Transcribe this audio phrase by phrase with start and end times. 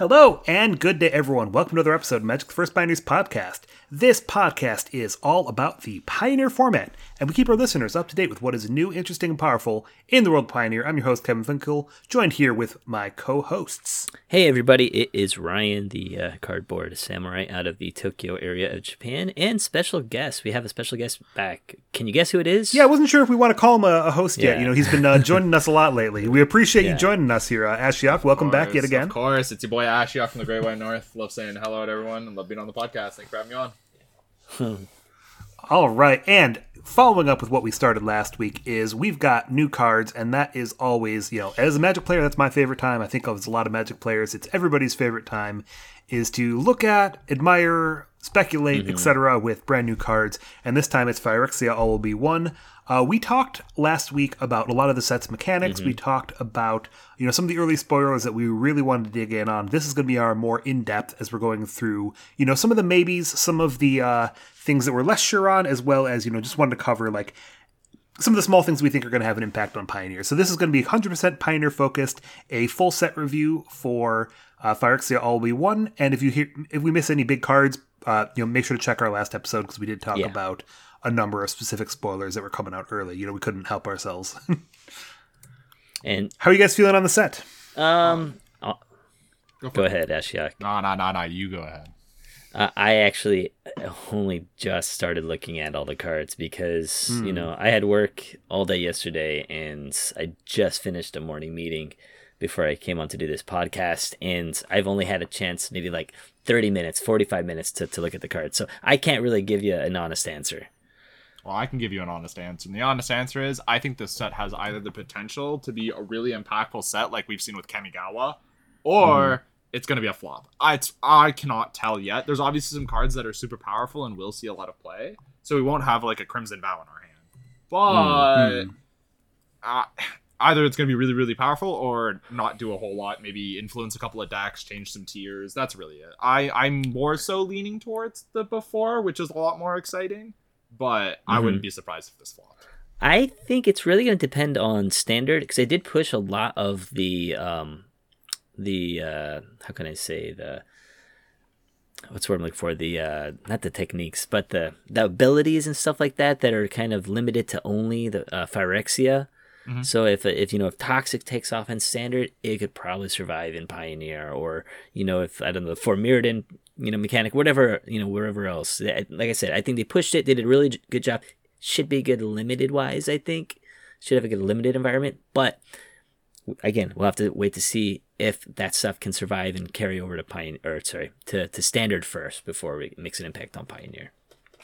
[0.00, 1.52] Hello and good day, everyone.
[1.52, 3.64] Welcome to another episode of Magic the First Pioneers podcast.
[3.90, 8.16] This podcast is all about the Pioneer format, and we keep our listeners up to
[8.16, 10.86] date with what is new, interesting, and powerful in the world of Pioneer.
[10.86, 14.06] I'm your host, Kevin Finkel, joined here with my co hosts.
[14.28, 18.82] Hey, everybody, it is Ryan, the uh, cardboard samurai out of the Tokyo area of
[18.82, 20.44] Japan, and special guest.
[20.44, 21.74] We have a special guest back.
[21.92, 22.72] Can you guess who it is?
[22.72, 24.58] Yeah, I wasn't sure if we want to call him a, a host yet.
[24.58, 26.26] You know, he's been uh, joining us a lot lately.
[26.26, 28.24] We appreciate you joining us here, uh, Ashiok.
[28.24, 29.02] Welcome back yet again.
[29.02, 31.14] Of course, it's your boy Ashiok from the Great White North.
[31.14, 33.14] Love saying hello to everyone and love being on the podcast.
[33.14, 33.56] Thanks for having me
[34.58, 34.88] on.
[35.70, 39.68] All right, and following up with what we started last week is we've got new
[39.68, 43.00] cards, and that is always, you know, as a Magic player, that's my favorite time.
[43.00, 45.64] I think of as a lot of Magic players, it's everybody's favorite time,
[46.08, 48.90] is to look at, admire, speculate, mm-hmm.
[48.90, 49.38] etc.
[49.38, 50.40] with brand new cards.
[50.64, 52.56] And this time it's Phyrexia All Will Be One.
[52.90, 55.80] Uh, we talked last week about a lot of the set's mechanics.
[55.80, 56.88] We talked about
[57.18, 59.66] you know some of the early spoilers that we really wanted to dig in on.
[59.66, 62.56] This is going to be our more in depth as we're going through you know
[62.56, 65.80] some of the maybes, some of the uh, things that we're less sure on, as
[65.80, 67.32] well as you know just wanted to cover like
[68.18, 70.22] some of the small things we think are going to have an impact on Pioneer.
[70.24, 74.30] So this is going to be 100% Pioneer focused, a full set review for
[74.62, 75.92] uh, Phyrexia All We One.
[75.96, 78.76] And if you hear if we miss any big cards, uh, you know make sure
[78.76, 80.26] to check our last episode because we did talk Yeah.
[80.26, 80.64] about
[81.02, 83.16] a number of specific spoilers that were coming out early.
[83.16, 84.38] You know we couldn't help ourselves.
[86.04, 87.44] And How are you guys feeling on the set?
[87.76, 88.72] um, uh,
[89.60, 90.52] Go, go ahead, Ashiok.
[90.60, 91.22] No, no, no, no.
[91.24, 91.88] You go ahead.
[92.54, 93.52] Uh, I actually
[94.10, 98.64] only just started looking at all the cards because you know I had work all
[98.64, 101.92] day yesterday, and I just finished a morning meeting
[102.38, 105.90] before I came on to do this podcast, and I've only had a chance, maybe
[105.90, 106.12] like
[106.46, 109.62] thirty minutes, forty-five minutes to, to look at the cards, so I can't really give
[109.62, 110.68] you an honest answer.
[111.50, 112.68] Well, I can give you an honest answer.
[112.68, 115.90] And the honest answer is I think this set has either the potential to be
[115.90, 118.36] a really impactful set like we've seen with Kamigawa,
[118.84, 120.46] or it's going to be a flop.
[120.60, 122.24] I, it's, I cannot tell yet.
[122.24, 125.16] There's obviously some cards that are super powerful and will see a lot of play.
[125.42, 127.18] So we won't have like a Crimson Vow in our hand.
[127.68, 128.66] But
[129.68, 129.86] uh,
[130.38, 133.24] either it's going to be really, really powerful or not do a whole lot.
[133.24, 135.52] Maybe influence a couple of decks, change some tiers.
[135.52, 136.14] That's really it.
[136.20, 140.34] I, I'm more so leaning towards the before, which is a lot more exciting.
[140.80, 142.66] But I wouldn't be surprised if this flopped.
[143.02, 146.54] I think it's really going to depend on standard because they did push a lot
[146.56, 147.84] of the um,
[148.56, 150.62] the uh, how can I say the
[152.08, 155.66] what's the word I'm looking for the uh, not the techniques but the the abilities
[155.66, 159.28] and stuff like that that are kind of limited to only the uh, Phyrexia.
[159.68, 159.82] Mm-hmm.
[159.82, 163.54] So if if you know if toxic takes off in standard, it could probably survive
[163.54, 166.44] in Pioneer, or you know if I don't know for Mirrodin,
[166.76, 168.80] you know mechanic, whatever you know wherever else.
[168.80, 170.26] Like I said, I think they pushed it.
[170.26, 171.22] They did a really good job.
[171.58, 173.08] Should be good limited wise.
[173.08, 173.60] I think
[174.00, 175.60] should have a good limited environment, but
[176.62, 180.16] again, we'll have to wait to see if that stuff can survive and carry over
[180.16, 184.12] to Pioneer, or sorry, to, to standard first before it makes an impact on Pioneer.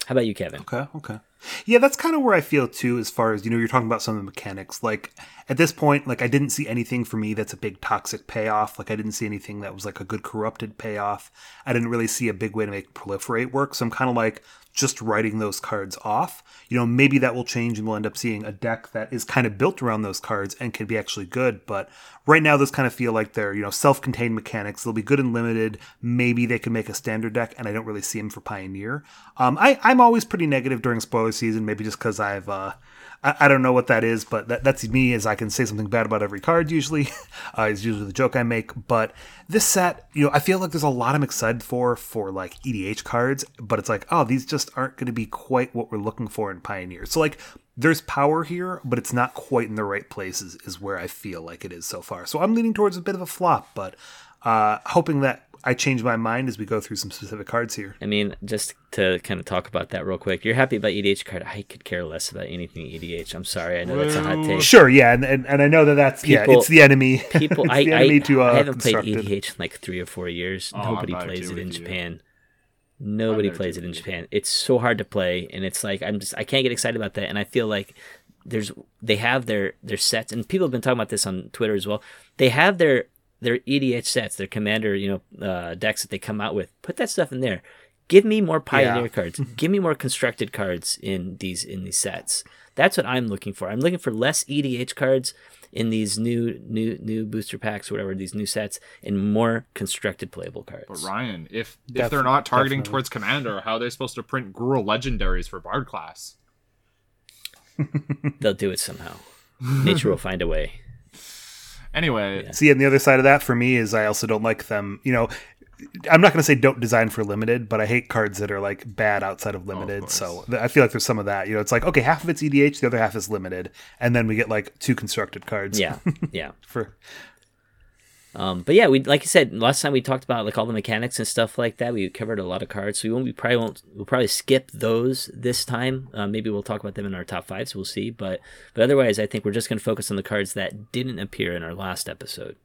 [0.07, 0.61] How about you, Kevin?
[0.61, 1.19] Okay, okay.
[1.65, 3.89] Yeah, that's kind of where I feel too, as far as, you know, you're talking
[3.89, 4.83] about some of the mechanics.
[4.83, 5.13] Like,
[5.49, 8.79] at this point, like, I didn't see anything for me that's a big toxic payoff.
[8.79, 11.33] Like, I didn't see anything that was like a good corrupted payoff.
[11.67, 13.75] I didn't really see a big way to make proliferate work.
[13.75, 14.43] So I'm kind of like
[14.77, 16.45] just writing those cards off.
[16.69, 19.25] You know, maybe that will change and we'll end up seeing a deck that is
[19.25, 21.65] kind of built around those cards and can be actually good.
[21.67, 21.89] But
[22.27, 24.85] right now, those kind of feel like they're, you know, self contained mechanics.
[24.85, 25.79] They'll be good and limited.
[26.03, 29.03] Maybe they can make a standard deck, and I don't really see them for Pioneer.
[29.39, 32.49] Um, I, I'm always pretty negative during spoiler season, maybe just because I've.
[32.49, 32.75] Uh,
[33.23, 35.65] I, I don't know what that is, but that, that's me as I can say
[35.65, 37.09] something bad about every card usually.
[37.59, 38.73] uh, is usually the joke I make.
[38.87, 39.13] But
[39.49, 42.61] this set, you know, I feel like there's a lot I'm excited for for like
[42.63, 45.99] EDH cards, but it's like, oh, these just aren't going to be quite what we're
[45.99, 47.07] looking for in Pioneer.
[47.07, 47.39] So like,
[47.77, 50.57] there's power here, but it's not quite in the right places.
[50.65, 52.27] Is where I feel like it is so far.
[52.27, 53.97] So I'm leaning towards a bit of a flop, but
[54.43, 57.97] uh, hoping that I change my mind as we go through some specific cards here.
[58.01, 61.25] I mean, just to kind of talk about that real quick, you're happy about EDH
[61.25, 61.43] card.
[61.45, 63.35] I could care less about anything EDH.
[63.35, 63.81] I'm sorry.
[63.81, 64.63] I know that's a hot Well, take.
[64.63, 67.23] Sure, yeah, and, and, and I know that that's yeah, People- it's the enemy.
[67.33, 68.95] People, It's I, the I, to, uh, I haven't played.
[68.97, 70.73] EDH in like three or four years.
[70.75, 71.73] Oh, Nobody plays it in you.
[71.73, 72.21] Japan.
[72.99, 73.93] Nobody plays it in.
[73.93, 74.27] Japan.
[74.31, 77.15] It's so hard to play, and it's like I'm just I can't get excited about
[77.15, 77.29] that.
[77.29, 77.95] And I feel like
[78.47, 81.75] there's they have their their sets, and people have been talking about this on Twitter
[81.75, 82.03] as well.
[82.39, 83.05] They have their
[83.41, 86.73] their EDH sets, their commander, you know, uh, decks that they come out with.
[86.83, 87.63] Put that stuff in there.
[88.09, 89.09] Give me more pioneer Yeah.
[89.09, 89.39] cards.
[89.57, 92.45] Give me more constructed cards in these in these sets.
[92.77, 93.69] That's what I'm looking for.
[93.69, 95.35] I'm looking for less EDH cards
[95.73, 100.63] in these new new new booster packs, whatever these new sets, and more constructed playable
[100.63, 100.85] cards.
[100.89, 102.91] But Ryan, if if Def- they're not targeting definitely.
[102.93, 106.37] towards commander, how are they supposed to print Gruul legendaries for Bard class?
[108.41, 109.17] They'll do it somehow.
[109.61, 110.81] Nature will find a way.
[111.97, 114.67] Anyway, See, and the other side of that for me is I also don't like
[114.67, 115.01] them.
[115.03, 115.29] You know,
[116.11, 118.61] I'm not going to say don't design for limited, but I hate cards that are
[118.61, 120.01] like bad outside of oh, limited.
[120.03, 120.13] course.
[120.13, 121.49] so th- I feel like there's some of that.
[121.49, 124.15] You know, it's like okay, half of it's EDH, the other half is limited, and
[124.15, 125.81] then we get like two constructed cards.
[125.81, 125.99] Yeah,
[126.33, 126.53] yeah.
[126.61, 126.95] for
[128.37, 130.73] Um, but yeah, we like I said last time we talked about like all the
[130.75, 131.95] mechanics and stuff like that.
[131.95, 133.25] We covered a lot of cards, so we won't.
[133.25, 133.83] We probably won't.
[133.95, 136.11] We'll probably skip those this time.
[136.13, 138.11] Uh, maybe we'll talk about them in our top five, so we'll see.
[138.11, 138.41] But
[138.75, 141.57] but otherwise, I think we're just going to focus on the cards that didn't appear
[141.57, 142.57] in our last episode.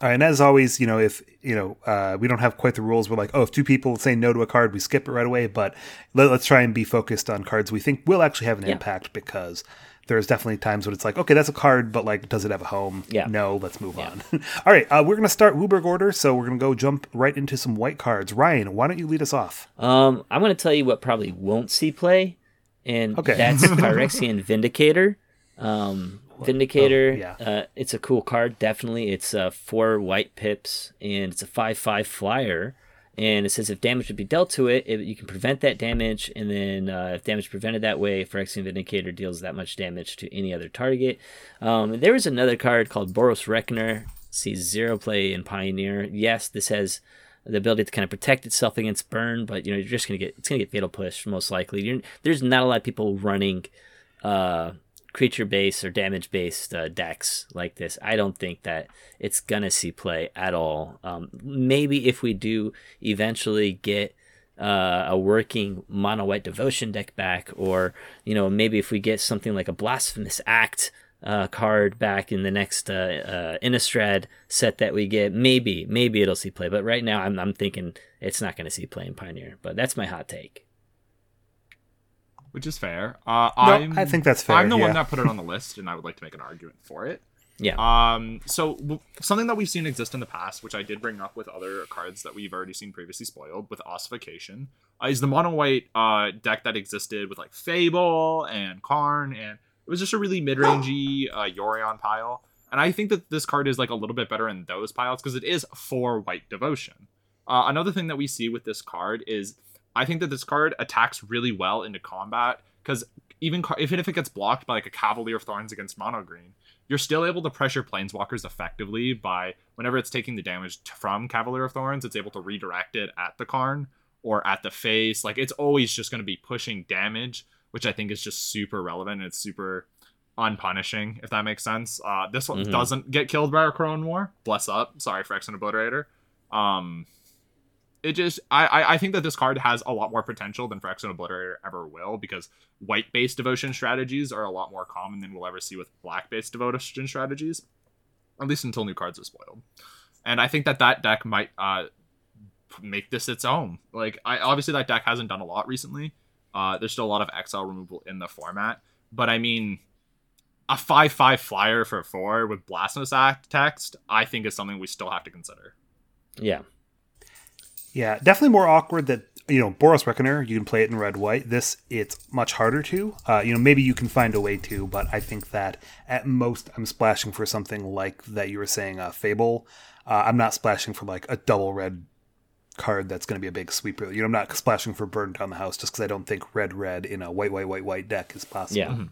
[0.00, 2.74] All right, and as always, you know, if you know, uh, we don't have quite
[2.74, 3.08] the rules.
[3.08, 5.24] We're like, oh, if two people say no to a card, we skip it right
[5.24, 5.46] away.
[5.46, 5.74] But
[6.12, 8.72] let, us try and be focused on cards we think will actually have an Yeah.
[8.72, 9.62] impact because
[10.06, 12.62] there's definitely times when it's like, okay, that's a card, but like, does it have
[12.62, 13.04] a home?
[13.08, 13.26] Yeah.
[13.26, 14.22] No, let's move on.
[14.32, 17.56] All right, uh, we're gonna start WUBRG order, so we're gonna go jump right into
[17.56, 18.32] some white cards.
[18.32, 19.68] Ryan, why don't you lead us off?
[19.78, 22.36] Um, I'm going to tell you what probably won't see play,
[22.84, 23.34] and Okay.
[23.34, 25.18] that's Phyrexian Vindicator.
[25.58, 27.46] Um, Vindicator, Oh, yeah.
[27.46, 28.58] uh, it's a cool card.
[28.58, 32.74] Definitely, it's uh, four white pips, and it's a five-five flyer.
[33.18, 35.78] And it says if damage would be dealt to it, it you can prevent that
[35.78, 40.16] damage, and then uh, if damage prevented that way, Phyrexian Vindicator deals that much damage
[40.16, 41.18] to any other target.
[41.60, 44.06] Um, there is another card called Boros Reckoner.
[44.28, 46.04] Sees zero play in Pioneer.
[46.04, 47.00] Yes, this has
[47.46, 50.18] the ability to kind of protect itself against burn, but you know you're just gonna
[50.18, 51.84] get it's gonna get fatal push most likely.
[51.84, 53.64] You're, there's not a lot of people running
[54.22, 54.72] uh,
[55.16, 57.98] creature based or damage based uh, decks like this.
[58.02, 61.00] I don't think that it's gonna see play at all.
[61.02, 64.14] Um, maybe if we do eventually get
[64.60, 69.18] uh, a working mono white devotion deck back, or you know maybe if we get
[69.18, 70.92] something like a blasphemous act
[71.22, 76.20] uh, card back in the next uh, uh, Innistrad set that we get, maybe maybe
[76.20, 76.68] it'll see play.
[76.68, 79.56] But right now, I'm I'm thinking it's not going to see play in Pioneer.
[79.62, 80.65] But that's my hot take.
[82.56, 83.18] Which is fair.
[83.26, 84.86] Uh, No, I'm, I think that's fair, I'm the yeah.
[84.86, 86.78] one that put it on the list, and I would like to make an argument
[86.82, 87.20] for it.
[87.58, 91.00] Yeah, Um, so w- something that we've seen exist in the past, which I did
[91.00, 94.68] bring up with other cards that we've already seen previously spoiled with ossification,
[95.02, 99.52] uh, is the mono white uh, deck that existed with like Fable and Karn, and
[99.86, 102.42] it was just a really mid rangey uh, Yorion pile.
[102.72, 105.22] And I think that this card is like a little bit better in those piles
[105.22, 107.06] because it is for white devotion.
[107.46, 109.54] Uh, another thing that we see with this card is
[109.96, 113.02] I think that this card attacks really well into combat because
[113.40, 116.22] even car- even if it gets blocked by like a Cavalier of Thorns against mono
[116.22, 116.54] green,
[116.88, 121.64] you're still able to pressure planeswalkers effectively by whenever it's taking the damage from Cavalier
[121.64, 123.88] of Thorns, it's able to redirect it at the Karn
[124.22, 125.24] or at the face.
[125.24, 128.82] Like it's always just going to be pushing damage, which I think is just super
[128.82, 129.86] relevant and it's super
[130.38, 132.00] unpunishing, if that makes sense.
[132.04, 132.70] Uh, this one Mhm.
[132.70, 134.32] doesn't get killed by a Crone War.
[134.44, 135.00] Bless up.
[135.00, 136.04] Sorry, Phyrexian Obliterator.
[136.56, 137.06] Um,
[138.06, 141.14] it just I, I think that this card has a lot more potential than Phyrexian
[141.14, 142.48] Obliterator ever will because
[142.78, 146.30] white based devotion strategies are a lot more common than we'll ever see with black
[146.30, 147.62] based devotion strategies,
[148.40, 149.60] at least until new cards are spoiled.
[150.24, 151.86] And I think that that deck might uh
[152.80, 153.78] make this its own.
[153.92, 156.14] Like I obviously that deck hasn't done a lot recently.
[156.54, 158.80] Uh, there's still a lot of exile removal in the format,
[159.12, 159.80] but I mean.
[160.68, 165.08] A five-five flyer for four with Blasphemous Act text, I think is something we still
[165.08, 165.76] have to consider.
[166.40, 166.62] yeah,
[167.96, 170.42] Yeah, definitely more awkward that you know Boros Reckoner.
[170.42, 171.48] You can play it in red white.
[171.48, 173.16] This it's much harder to.
[173.24, 176.26] Uh, you know, maybe you can find a way to, but I think that at
[176.26, 179.66] most I'm splashing for something like that you were saying, uh, Fable.
[180.06, 182.04] Uh, I'm not splashing for like a double red
[182.76, 184.12] card that's going to be a big sweeper.
[184.12, 186.54] You know, I'm not splashing for burn down the house just because I don't think
[186.54, 188.78] red red in a white white white white deck is possible.
[188.78, 189.04] yeah.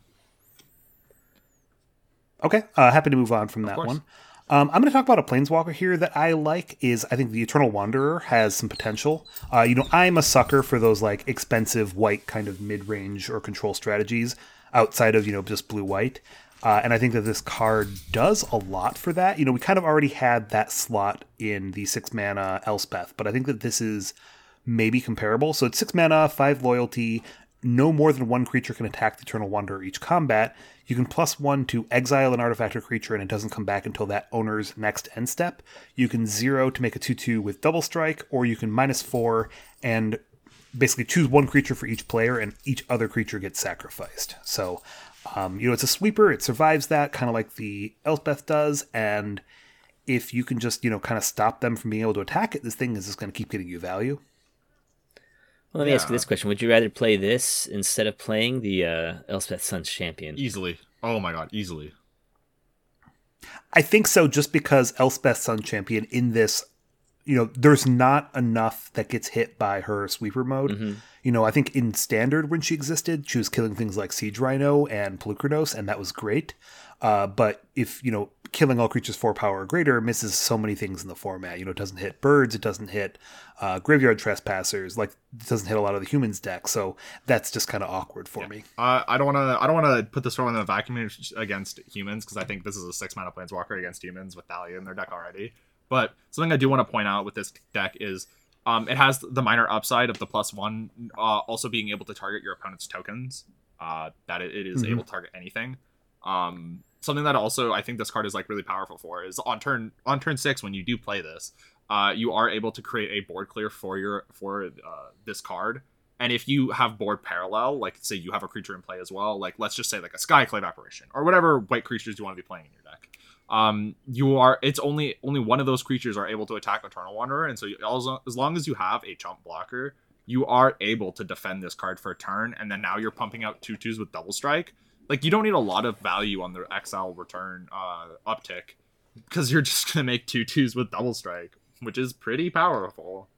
[2.44, 3.87] Okay, uh, happy to move on from that course.
[3.87, 4.02] one.
[4.48, 6.76] Um, I'm going to talk about a planeswalker here that I like.
[6.80, 9.26] Is I think the Eternal Wanderer has some potential.
[9.52, 13.30] Uh, you know, I'm a sucker for those like expensive white kind of mid range
[13.30, 14.36] or control strategies
[14.74, 16.20] outside of you know just blue white.
[16.62, 19.38] Uh, and I think that this card does a lot for that.
[19.38, 23.26] You know, we kind of already had that slot in the six mana Elspeth, but
[23.26, 24.14] I think that this is
[24.66, 25.52] maybe comparable.
[25.52, 27.22] So it's six mana, five loyalty.
[27.64, 30.54] No more than one creature can attack the Eternal Wanderer each combat.
[30.87, 33.87] You can plus one to exile an artifact or creature, and it doesn't come back
[33.87, 35.62] until that owner's next end step.
[35.94, 39.00] You can zero to make a 2 2 with double strike, or you can minus
[39.00, 39.49] four
[39.83, 40.18] and
[40.76, 44.37] basically choose one creature for each player, and each other creature gets sacrificed.
[44.44, 44.83] So,
[45.35, 46.30] um, you know, it's a sweeper.
[46.30, 49.40] It survives that, kind of like the Elspeth does, and
[50.06, 52.54] if you can just, you know, kind of stop them from being able to attack
[52.54, 54.21] it, this thing is just going to keep getting you value.
[55.75, 58.61] Well, let me ask you this question: Would you rather play this instead of playing
[58.61, 60.38] the uh, Elspeth Suns champion?
[60.38, 60.78] Easily.
[61.02, 61.93] Oh my god, easily.
[63.73, 66.64] I think so, just because Elspeth Sun Champion in this,
[67.25, 70.97] you know, there's not enough that gets hit by her sweeper mode.
[71.23, 74.38] You know, I think in standard when she existed, she was killing things like Siege
[74.38, 76.54] Rhino and Polukranos, and that was great.
[77.02, 80.75] Uh, but if, you know, killing all creatures four power or greater misses so many
[80.75, 81.58] things in the format.
[81.58, 83.18] You know, it doesn't hit birds, it doesn't hit
[83.61, 86.68] uh, graveyard trespassers, like it doesn't hit a lot of the humans deck.
[86.68, 86.96] So
[87.26, 88.64] that's just kind of awkward for me.
[88.78, 89.58] Uh, I don't want to.
[89.62, 92.64] I don't want to put this one in the vacuum against humans because I think
[92.64, 95.52] this is a six mana planeswalker against humans with Thalia in their deck already.
[95.90, 98.26] But something I do want to point out with this deck is
[98.66, 102.14] um, it has the minor upside of the plus one, uh, also being able to
[102.14, 103.44] target your opponent's tokens.
[103.80, 104.90] Uh, that it, is Mhm.
[104.92, 105.76] able to target anything.
[106.23, 109.61] Um, something that also I think this card is like really powerful for is on
[109.61, 111.52] turn on turn six when you do play this,
[111.90, 115.82] uh, you are able to create a board clear for your for uh, this card.
[116.20, 119.11] And if you have board parallel, like say you have a creature in play as
[119.11, 122.37] well, like let's just say like a Skyclave apparition or whatever white creatures you want
[122.37, 123.08] to be playing in your deck,
[123.49, 127.14] um, you are it's only only one of those creatures are able to attack Eternal
[127.14, 129.94] Wanderer, and so you, as long- as long as you have a chump blocker,
[130.26, 133.44] you are able to defend this card for a turn, and then now you're pumping
[133.44, 134.73] out two twos with double strike.
[135.08, 138.76] Like you don't need a lot of value on the XL return uh, uptick
[139.28, 143.28] because you're just gonna make two twos with double strike, which is pretty powerful.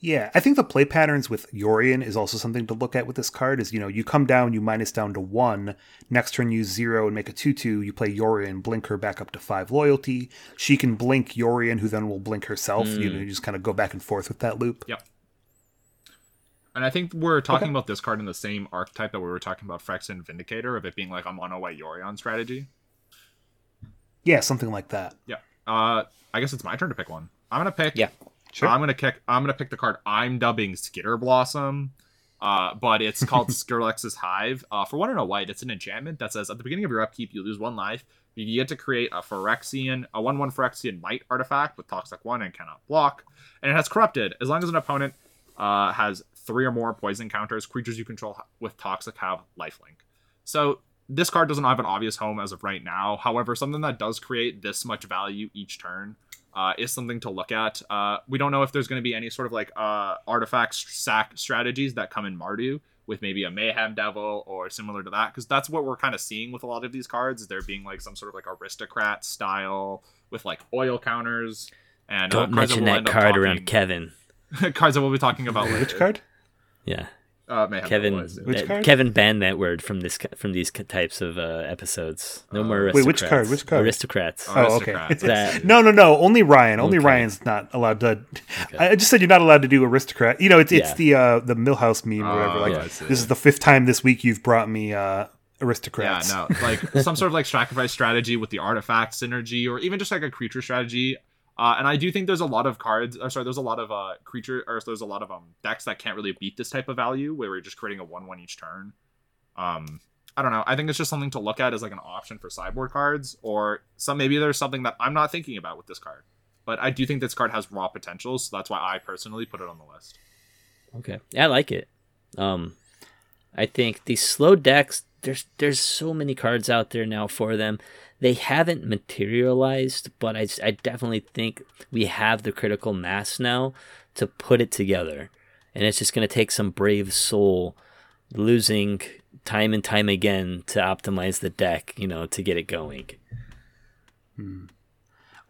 [0.00, 3.16] Yeah, I think the play patterns with Yorion is also something to look at with
[3.16, 3.58] this card.
[3.58, 5.76] Is you know you come down, you minus down to one.
[6.10, 7.80] Next turn, use zero and make a two-two.
[7.80, 10.28] You play Yorion, blink her back up to five loyalty.
[10.58, 12.86] She can blink Yorion, who then will blink herself.
[12.86, 14.84] You know, you just kind of go back and forth with that loop.
[14.88, 15.02] Yep.
[16.74, 19.38] And I think we're talking about this card in the same archetype that we were
[19.38, 22.66] talking about Phyrexian Vindicator of it being like a mono white Yorion strategy.
[24.24, 25.14] Yeah, something like that.
[25.26, 25.36] Yeah.
[25.66, 27.28] Uh, I guess it's my turn to pick one.
[27.50, 27.96] I'm gonna pick.
[27.96, 28.08] Yeah.
[28.52, 28.68] Sure.
[28.68, 29.20] I'm gonna kick.
[29.28, 31.92] I'm gonna pick the card I'm dubbing Skitter Blossom.
[32.40, 34.64] Uh, but it's called Skrelv's Hive.
[34.70, 36.90] Uh, for one and a white, it's an enchantment that says at the beginning of
[36.90, 38.04] your upkeep, you lose one life.
[38.34, 42.52] You get to create a Phyrexian, a one-one Phyrexian Mite artifact with Toxic One and
[42.52, 43.24] cannot block,
[43.62, 44.34] and it has Corrupted.
[44.40, 45.14] As long as an opponent
[45.56, 50.02] uh, has three or more poison counters, creatures you control with Toxic have lifelink.
[50.44, 53.16] So this card doesn't have an obvious home as of right now.
[53.16, 56.16] However, something that does create this much value each turn
[56.54, 57.82] uh, is something to look at.
[57.90, 60.74] Uh, we don't know if there's going to be any sort of like uh, artifact
[60.74, 65.32] sack strategies that come in Mardu with maybe a Mayhem Devil or similar to that,
[65.32, 67.42] because that's what we're kind of seeing with a lot of these cards.
[67.42, 71.70] Is there being like some sort of like aristocrat style with like oil counters
[72.08, 74.12] and Don't cards mention we'll that card talking- around Kevin.
[74.74, 75.80] cards that we'll be talking about later.
[75.80, 76.20] Which card?
[76.84, 77.06] Yeah,
[77.48, 78.12] Uh, Mayhem Kevin.
[78.14, 78.44] Devil, I assume.
[78.46, 78.84] Which uh, card?
[78.84, 82.44] Kevin banned that word from this from these types of uh, episodes.
[82.52, 82.94] No more aristocrats.
[82.96, 83.50] Wait, which card?
[83.50, 83.84] Which card?
[83.84, 84.46] Aristocrats.
[84.48, 84.92] Oh, Oh, okay.
[84.92, 86.16] That- no, no, no.
[86.18, 86.80] Only Ryan.
[86.80, 87.06] Only Okay.
[87.06, 88.20] Ryan's not allowed to.
[88.64, 88.78] Okay.
[88.78, 90.40] I just said you're not allowed to do aristocrat.
[90.40, 90.94] You know, it's it's Yeah.
[90.96, 92.58] the uh, the Millhouse meme or whatever.
[92.58, 93.04] Oh, Like I see.
[93.06, 95.26] this is the fifth time this week you've brought me uh, Yeah,
[95.60, 96.30] aristocrats.
[96.32, 100.10] no, like some sort of like sacrifice strategy with the artifact synergy, or even just
[100.10, 101.16] like a creature strategy.
[101.56, 103.78] Uh, and I do think there's a lot of cards, or sorry, there's a lot
[103.78, 106.70] of uh creature, or there's a lot of um decks that can't really beat this
[106.70, 108.92] type of value, where we're just creating a one-one each turn.
[109.56, 110.00] Um,
[110.36, 110.64] I don't know.
[110.66, 113.36] I think it's just something to look at as like an option for sideboard cards,
[113.42, 116.24] or some maybe there's something that I'm not thinking about with this card.
[116.64, 119.60] But I do think this card has raw potential, so that's why I personally put
[119.60, 120.18] it on the list.
[120.96, 121.88] Okay, yeah, I like it.
[122.36, 122.74] Um,
[123.54, 125.02] I think these slow decks.
[125.22, 127.78] There's there's so many cards out there now for them.
[128.24, 133.74] They haven't materialized, but I, I definitely think we have the critical mass now
[134.14, 135.28] to put it together,
[135.74, 137.76] and it's just gonna take some brave soul
[138.32, 139.02] losing
[139.44, 143.10] time and time again to optimize the deck, you know, to get it going.
[144.36, 144.64] Hmm.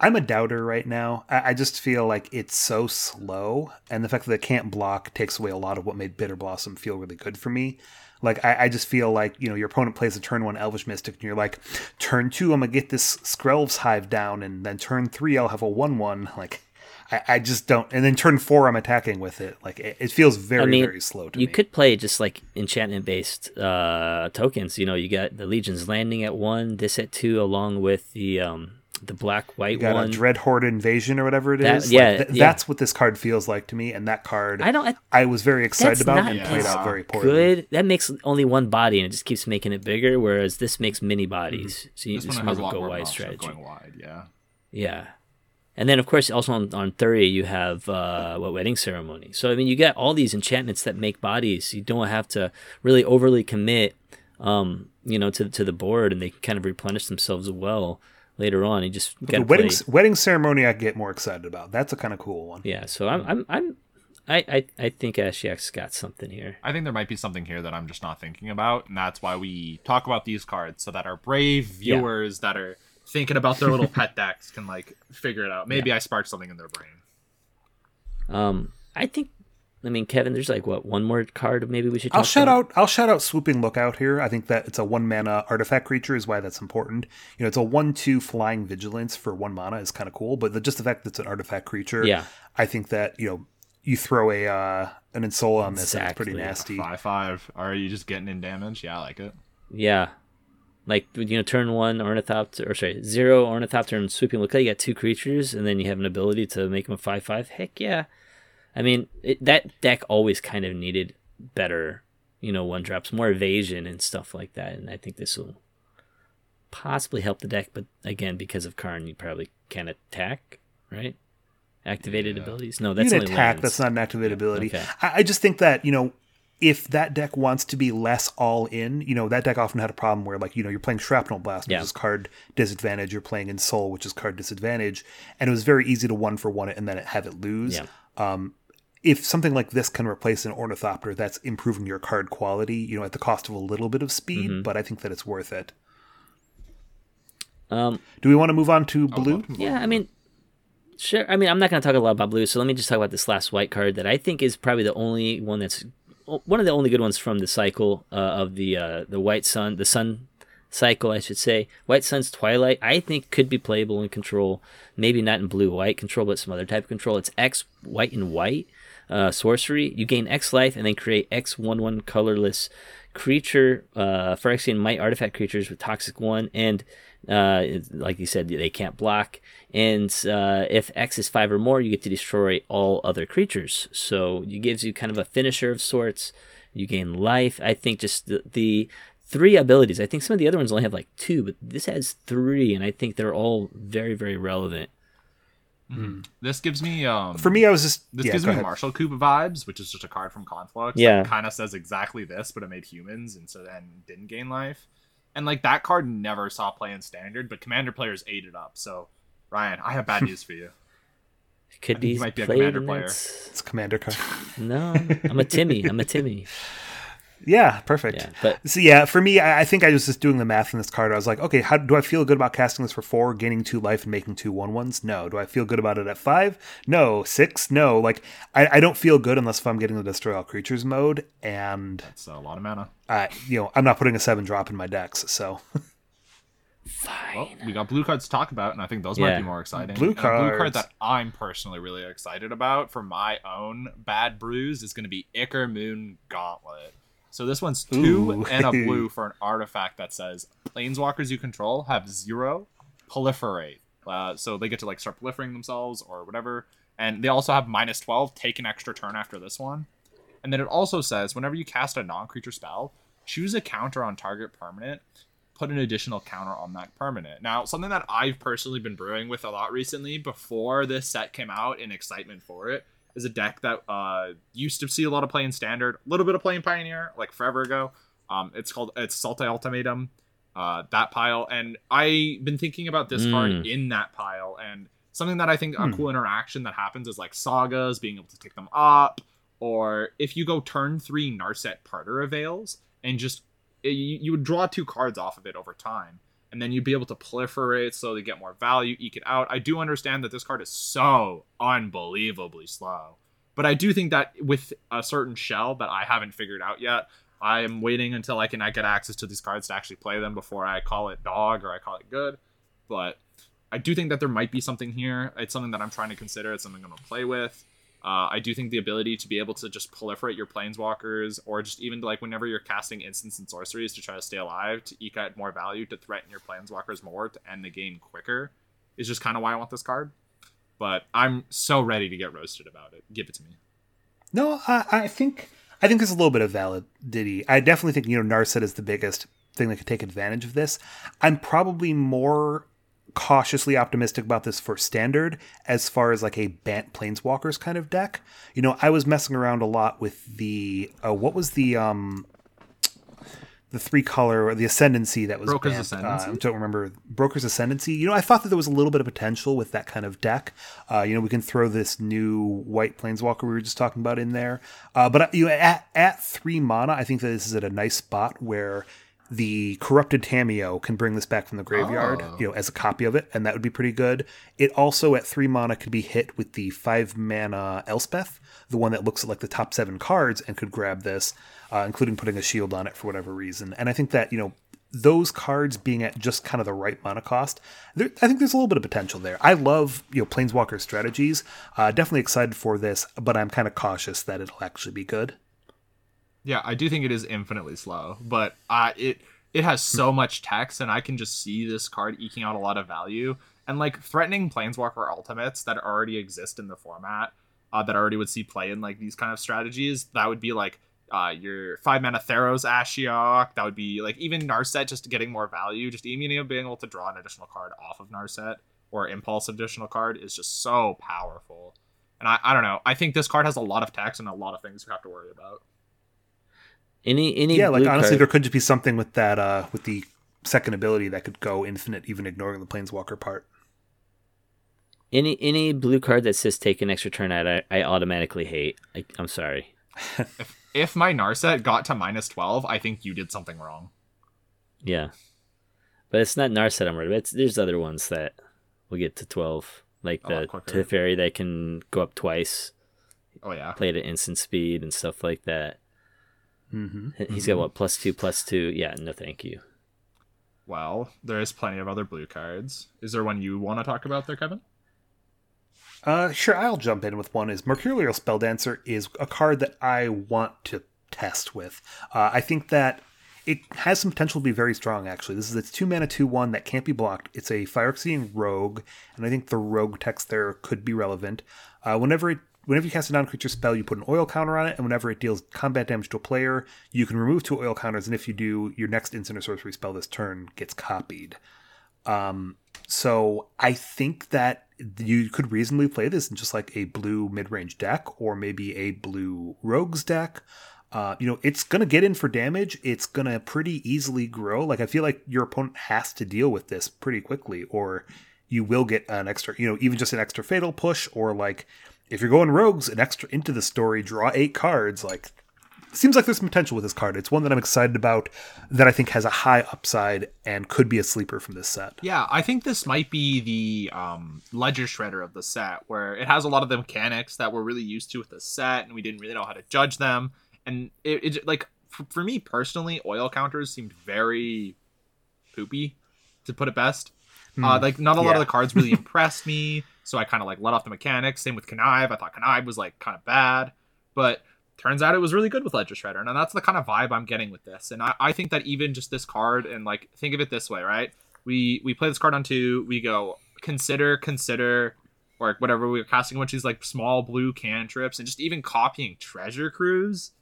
[0.00, 1.26] I'm a doubter right now.
[1.30, 5.14] I, I just feel like it's so slow, and the fact that it can't block
[5.14, 7.78] takes away a lot of what made Bitter Blossom feel really good for me.
[8.24, 10.86] Like I, I just feel like you know your opponent plays a turn one Elvish
[10.86, 11.58] Mystic, and you're like,
[11.98, 15.62] turn two I'm gonna get this Skrelv's Hive down, and then turn three I'll have
[15.62, 16.30] a one one.
[16.36, 16.62] Like
[17.10, 19.56] I, I just don't, and then turn four I'm attacking with it.
[19.62, 21.52] Like it, it feels very I mean, very slow to you me.
[21.52, 24.78] could play just like enchantment based uh, tokens.
[24.78, 28.40] You know, you got the Legion's Landing at one, this at two, along with the
[28.40, 28.72] um,
[29.02, 30.08] the black white You got one.
[30.08, 31.92] a Dreadhorde Invasion or whatever it That- is.
[31.92, 32.46] yeah, Like, th- yeah.
[32.46, 34.86] that's what this card feels like to me, and that card I don't.
[34.86, 37.26] I, I was very excited about not and played out very poorly.
[37.30, 37.66] good.
[37.70, 40.18] That makes only one body, and it just keeps making it bigger.
[40.20, 42.88] Whereas this makes many bodies, so you This just one has a lot go more
[42.90, 43.38] wide strategy.
[43.46, 43.94] going wide.
[43.98, 44.22] Yeah.
[44.70, 45.06] Yeah.
[45.76, 49.32] And then, of course, also on, on 30, you have uh, what wedding ceremony.
[49.32, 51.74] So, I mean, you get all these enchantments that make bodies.
[51.74, 52.52] You don't have to
[52.84, 53.96] really overly commit,
[54.38, 58.00] um, you know, to, to the board, and they kind of replenish themselves well
[58.38, 58.82] later on.
[58.82, 59.78] He just The got to wedding play.
[59.86, 61.70] wedding ceremony I get more excited about.
[61.72, 62.60] That's a kind of cool one.
[62.64, 62.86] Yeah.
[62.86, 63.76] So I'm I'm I'm
[64.26, 66.56] I I, I think Ashiok's got something here.
[66.62, 69.20] I think there might be something here that I'm just not thinking about, and that's
[69.20, 71.96] why we talk about these cards so that our brave Yeah.
[71.96, 72.76] viewers that are
[73.06, 75.68] thinking about their little pet decks can like figure it out.
[75.68, 76.88] Maybe I sparked something in their brain.
[78.28, 79.28] Um, I think
[79.84, 82.14] I mean, Kevin, there's like what one more card maybe we should.
[82.14, 82.66] I'll shout about?
[82.66, 82.72] out.
[82.76, 84.20] I'll shout out swooping lookout here.
[84.20, 87.06] I think that it's a one mana artifact creature is why that's important.
[87.38, 90.36] You know, it's a one two flying vigilance for one mana is kind of cool,
[90.36, 92.24] but the, just the fact that it's an artifact creature, Yeah.
[92.56, 93.46] I think that you know
[93.82, 96.76] you throw a uh, an Insola on this, and it's pretty Exactly.
[96.76, 96.76] nasty.
[96.78, 97.50] Five five.
[97.54, 98.82] Are you just getting in damage?
[98.84, 99.34] Yeah, I like it.
[99.70, 100.08] Yeah.
[100.86, 104.58] Like you know, turn one ornithopter or sorry, zero ornithopter and swooping lookout.
[104.58, 107.24] You got two creatures, and then you have an ability to make them a five
[107.24, 107.48] five.
[107.48, 108.04] Heck yeah!
[108.76, 112.02] I mean, it, that deck always kind of needed better,
[112.40, 114.72] you know, one drops, more evasion and stuff like that.
[114.74, 115.54] And I think this will
[116.70, 117.70] possibly help the deck.
[117.72, 120.58] But again, because of Karn, you probably can't attack,
[120.90, 121.16] right?
[121.86, 122.42] Activated Yeah.
[122.42, 122.80] abilities.
[122.80, 123.36] No, that's only attack.
[123.56, 123.62] lands.
[123.62, 124.68] That's not an activated ability.
[124.68, 124.84] Okay.
[125.02, 126.12] I, I just think that you know
[126.60, 129.90] if that deck wants to be less all in, you know that deck often had
[129.90, 131.82] a problem where like you know you're playing shrapnel blast, which Yeah.
[131.82, 133.12] is card disadvantage.
[133.12, 135.04] You're playing Ensoul, which is card disadvantage,
[135.38, 137.74] and it was very easy to one for one it and then have it lose.
[137.76, 137.86] Yeah.
[138.16, 138.54] Um,
[139.04, 142.76] if something like this can replace an ornithopter, that's improving your card quality.
[142.76, 144.62] You know, at the cost of a little bit of speed, Mm-hmm.
[144.62, 145.72] but I think that it's worth it.
[147.70, 149.44] Um, Do we want to move on to blue?
[149.48, 149.80] Yeah.
[149.80, 150.08] I mean,
[150.96, 151.30] sure.
[151.30, 152.88] I mean, I'm not going to talk a lot about blue, so let me just
[152.88, 155.84] talk about this last white card that I think is probably the only one that's
[156.26, 159.44] one of the only good ones from the cycle uh, of the uh, the white
[159.44, 160.28] sun, the sun
[160.70, 161.68] cycle, I should say.
[161.86, 164.62] White Sun's Twilight, I think, could be playable in control.
[164.96, 167.16] Maybe not in blue white control, but some other type of control.
[167.16, 168.66] It's X white and white
[169.10, 169.92] uh, sorcery.
[169.94, 172.68] You gain X life and then create X one one colorless
[173.14, 176.84] creature uh, Phyrexian Mite artifact creatures with toxic one and
[177.28, 179.40] uh, like you said they can't block.
[179.72, 183.88] And uh, if x is five or more you get to destroy all other creatures.
[183.92, 186.32] So it gives you kind of a finisher of sorts.
[186.72, 187.60] You gain life.
[187.62, 188.88] I think just the, the
[189.26, 191.86] three abilities i think some of the other ones only have like two but this
[191.86, 194.90] has three and i think they're all very very relevant
[196.40, 198.62] This gives me um For me, I was just This yeah, gives me ahead.
[198.62, 200.98] Martial Coup vibes, which is just a card from Conflux.
[200.98, 201.22] Yeah.
[201.24, 204.86] Kind of says exactly this, but it made humans and so then didn't gain life.
[205.34, 208.72] And like that card never saw play in standard, but commander players ate it up.
[208.74, 209.08] So
[209.50, 210.70] Ryan, I have bad news for you.
[211.70, 213.00] it could I think be you might be a commander in player.
[213.02, 214.16] that- It's commander card.
[214.56, 214.94] no
[215.24, 216.46] i'm a timmy i'm a timmy
[217.46, 218.18] Yeah, perfect.
[218.18, 220.72] yeah but So yeah, for me, I, I think I was just doing the math
[220.72, 221.12] in this card.
[221.12, 223.64] I was like, okay, how do I feel good about casting this for four, gaining
[223.64, 225.04] two life, and making two one ones?
[225.04, 225.28] No.
[225.28, 226.58] Do I feel good about it at five?
[226.86, 227.22] No.
[227.24, 227.70] Six?
[227.70, 228.00] No.
[228.00, 228.22] Like
[228.54, 232.02] I, I don't feel good unless if I'm getting the destroy all creatures mode, and
[232.10, 232.88] It's a lot of mana.
[233.08, 235.30] uh, you know I'm not putting a seven drop in my decks.
[235.30, 235.60] So
[236.86, 239.42] fine Well, we got blue cards to talk about, and I think those might be
[239.42, 239.96] more exciting.
[239.96, 244.38] Blue And a blue card that I'm personally really excited about for my own bad
[244.38, 246.94] brews is going to be Ichormoon Gauntlet.
[247.34, 248.44] So this one's two Ooh.
[248.44, 252.68] and a blue for an artifact that says planeswalkers you control have zero
[253.10, 253.78] proliferate.
[254.06, 256.64] Uh, so they get to like start proliferating themselves or whatever.
[256.96, 259.86] And they also have minus 12, take an extra turn after this one.
[260.44, 262.92] And then it also says whenever you cast a non creature spell,
[263.26, 265.02] choose a counter on target permanent,
[265.56, 267.42] put an additional counter on that permanent.
[267.42, 271.50] Now, something that I've personally been brewing with a lot recently before this set came
[271.50, 275.22] out in excitement for it is a deck that uh, used to see a lot
[275.24, 277.92] of play in standard, a little bit of play in Pioneer, like forever ago.
[278.30, 280.10] Um, it's called it's Sultai Ultimatum,
[280.56, 283.66] uh, that pile, and I've been thinking about this card Mm.
[283.70, 285.92] in that pile, and something that I think Hmm.
[285.92, 289.20] a cool interaction that happens is like sagas being able to take them up,
[289.60, 293.42] or if you go turn three Narset Parter of Veils and just
[293.82, 296.18] you, you would draw two cards off of it over time,
[296.54, 299.48] and then you'd be able to proliferate slowly get more value, eke it out.
[299.50, 303.16] I do understand that this card is so unbelievably slow,
[303.56, 307.08] but I do think that with a certain shell that I haven't figured out yet,
[307.42, 310.20] I am waiting until I can I get access to these cards to actually play
[310.20, 312.38] them before I call it dog or I call it good.
[312.88, 313.18] But
[313.72, 315.32] I do think that there might be something here.
[315.36, 316.52] It's something that I'm trying to consider.
[316.52, 317.64] It's something I'm going to play with.
[318.04, 321.62] Uh, I do think the ability to be able to just proliferate your planeswalkers, or
[321.62, 324.96] just even like whenever you're casting instants and sorceries to try to stay alive, to
[325.00, 328.50] eke out more value, to threaten your planeswalkers more, to end the game quicker,
[328.98, 330.10] is just kind of why I want this card.
[330.78, 333.04] But I'm so ready to get roasted about it.
[333.10, 333.56] Give it to me.
[334.34, 335.48] no, I, I think
[335.80, 337.48] I think there's a little bit of validity.
[337.48, 340.52] I definitely think you know Narset is the biggest thing that could take advantage of
[340.52, 340.78] this.
[341.22, 342.66] I'm probably more
[343.14, 347.88] cautiously optimistic about this for standard as far as like a Bant Planeswalkers kind of
[347.88, 348.20] deck.
[348.54, 352.26] You know, I was messing around a lot with the uh, what was the um
[353.74, 355.80] the three color or the ascendancy that was Broker's banned.
[355.82, 356.30] Ascendancy?
[356.30, 357.92] Uh, I don't remember Broker's Ascendancy.
[357.92, 360.06] You know, I thought that there was a little bit of potential with that kind
[360.06, 360.54] of deck.
[360.90, 364.18] Uh, you know, we can throw this new white planeswalker we were just talking about
[364.18, 364.60] in there.
[364.94, 367.64] Uh, but uh, you know, at at three mana, I think that this is at
[367.64, 368.86] a nice spot where
[369.36, 372.36] the corrupted Tamiyo can bring this back from the graveyard, Oh.
[372.38, 374.24] you know, as a copy of it, and that would be pretty good.
[374.58, 378.38] It also at three mana could be hit with the five mana Elspeth,
[378.70, 381.34] the one that looks at like the top seven cards and could grab this,
[381.72, 383.74] uh, including putting a shield on it for whatever reason.
[383.78, 384.52] And I think that you know
[384.96, 387.60] those cards being at just kind of the right mana cost,
[387.96, 389.38] there, I think there's a little bit of potential there.
[389.40, 391.42] I love you know Planeswalker strategies.
[391.76, 395.34] Uh, definitely excited for this, but I'm kind of cautious that it'll actually be good.
[396.44, 399.20] Yeah, I do think it is infinitely slow, but uh, it
[399.54, 402.58] it has so much text, and I can just see this card eking out a
[402.58, 403.36] lot of value.
[403.66, 407.32] And like threatening Planeswalker ultimates that already exist in the format,
[407.72, 410.52] uh, that already would see play in like these kind of strategies, that would be
[410.52, 410.80] like
[411.10, 413.54] uh, your five mana Theros Ashiok.
[413.54, 415.90] That would be like even Narset just getting more value.
[415.90, 418.56] Just even you know, being able to draw an additional card off of Narset
[418.90, 421.74] or Impulse additional card is just so powerful.
[422.20, 422.80] And I, I don't know.
[422.84, 424.92] I think this card has a lot of text and a lot of things you
[424.92, 425.62] have to worry about.
[427.04, 429.84] Any any yeah, like honestly, card- there could just be something with that uh with
[429.84, 430.04] the
[430.44, 433.46] second ability that could go infinite, even ignoring the planeswalker part.
[435.12, 438.78] any any blue card that says take an extra turn out, I, I automatically hate.
[438.94, 439.74] I, I'm sorry.
[440.18, 443.90] if if my Narset got to minus twelve, I think you did something wrong.
[444.82, 445.10] Yeah,
[446.10, 447.18] but it's not Narset I'm worried about.
[447.18, 448.34] It's, there's other ones that
[448.90, 450.84] will get to twelve, like A lot the quicker.
[450.84, 452.72] Teferi that can go up twice,
[453.42, 453.72] Oh yeah.
[453.72, 455.78] play it at instant speed and stuff like that.
[456.74, 457.32] Mm-hmm.
[457.32, 458.72] He's got what plus two plus two.
[458.74, 459.60] Yeah, no, thank you.
[460.66, 462.88] Well, there is plenty of other blue cards.
[463.00, 464.60] Is there one you want to talk about there, Kevin?
[466.02, 467.48] Uh, sure, I'll jump in with one.
[467.48, 471.80] Is Mercurial Spelldancer is a card that I want to test with.
[472.12, 473.00] Uh, I think that
[473.46, 475.06] it has some potential to be very strong.
[475.06, 477.28] Actually, this is its two mana two one that can't be blocked.
[477.34, 478.80] It's a Phyrexian Rogue,
[479.16, 481.42] and I think the Rogue text there could be relevant.
[481.84, 484.66] Uh, whenever it Whenever you cast a non-creature spell, you put an oil counter on
[484.66, 487.74] it, and whenever it deals combat damage to a player, you can remove two oil
[487.74, 491.36] counters, and if you do, your next instant or sorcery spell this turn gets copied.
[492.06, 494.66] Um, so I think that
[494.98, 498.92] you could reasonably play this in just like a blue mid-range deck, or maybe a
[498.92, 500.42] blue rogues deck.
[500.92, 502.78] Uh, you know, it's gonna get in for damage.
[502.82, 504.64] It's gonna pretty easily grow.
[504.64, 508.06] Like I feel like your opponent has to deal with this pretty quickly, or
[508.48, 509.54] you will get an extra.
[509.58, 511.66] You know, even just an extra fatal push, or like
[512.10, 515.04] if you're going rogues, an extra into the story, draw eight cards.
[515.04, 515.30] Like
[515.92, 517.16] seems like there's some potential with this card.
[517.16, 518.28] It's one that I'm excited about
[518.70, 521.98] that I think has a high upside and could be a sleeper from this set.
[522.02, 526.26] Yeah, I think this might be the um, ledger shredder of the set, where it
[526.26, 528.94] has a lot of the mechanics that we're really used to with the set, and
[528.94, 530.32] we didn't really know how to judge them.
[530.66, 534.76] And it, it like for, for me personally, oil counters seemed very
[535.54, 535.96] poopy,
[536.44, 537.12] to put it best.
[537.62, 540.46] Uh, like not a lot of the cards really impressed me, so I kind of
[540.46, 541.42] like let off the mechanics.
[541.42, 543.72] Same with Connive, I thought Connive was like kind of bad,
[544.14, 544.42] but
[544.76, 547.10] turns out it was really good with Ledger Shredder, and that's the kind of vibe
[547.10, 547.90] I'm getting with this.
[547.90, 550.70] And I, I think that even just this card, and like think of it this
[550.70, 551.10] way, right?
[551.44, 554.96] We we play this card on two, we go consider, consider,
[555.40, 558.40] or whatever we were casting a bunch of these like small blue cantrips, and just
[558.40, 560.32] even copying Treasure Cruise.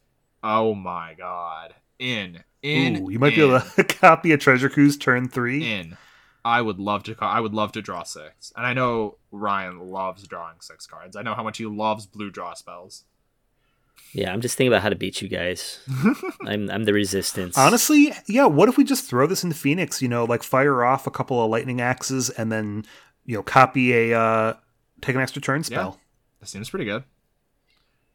[0.42, 4.96] Oh my god, in in Ooh, you might be able to copy a Treasure Cruise
[4.96, 5.72] turn three.
[5.72, 5.96] in.
[6.44, 7.16] I would love to.
[7.20, 11.16] I would love to draw six, and I know Ryan loves drawing six cards.
[11.16, 13.04] I know how much he loves blue draw spells.
[14.12, 15.78] Yeah, I'm just thinking about how to beat you guys.
[16.46, 17.56] I'm I'm the resistance.
[17.56, 18.46] Honestly, yeah.
[18.46, 20.02] What if we just throw this into Phoenix?
[20.02, 22.84] You know, like fire off a couple of lightning axes and then
[23.24, 24.54] you know copy a uh,
[25.00, 25.98] take an extra turn spell.
[26.40, 27.04] That seems pretty good.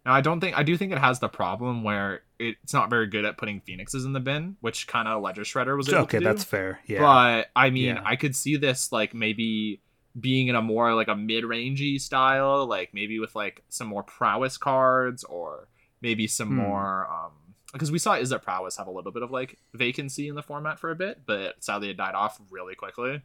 [0.07, 3.07] Now, I don't think I do think it has the problem where it's not very
[3.07, 6.19] good at putting phoenixes in the bin, which kind of Ledger Shredder was able Okay,
[6.19, 6.23] to do.
[6.23, 6.79] that's fair.
[6.87, 6.99] Yeah.
[7.01, 8.01] But I mean, Yeah.
[8.05, 9.81] I could see this like maybe
[10.17, 14.57] being in a more like a mid-rangey style, like maybe with like some more prowess
[14.57, 15.67] cards or
[16.01, 16.55] maybe some Hmm.
[16.55, 17.31] more um
[17.73, 20.41] because we saw Is It Prowess have a little bit of like vacancy in the
[20.41, 23.21] format for a bit, but sadly it died off really quickly.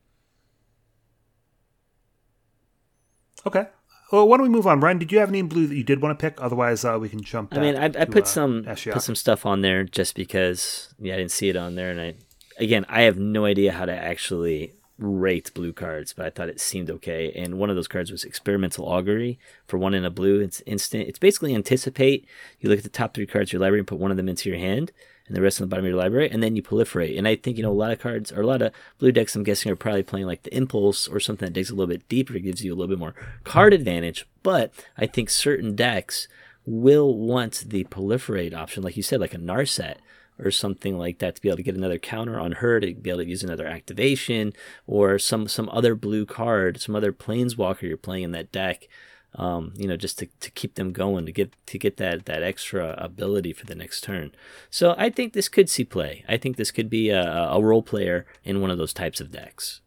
[3.47, 3.66] okay.
[4.12, 4.81] Well, why don't we move on?
[4.81, 6.40] Ryan, did you have any in blue that you did want to pick?
[6.40, 7.57] Otherwise, uh, we can jump.
[7.57, 8.92] I mean, I, I to, put uh, some Ashiok.
[8.92, 11.98] put some stuff on there just because yeah, I didn't see it on there, and
[11.98, 12.14] I
[12.59, 16.61] again I have no idea how to actually rate blue cards, but I thought it
[16.61, 17.33] seemed okay.
[17.33, 20.40] And one of those cards was experimental augury for one in a blue.
[20.40, 21.09] It's instant.
[21.09, 22.27] It's basically anticipate.
[22.61, 24.29] You look at the top three cards of your library and put one of them
[24.29, 24.92] into your hand,
[25.33, 27.16] and the rest on the bottom of your library, and then you proliferate.
[27.16, 29.35] And I think you know a lot of cards or a lot of blue decks.
[29.35, 32.07] I'm guessing are probably playing like the impulse or something that digs a little bit
[32.07, 33.79] deeper, gives you a little bit more card hmm.
[33.79, 34.27] advantage.
[34.42, 36.29] But I think certain decks
[36.66, 39.97] will want the proliferate option, like you said, like a Narset
[40.38, 43.09] or something like that, to be able to get another counter on her, to be
[43.09, 44.53] able to use another activation,
[44.87, 48.87] or some some other blue card, some other planeswalker you're playing in that deck.
[49.35, 52.42] Um, you know, just to, to keep them going, to get to get that that
[52.42, 54.33] extra ability for the next turn.
[54.68, 56.25] So I think this could see play.
[56.29, 59.33] I think this could be a, a role player in one of those types of
[59.33, 59.81] decks.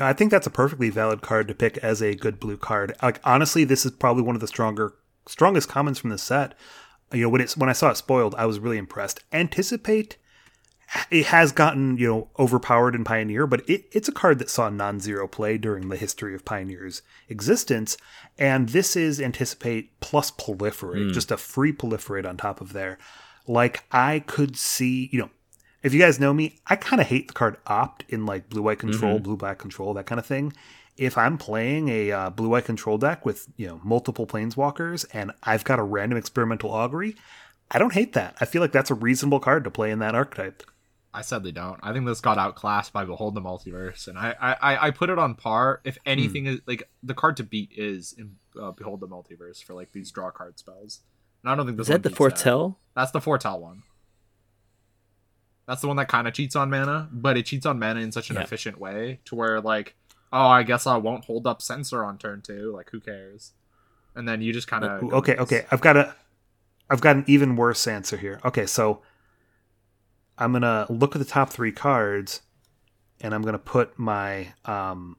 [0.00, 2.94] I think that's a perfectly valid card to pick as a good blue card.
[3.02, 4.94] Like honestly, this is probably one of the stronger
[5.26, 6.54] strongest commons from the set.
[7.12, 9.20] You know, when it's when I saw it spoiled, I was really impressed.
[9.32, 10.16] Anticipate
[11.10, 14.68] it has gotten, you know, overpowered in Pioneer, but it, it's a card that saw
[14.68, 17.96] non-zero play during the history of Pioneer's existence.
[18.38, 21.12] And this is Anticipate plus Proliferate, mm.
[21.12, 22.98] just a free Proliferate on top of there.
[23.46, 25.30] Like I could see, you know,
[25.82, 28.62] if you guys know me, I kind of hate the card opt in like blue
[28.62, 29.22] white control, mm-hmm.
[29.22, 30.52] blue black control, that kind of thing.
[30.96, 35.30] If I'm playing a uh, blue white control deck with you know multiple planeswalkers and
[35.44, 37.14] I've got a random experimental augury,
[37.70, 38.36] I don't hate that.
[38.40, 40.64] I feel like that's a reasonable card to play in that archetype.
[41.18, 41.80] I sadly don't.
[41.82, 45.18] I think this got outclassed by Behold the Multiverse, and I I, I put it
[45.18, 45.80] on par.
[45.82, 46.54] If anything mm.
[46.54, 50.12] is like the card to beat is in, uh, Behold the Multiverse for like these
[50.12, 51.00] draw card spells.
[51.42, 52.68] And I don't think this is that the foretell.
[52.94, 53.00] That.
[53.00, 53.82] That's the foretell one.
[55.66, 58.12] That's the one that kind of cheats on mana, but it cheats on mana in
[58.12, 58.42] such an yeah.
[58.42, 59.96] efficient way to where like,
[60.32, 62.72] oh, I guess I won't hold up censor on turn two.
[62.72, 63.54] Like, who cares?
[64.14, 65.66] And then you just kind of okay, okay.
[65.72, 66.14] I've got a,
[66.88, 68.40] I've got an even worse answer here.
[68.44, 69.02] Okay, so
[70.38, 72.42] I'm gonna look at the top three cards,
[73.20, 75.16] and I'm gonna put my um,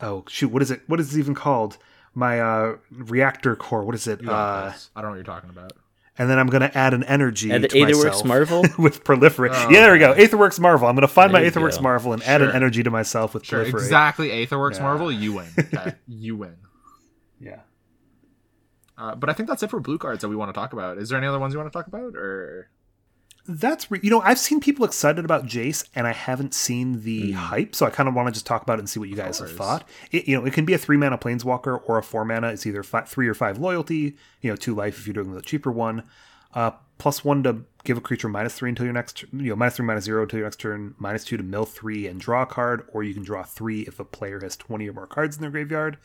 [0.00, 0.82] oh shoot, what is it?
[0.86, 1.78] What is it even called?
[2.14, 3.84] My uh reactor core.
[3.84, 4.26] What is it?
[4.26, 5.72] Uh, I don't know what you're talking about
[6.20, 9.52] and then I'm going to add an energy and to Aetherworks Marvel with proliferate.
[9.54, 10.12] Oh, yeah, there we go.
[10.12, 10.86] Aetherworks Marvel.
[10.86, 11.82] I'm going to find there my Aetherworks go.
[11.82, 12.30] Marvel and sure.
[12.30, 13.74] add an energy to myself with sure, proliferate.
[13.74, 14.82] Exactly, Aetherworks yeah.
[14.82, 15.10] Marvel.
[15.10, 15.46] You win.
[15.72, 15.94] Okay.
[16.06, 16.56] you win.
[17.40, 17.60] Yeah.
[18.98, 20.98] Uh, but I think that's it for blue cards that we want to talk about.
[20.98, 22.68] Is there any other ones you want to talk about, or
[23.58, 27.32] that's re- you know I've seen people excited about Jace and I haven't seen the
[27.32, 27.34] mm.
[27.34, 29.16] hype, so I kind of want to just talk about it and see what you
[29.16, 29.88] guys have thought.
[30.10, 32.48] It, you know, it can be a three mana planeswalker or a four mana.
[32.48, 34.16] It's either five, three or five loyalty.
[34.40, 36.04] You know, two life if you're doing the cheaper one.
[36.54, 39.76] Uh, plus one to give a creature minus three until your next you know minus
[39.76, 40.94] three minus zero until your next turn.
[40.98, 43.98] Minus two to mill three and draw a card, or you can draw three if
[43.98, 45.98] a player has twenty or more cards in their graveyard.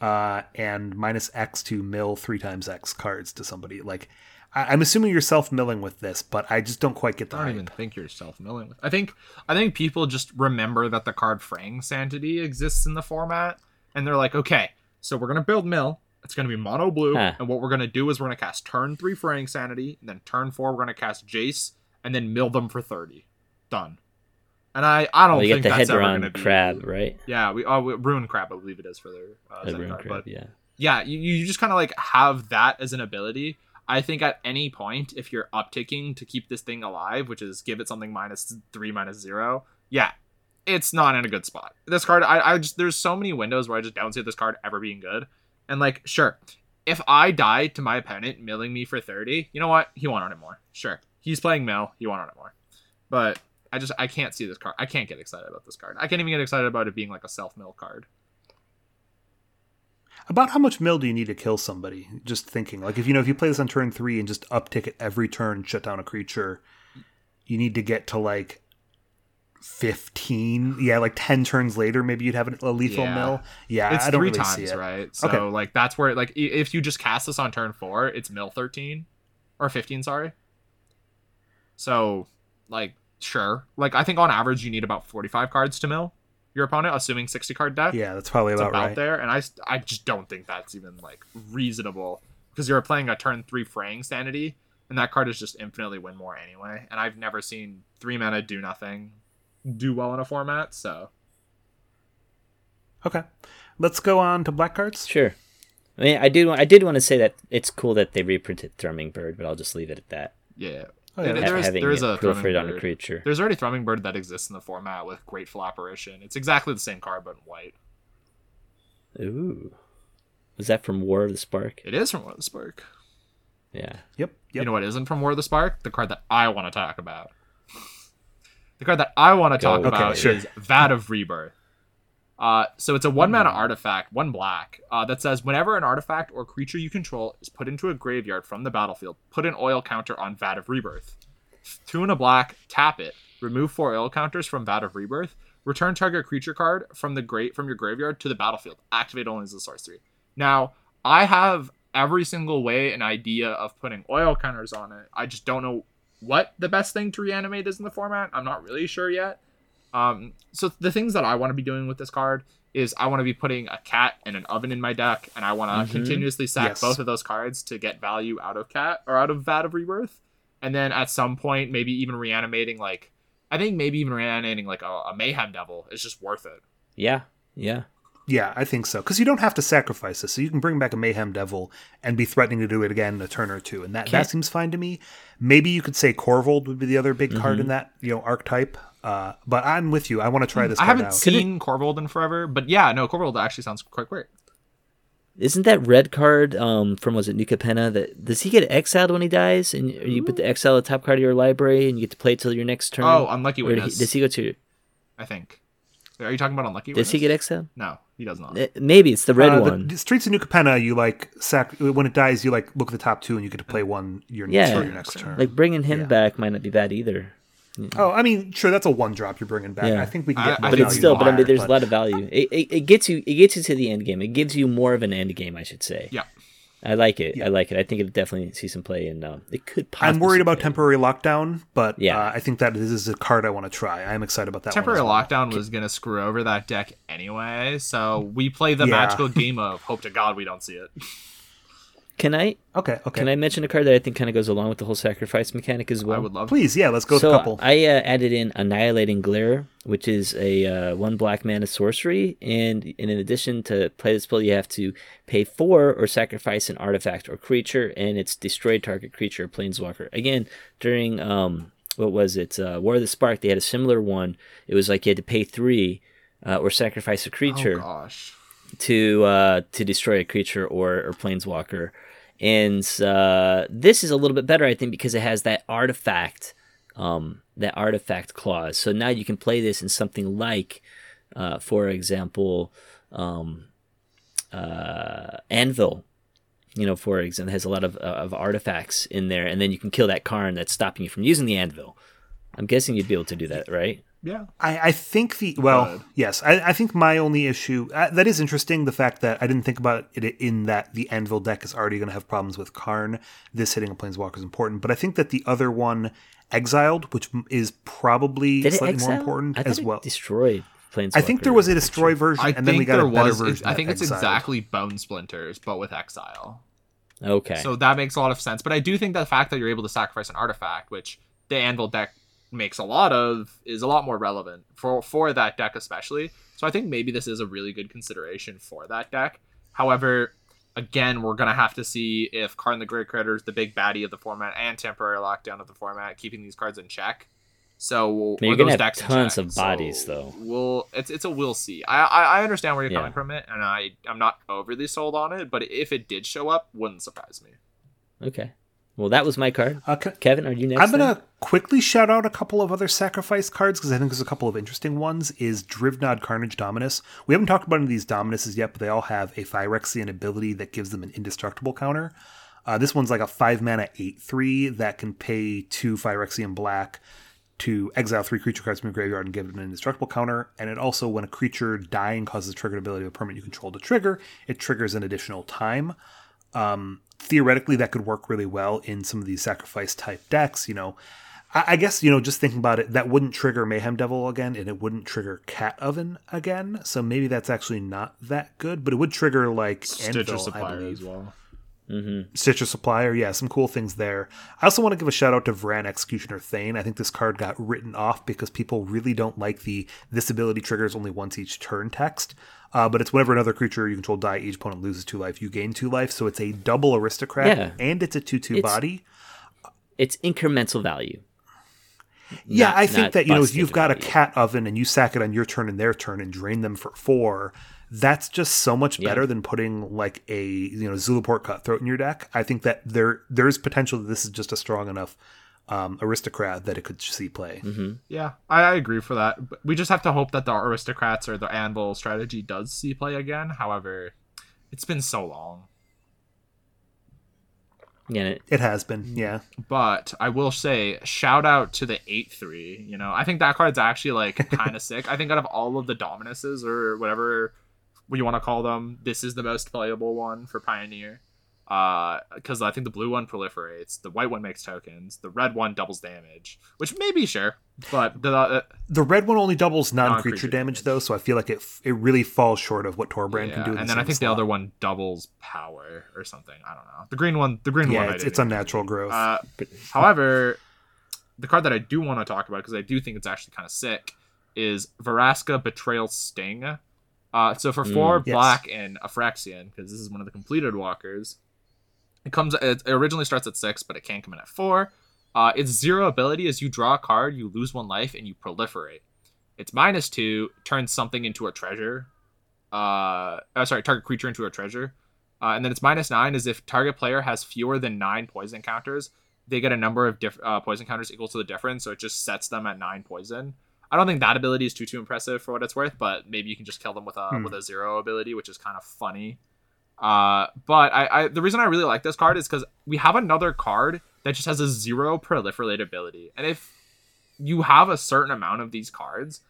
[0.00, 4.08] Uh, and minus X to mill three times X cards to somebody like
[4.52, 7.36] I, am assuming you're self milling with this, but I just don't quite get the.
[7.36, 7.54] I don't hype.
[7.54, 8.68] even think you're self milling.
[8.68, 8.78] With.
[8.82, 9.12] I think
[9.48, 13.60] I think people just remember that the card Fraying Sanity exists in the format,
[13.94, 16.00] and they're like, okay, so we're gonna build mill.
[16.24, 17.34] It's gonna be mono blue, huh.
[17.38, 20.20] and what we're gonna do is we're gonna cast turn three Fraying Sanity, and then
[20.24, 23.26] turn four we're gonna cast Jace, and then mill them for thirty.
[23.70, 23.98] Done.
[24.74, 27.18] And I, I don't well, think that's ever going to be crab, right?
[27.26, 30.26] Yeah, we oh ruin crab, I believe it is for their uh, the crab, but
[30.28, 30.44] yeah,
[30.76, 33.58] yeah, you, you just kind of like have that as an ability
[33.90, 37.60] I think at any point, if you're upticking to keep this thing alive, which is
[37.60, 40.12] give it something minus three, minus zero, yeah,
[40.64, 41.74] it's not in a good spot.
[41.88, 44.36] This card, I, I just there's so many windows where I just don't see this
[44.36, 45.26] card ever being good.
[45.68, 46.38] And like, sure,
[46.86, 49.88] if I die to my opponent milling me for 30, you know what?
[49.96, 50.60] He won't on it more.
[50.70, 51.00] Sure.
[51.18, 52.54] He's playing mill, he won't on it more.
[53.08, 53.40] But
[53.72, 54.76] I just I can't see this card.
[54.78, 55.96] I can't get excited about this card.
[55.98, 58.06] I can't even get excited about it being like a self mill card.
[60.28, 62.08] About how much mill do you need to kill somebody?
[62.24, 64.48] Just thinking, like if you know if you play this on turn three and just
[64.50, 66.62] uptick it every turn, shut down a creature,
[67.46, 68.62] you need to get to like
[69.62, 73.14] 15 yeah like 10 turns later maybe you'd have a lethal yeah.
[73.14, 73.42] mill.
[73.68, 75.14] Yeah it's I don't three really times right?
[75.14, 75.38] So okay.
[75.38, 79.04] like that's where like if you just cast this on turn four it's mill 13
[79.58, 80.32] or 15 sorry?
[81.76, 82.26] So
[82.70, 83.66] like sure.
[83.76, 86.14] Like i think on average you need about 45 cards to mill
[86.54, 87.94] your opponent, assuming 60 card deck.
[87.94, 88.96] Yeah, that's probably about, about right.
[88.96, 89.16] there.
[89.16, 93.44] And I, I just don't think that's even like reasonable because you're playing a turn
[93.46, 94.56] three fraying sanity,
[94.88, 96.86] and that card is just infinitely win more anyway.
[96.90, 99.12] And I've never seen three mana do nothing
[99.76, 100.74] do well in a format.
[100.74, 101.10] So,
[103.06, 103.22] okay,
[103.78, 105.06] let's go on to black cards.
[105.06, 105.34] Sure.
[105.98, 106.50] I mean, I do.
[106.50, 109.74] I did want to say that it's cool that they reprinted Thrummingbird, but I'll just
[109.74, 110.34] leave it at that.
[110.56, 110.84] Yeah,
[111.20, 113.22] Oh, yeah, there's, there's a thrumming on a creature.
[113.24, 116.22] There's already Thrummingbird that exists in the format with grateful apparition.
[116.22, 117.74] It's exactly the same card but in white.
[119.20, 119.72] Ooh,
[120.56, 121.80] is that from War of the Spark?
[121.84, 122.84] It is from War of the Spark.
[123.72, 123.82] Yeah.
[123.82, 123.96] Yep.
[124.18, 124.30] yep.
[124.52, 125.82] You know what isn't from War of the Spark?
[125.82, 127.30] The card that I want to talk about.
[128.78, 129.88] the card that I want to talk Go.
[129.88, 130.32] about okay, sure.
[130.32, 131.52] is Vat of Rebirth.
[132.40, 136.32] Uh, so it's a one mana artifact, one black, uh, that says whenever an artifact
[136.34, 139.82] or creature you control is put into a graveyard from the battlefield, put an oil
[139.82, 141.16] counter on Vat of Rebirth.
[141.86, 145.94] Two and a black, tap it, remove four oil counters from Vat of Rebirth, return
[145.94, 148.78] target creature card from the great from your graveyard to the battlefield.
[148.90, 150.00] Activate only as a sorcery.
[150.34, 150.72] Now,
[151.04, 155.08] I have every single way an idea of putting oil counters on it.
[155.12, 155.84] I just don't know
[156.20, 158.30] what the best thing to reanimate is in the format.
[158.32, 159.40] I'm not really sure yet.
[159.92, 163.06] Um, so the things that I want to be doing with this card is I
[163.08, 165.88] want to be putting a cat and an oven in my deck, and I want
[165.88, 165.96] to Mhm.
[165.96, 166.80] continuously sack Yes.
[166.80, 169.74] both of those cards to get value out of cat or out of Vat of
[169.74, 170.20] Rebirth,
[170.62, 173.10] and then at some point maybe even reanimating like
[173.52, 176.60] I think maybe even reanimating like a, a Mayhem Devil is just worth it.
[176.94, 177.22] Yeah,
[177.56, 177.82] yeah.
[178.28, 179.00] Yeah, I think so.
[179.02, 181.72] Because you don't have to sacrifice this, so you can bring back a Mayhem Devil
[182.00, 184.22] and be threatening to do it again in a turn or two, and that, Can't-
[184.24, 185.00] that seems fine to me.
[185.40, 187.62] Maybe you could say Korvold would be the other big card Mm-hmm.
[187.62, 188.78] in that you know archetype.
[189.02, 190.20] Uh, but I'm with you.
[190.20, 190.78] I want to try this.
[190.78, 191.14] I haven't out.
[191.14, 194.26] seen Korvold in forever, but yeah, no, Korvold actually sounds quite great.
[195.38, 199.10] Isn't that red card um, from was it New Capenna that does he get exiled
[199.10, 201.88] when he dies and you put the exile at the top card of your library
[201.88, 203.06] and you get to play it till your next turn?
[203.06, 203.98] Oh, Unlucky Or did he- Witness.
[203.98, 204.54] does he go to?
[205.18, 205.62] I think.
[206.18, 207.68] Are you talking about Unlucky Does he get exiled?
[207.76, 208.58] No, he does not.
[208.58, 209.88] Eh, Maybe it's the red Uh, one.
[209.88, 212.92] The Streets of New Capenna, you like sac when it dies, you like look at
[212.92, 214.74] the top two, and you get to play one your Yeah.
[214.76, 215.38] for your next turn.
[215.38, 216.06] like bringing him Yeah.
[216.06, 217.32] back might not be bad either.
[217.96, 219.86] Oh, I mean, sure, that's a one drop you're bringing back.
[219.92, 220.02] Yeah.
[220.02, 220.58] I think we can get.
[220.58, 221.88] I more But think it's value still, but I mean, there's but- a lot of
[221.88, 222.28] value.
[222.30, 224.20] It, it, it gets you, it gets you to the end game.
[224.22, 226.08] It gives you more of an end game, I should say.
[226.10, 226.24] yeah.
[226.82, 227.38] I like it.
[227.42, 227.76] I like it.
[227.78, 229.86] I think it'll definitely see some play, and um, it could.
[230.00, 230.62] I'm worried about play.
[230.62, 232.16] temporary lockdown, but Yeah.
[232.18, 234.02] uh, I think that this is a card I want to try.
[234.02, 234.72] I'm excited about that.
[234.72, 235.22] Temporary one well.
[235.22, 238.92] lockdown was gonna screw over that deck anyway, so we play the Yeah.
[238.92, 240.90] magical game of hope to God we don't see it.
[242.20, 242.56] Can I?
[242.76, 243.20] Okay, okay.
[243.20, 244.94] Can I mention a card that I think kind of goes along with the whole
[244.94, 246.16] sacrifice mechanic as well?
[246.16, 246.48] I would love.
[246.50, 247.58] Please, yeah, let's go with so a couple.
[247.62, 252.84] I uh, added in Annihilating Glare, which is a uh, one black mana sorcery, and,
[252.98, 254.92] and in addition to play this spell, you have to
[255.26, 260.08] pay four or sacrifice an artifact or creature, and it's destroy target creature or planeswalker.
[260.12, 260.46] Again,
[260.78, 264.36] during um, what was it, uh, War of the Spark, they had a similar one.
[264.68, 266.02] It was like you had to pay three
[266.44, 268.34] uh, or sacrifice a Oh creature gosh.
[268.80, 271.90] to uh, to destroy a creature or or planeswalker.
[272.40, 276.54] And uh, this is a little bit better, I think, because it has that artifact,
[276.96, 278.78] um, that artifact clause.
[278.78, 280.80] So now you can play this in something like,
[281.36, 282.72] uh, for example,
[283.12, 283.66] um,
[284.52, 286.04] uh, Anvil.
[286.74, 289.72] You know, for example, has a lot of uh, of artifacts in there, and then
[289.72, 291.96] you can kill that Karn that's stopping you from using the Anvil.
[292.56, 294.04] I'm guessing you'd be able to do that, right?
[294.22, 294.46] Yeah.
[294.60, 296.02] I, I think the well, Good.
[296.14, 298.84] yes, I, I think my only issue uh, that is interesting.
[298.84, 301.98] The fact that I didn't think about it in that the Anvil deck is already
[301.98, 303.18] going to have problems with Karn.
[303.54, 306.10] This hitting a Planeswalker is important, but I think that the other one,
[306.52, 309.10] Exiled, which is probably Did slightly exile?
[309.10, 310.00] more important I as it well.
[310.00, 311.16] destroyed planeswalker.
[311.16, 313.10] I think there was a destroy version, I and then we think got there a
[313.10, 313.38] better was.
[313.38, 313.66] version.
[313.66, 314.18] I think it's Exiled.
[314.18, 316.60] exactly Bone Splinters, but with Exile.
[317.22, 317.56] Okay.
[317.62, 318.62] So that makes a lot of sense.
[318.62, 321.20] But I do think that the fact that you're able to sacrifice an artifact, which
[321.48, 322.14] the Anvil deck
[322.52, 326.30] makes a lot of, is a lot more relevant for for that deck especially.
[326.56, 329.40] So I think maybe this is a really good consideration for that deck.
[329.72, 330.34] However,
[330.76, 334.04] again, we're gonna have to see if Karn the Great Creator is the big baddie
[334.04, 337.28] of the format and temporary lockdown of the format, keeping these cards in check.
[337.82, 339.44] So you're gonna have tons check.
[339.46, 340.34] of bodies, So though.
[340.38, 341.82] We'll it's it's a we'll see.
[341.84, 342.98] I I, I understand where you're Yeah.
[342.98, 345.50] coming from it, and I I'm not overly sold on it.
[345.50, 347.52] But if it did show up, wouldn't surprise me.
[348.28, 348.52] Okay.
[348.96, 349.80] Well, that was my card.
[349.86, 350.82] Uh, can- Kevin, are you next?
[350.82, 354.20] I'm gonna quickly shout out a couple of other sacrifice cards because I think there's
[354.20, 355.30] a couple of interesting ones.
[355.32, 357.00] Is Drivnod Carnage Dominus?
[357.26, 360.08] We haven't talked about any of these Dominuses yet, but they all have a Phyrexian
[360.08, 362.12] ability that gives them an indestructible counter.
[362.66, 367.00] Uh, this one's like a five mana eight three that can pay two Phyrexian black
[367.58, 370.50] to exile three creature cards from your graveyard and give it an indestructible counter.
[370.58, 373.42] And it also, when a creature dying causes a triggered ability of a permanent you
[373.42, 375.94] control to trigger, it triggers an additional time
[376.54, 380.68] um, theoretically that could work really well in some of these sacrifice type decks.
[380.68, 380.96] You know,
[381.54, 384.56] I, I guess you know just thinking about it, that wouldn't trigger Mayhem Devil again,
[384.56, 386.80] and it wouldn't trigger Cat Oven again.
[386.84, 390.38] So maybe that's actually not that good, but it would trigger like Stitcher Anvil, I
[390.38, 390.92] Supplier believe.
[390.98, 391.34] as well.
[392.34, 394.28] Stitcher Supplier, yeah, some cool things there.
[394.62, 396.76] I also want to give a shout out to Vraan Executioner Thane.
[396.76, 400.60] I think this card got written off because people really don't like the this ability
[400.60, 402.36] triggers only once each turn text.
[402.72, 405.50] Uh, but it's whenever another creature you control die, each opponent loses two life, you
[405.50, 406.10] gain two life.
[406.12, 407.70] So it's a double aristocrat Yeah.
[407.80, 409.04] and it's a two two It's- body.
[409.98, 411.20] It's incremental value.
[412.46, 414.84] Yeah, not- I think that you know if you've got a cat oven and you
[414.84, 417.52] sack it on your turn and their turn and drain them for four,
[417.90, 421.96] that's just so much better than putting like a you know Zulaport cutthroat in your
[421.96, 422.30] deck.
[422.32, 425.16] I think that there there is potential that this is just a strong enough
[425.70, 427.62] um, aristocrat that it could see play.
[427.64, 427.92] Mm-hmm.
[428.08, 429.48] Yeah, I, I agree for that.
[429.48, 432.92] But we just have to hope that the aristocrats or the anvil strategy does see
[432.92, 433.50] play again.
[433.50, 434.12] However,
[434.72, 435.64] it's been so long.
[438.08, 439.40] Yeah, it- It has been, yeah.
[439.68, 442.84] But I will say, shout out to the eight three.
[442.88, 445.10] You know, I think that card's actually like kind of sick.
[445.10, 447.54] I think out of all of the dominuses or whatever
[448.12, 451.20] you want to call them, this is the most playable one for Pioneer.
[451.70, 455.72] Because I think the blue one proliferates, the white one makes tokens, the red one
[455.74, 457.58] doubles damage, which may be sure,
[457.92, 460.82] but the uh, The red one only doubles non-creature, Non-creature damage, damage.
[460.84, 463.64] though, so I feel like it f- it really falls short of what Torbran can
[463.64, 463.70] do.
[463.72, 466.56] in and the then I same think the other one doubles power or something.
[466.66, 467.06] I don't know.
[467.08, 469.12] The green one, the green one, yeah, I it's, didn't it's even- unnatural growth.
[469.12, 469.38] Uh,
[469.92, 470.58] however,
[471.38, 473.52] the card that I do want to talk about because I do think it's actually
[473.56, 474.14] kind of sick
[474.56, 476.78] is Vraska Betrayal Sting.
[477.32, 478.34] Uh, so for four Mm, yes.
[478.34, 481.36] black and a Phyrexian, because this is one of the completed walkers,
[482.24, 482.54] it comes.
[482.54, 484.92] It originally starts at six, but it can come in at four.
[485.34, 488.34] Uh, its zero ability is you draw a card, you lose one life, and you
[488.34, 489.00] proliferate.
[489.58, 492.06] Its minus two turns something into a treasure.
[492.72, 494.94] Uh, oh, sorry, target creature into a treasure.
[495.42, 498.60] Uh, and then its minus nine is if target player has fewer than nine poison
[498.62, 499.10] counters,
[499.48, 501.98] they get a number of diff- uh, poison counters equal to the difference, so it
[501.98, 503.54] just sets them at nine poison.
[503.90, 506.48] I don't think that ability is too too impressive for what it's worth, but maybe
[506.50, 507.42] you can just kill them with a Hmm.
[507.42, 509.38] with a zero ability, which is kind of funny.
[510.00, 513.16] Uh, but I, I the reason I really like this card is because we have
[513.16, 516.72] another card that just has a zero proliferate ability, and if
[517.38, 519.40] you have a certain amount of these cards,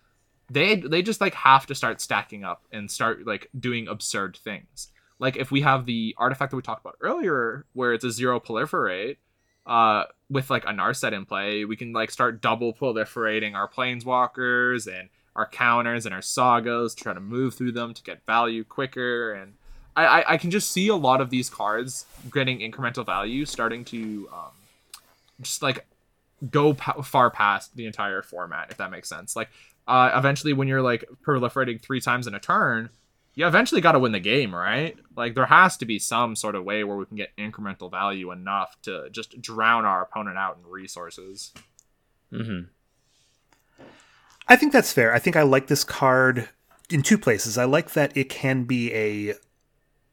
[0.51, 4.89] they they just like have to start stacking up and start like doing absurd things.
[5.21, 8.41] Like if we have the artifact that we talked about earlier, where it's a zero
[8.41, 9.19] proliferate,
[9.67, 14.87] uh, with like a Narset in play, we can like start double proliferating our planeswalkers
[14.87, 19.33] and our counters and our sagas, try to move through them to get value quicker.
[19.33, 19.55] And
[19.97, 23.85] I, I, I can just see a lot of these cards getting incremental value, starting
[23.87, 24.51] to um,
[25.41, 25.87] just like
[26.51, 29.37] go pa- far past the entire format, if that makes sense.
[29.37, 29.51] Like
[29.87, 32.91] uh, eventually, when you're like proliferating three times in a turn,
[33.35, 34.97] you eventually got to win the game, right?
[35.17, 38.31] Like there has to be some sort of way where we can get incremental value
[38.33, 41.53] enough to just drown our opponent out in resources.
[42.33, 42.69] Mm-hmm.
[44.49, 45.15] I think that's fair.
[45.15, 46.49] I think I like this card
[46.91, 47.57] in two places.
[47.57, 49.35] I like that it can be a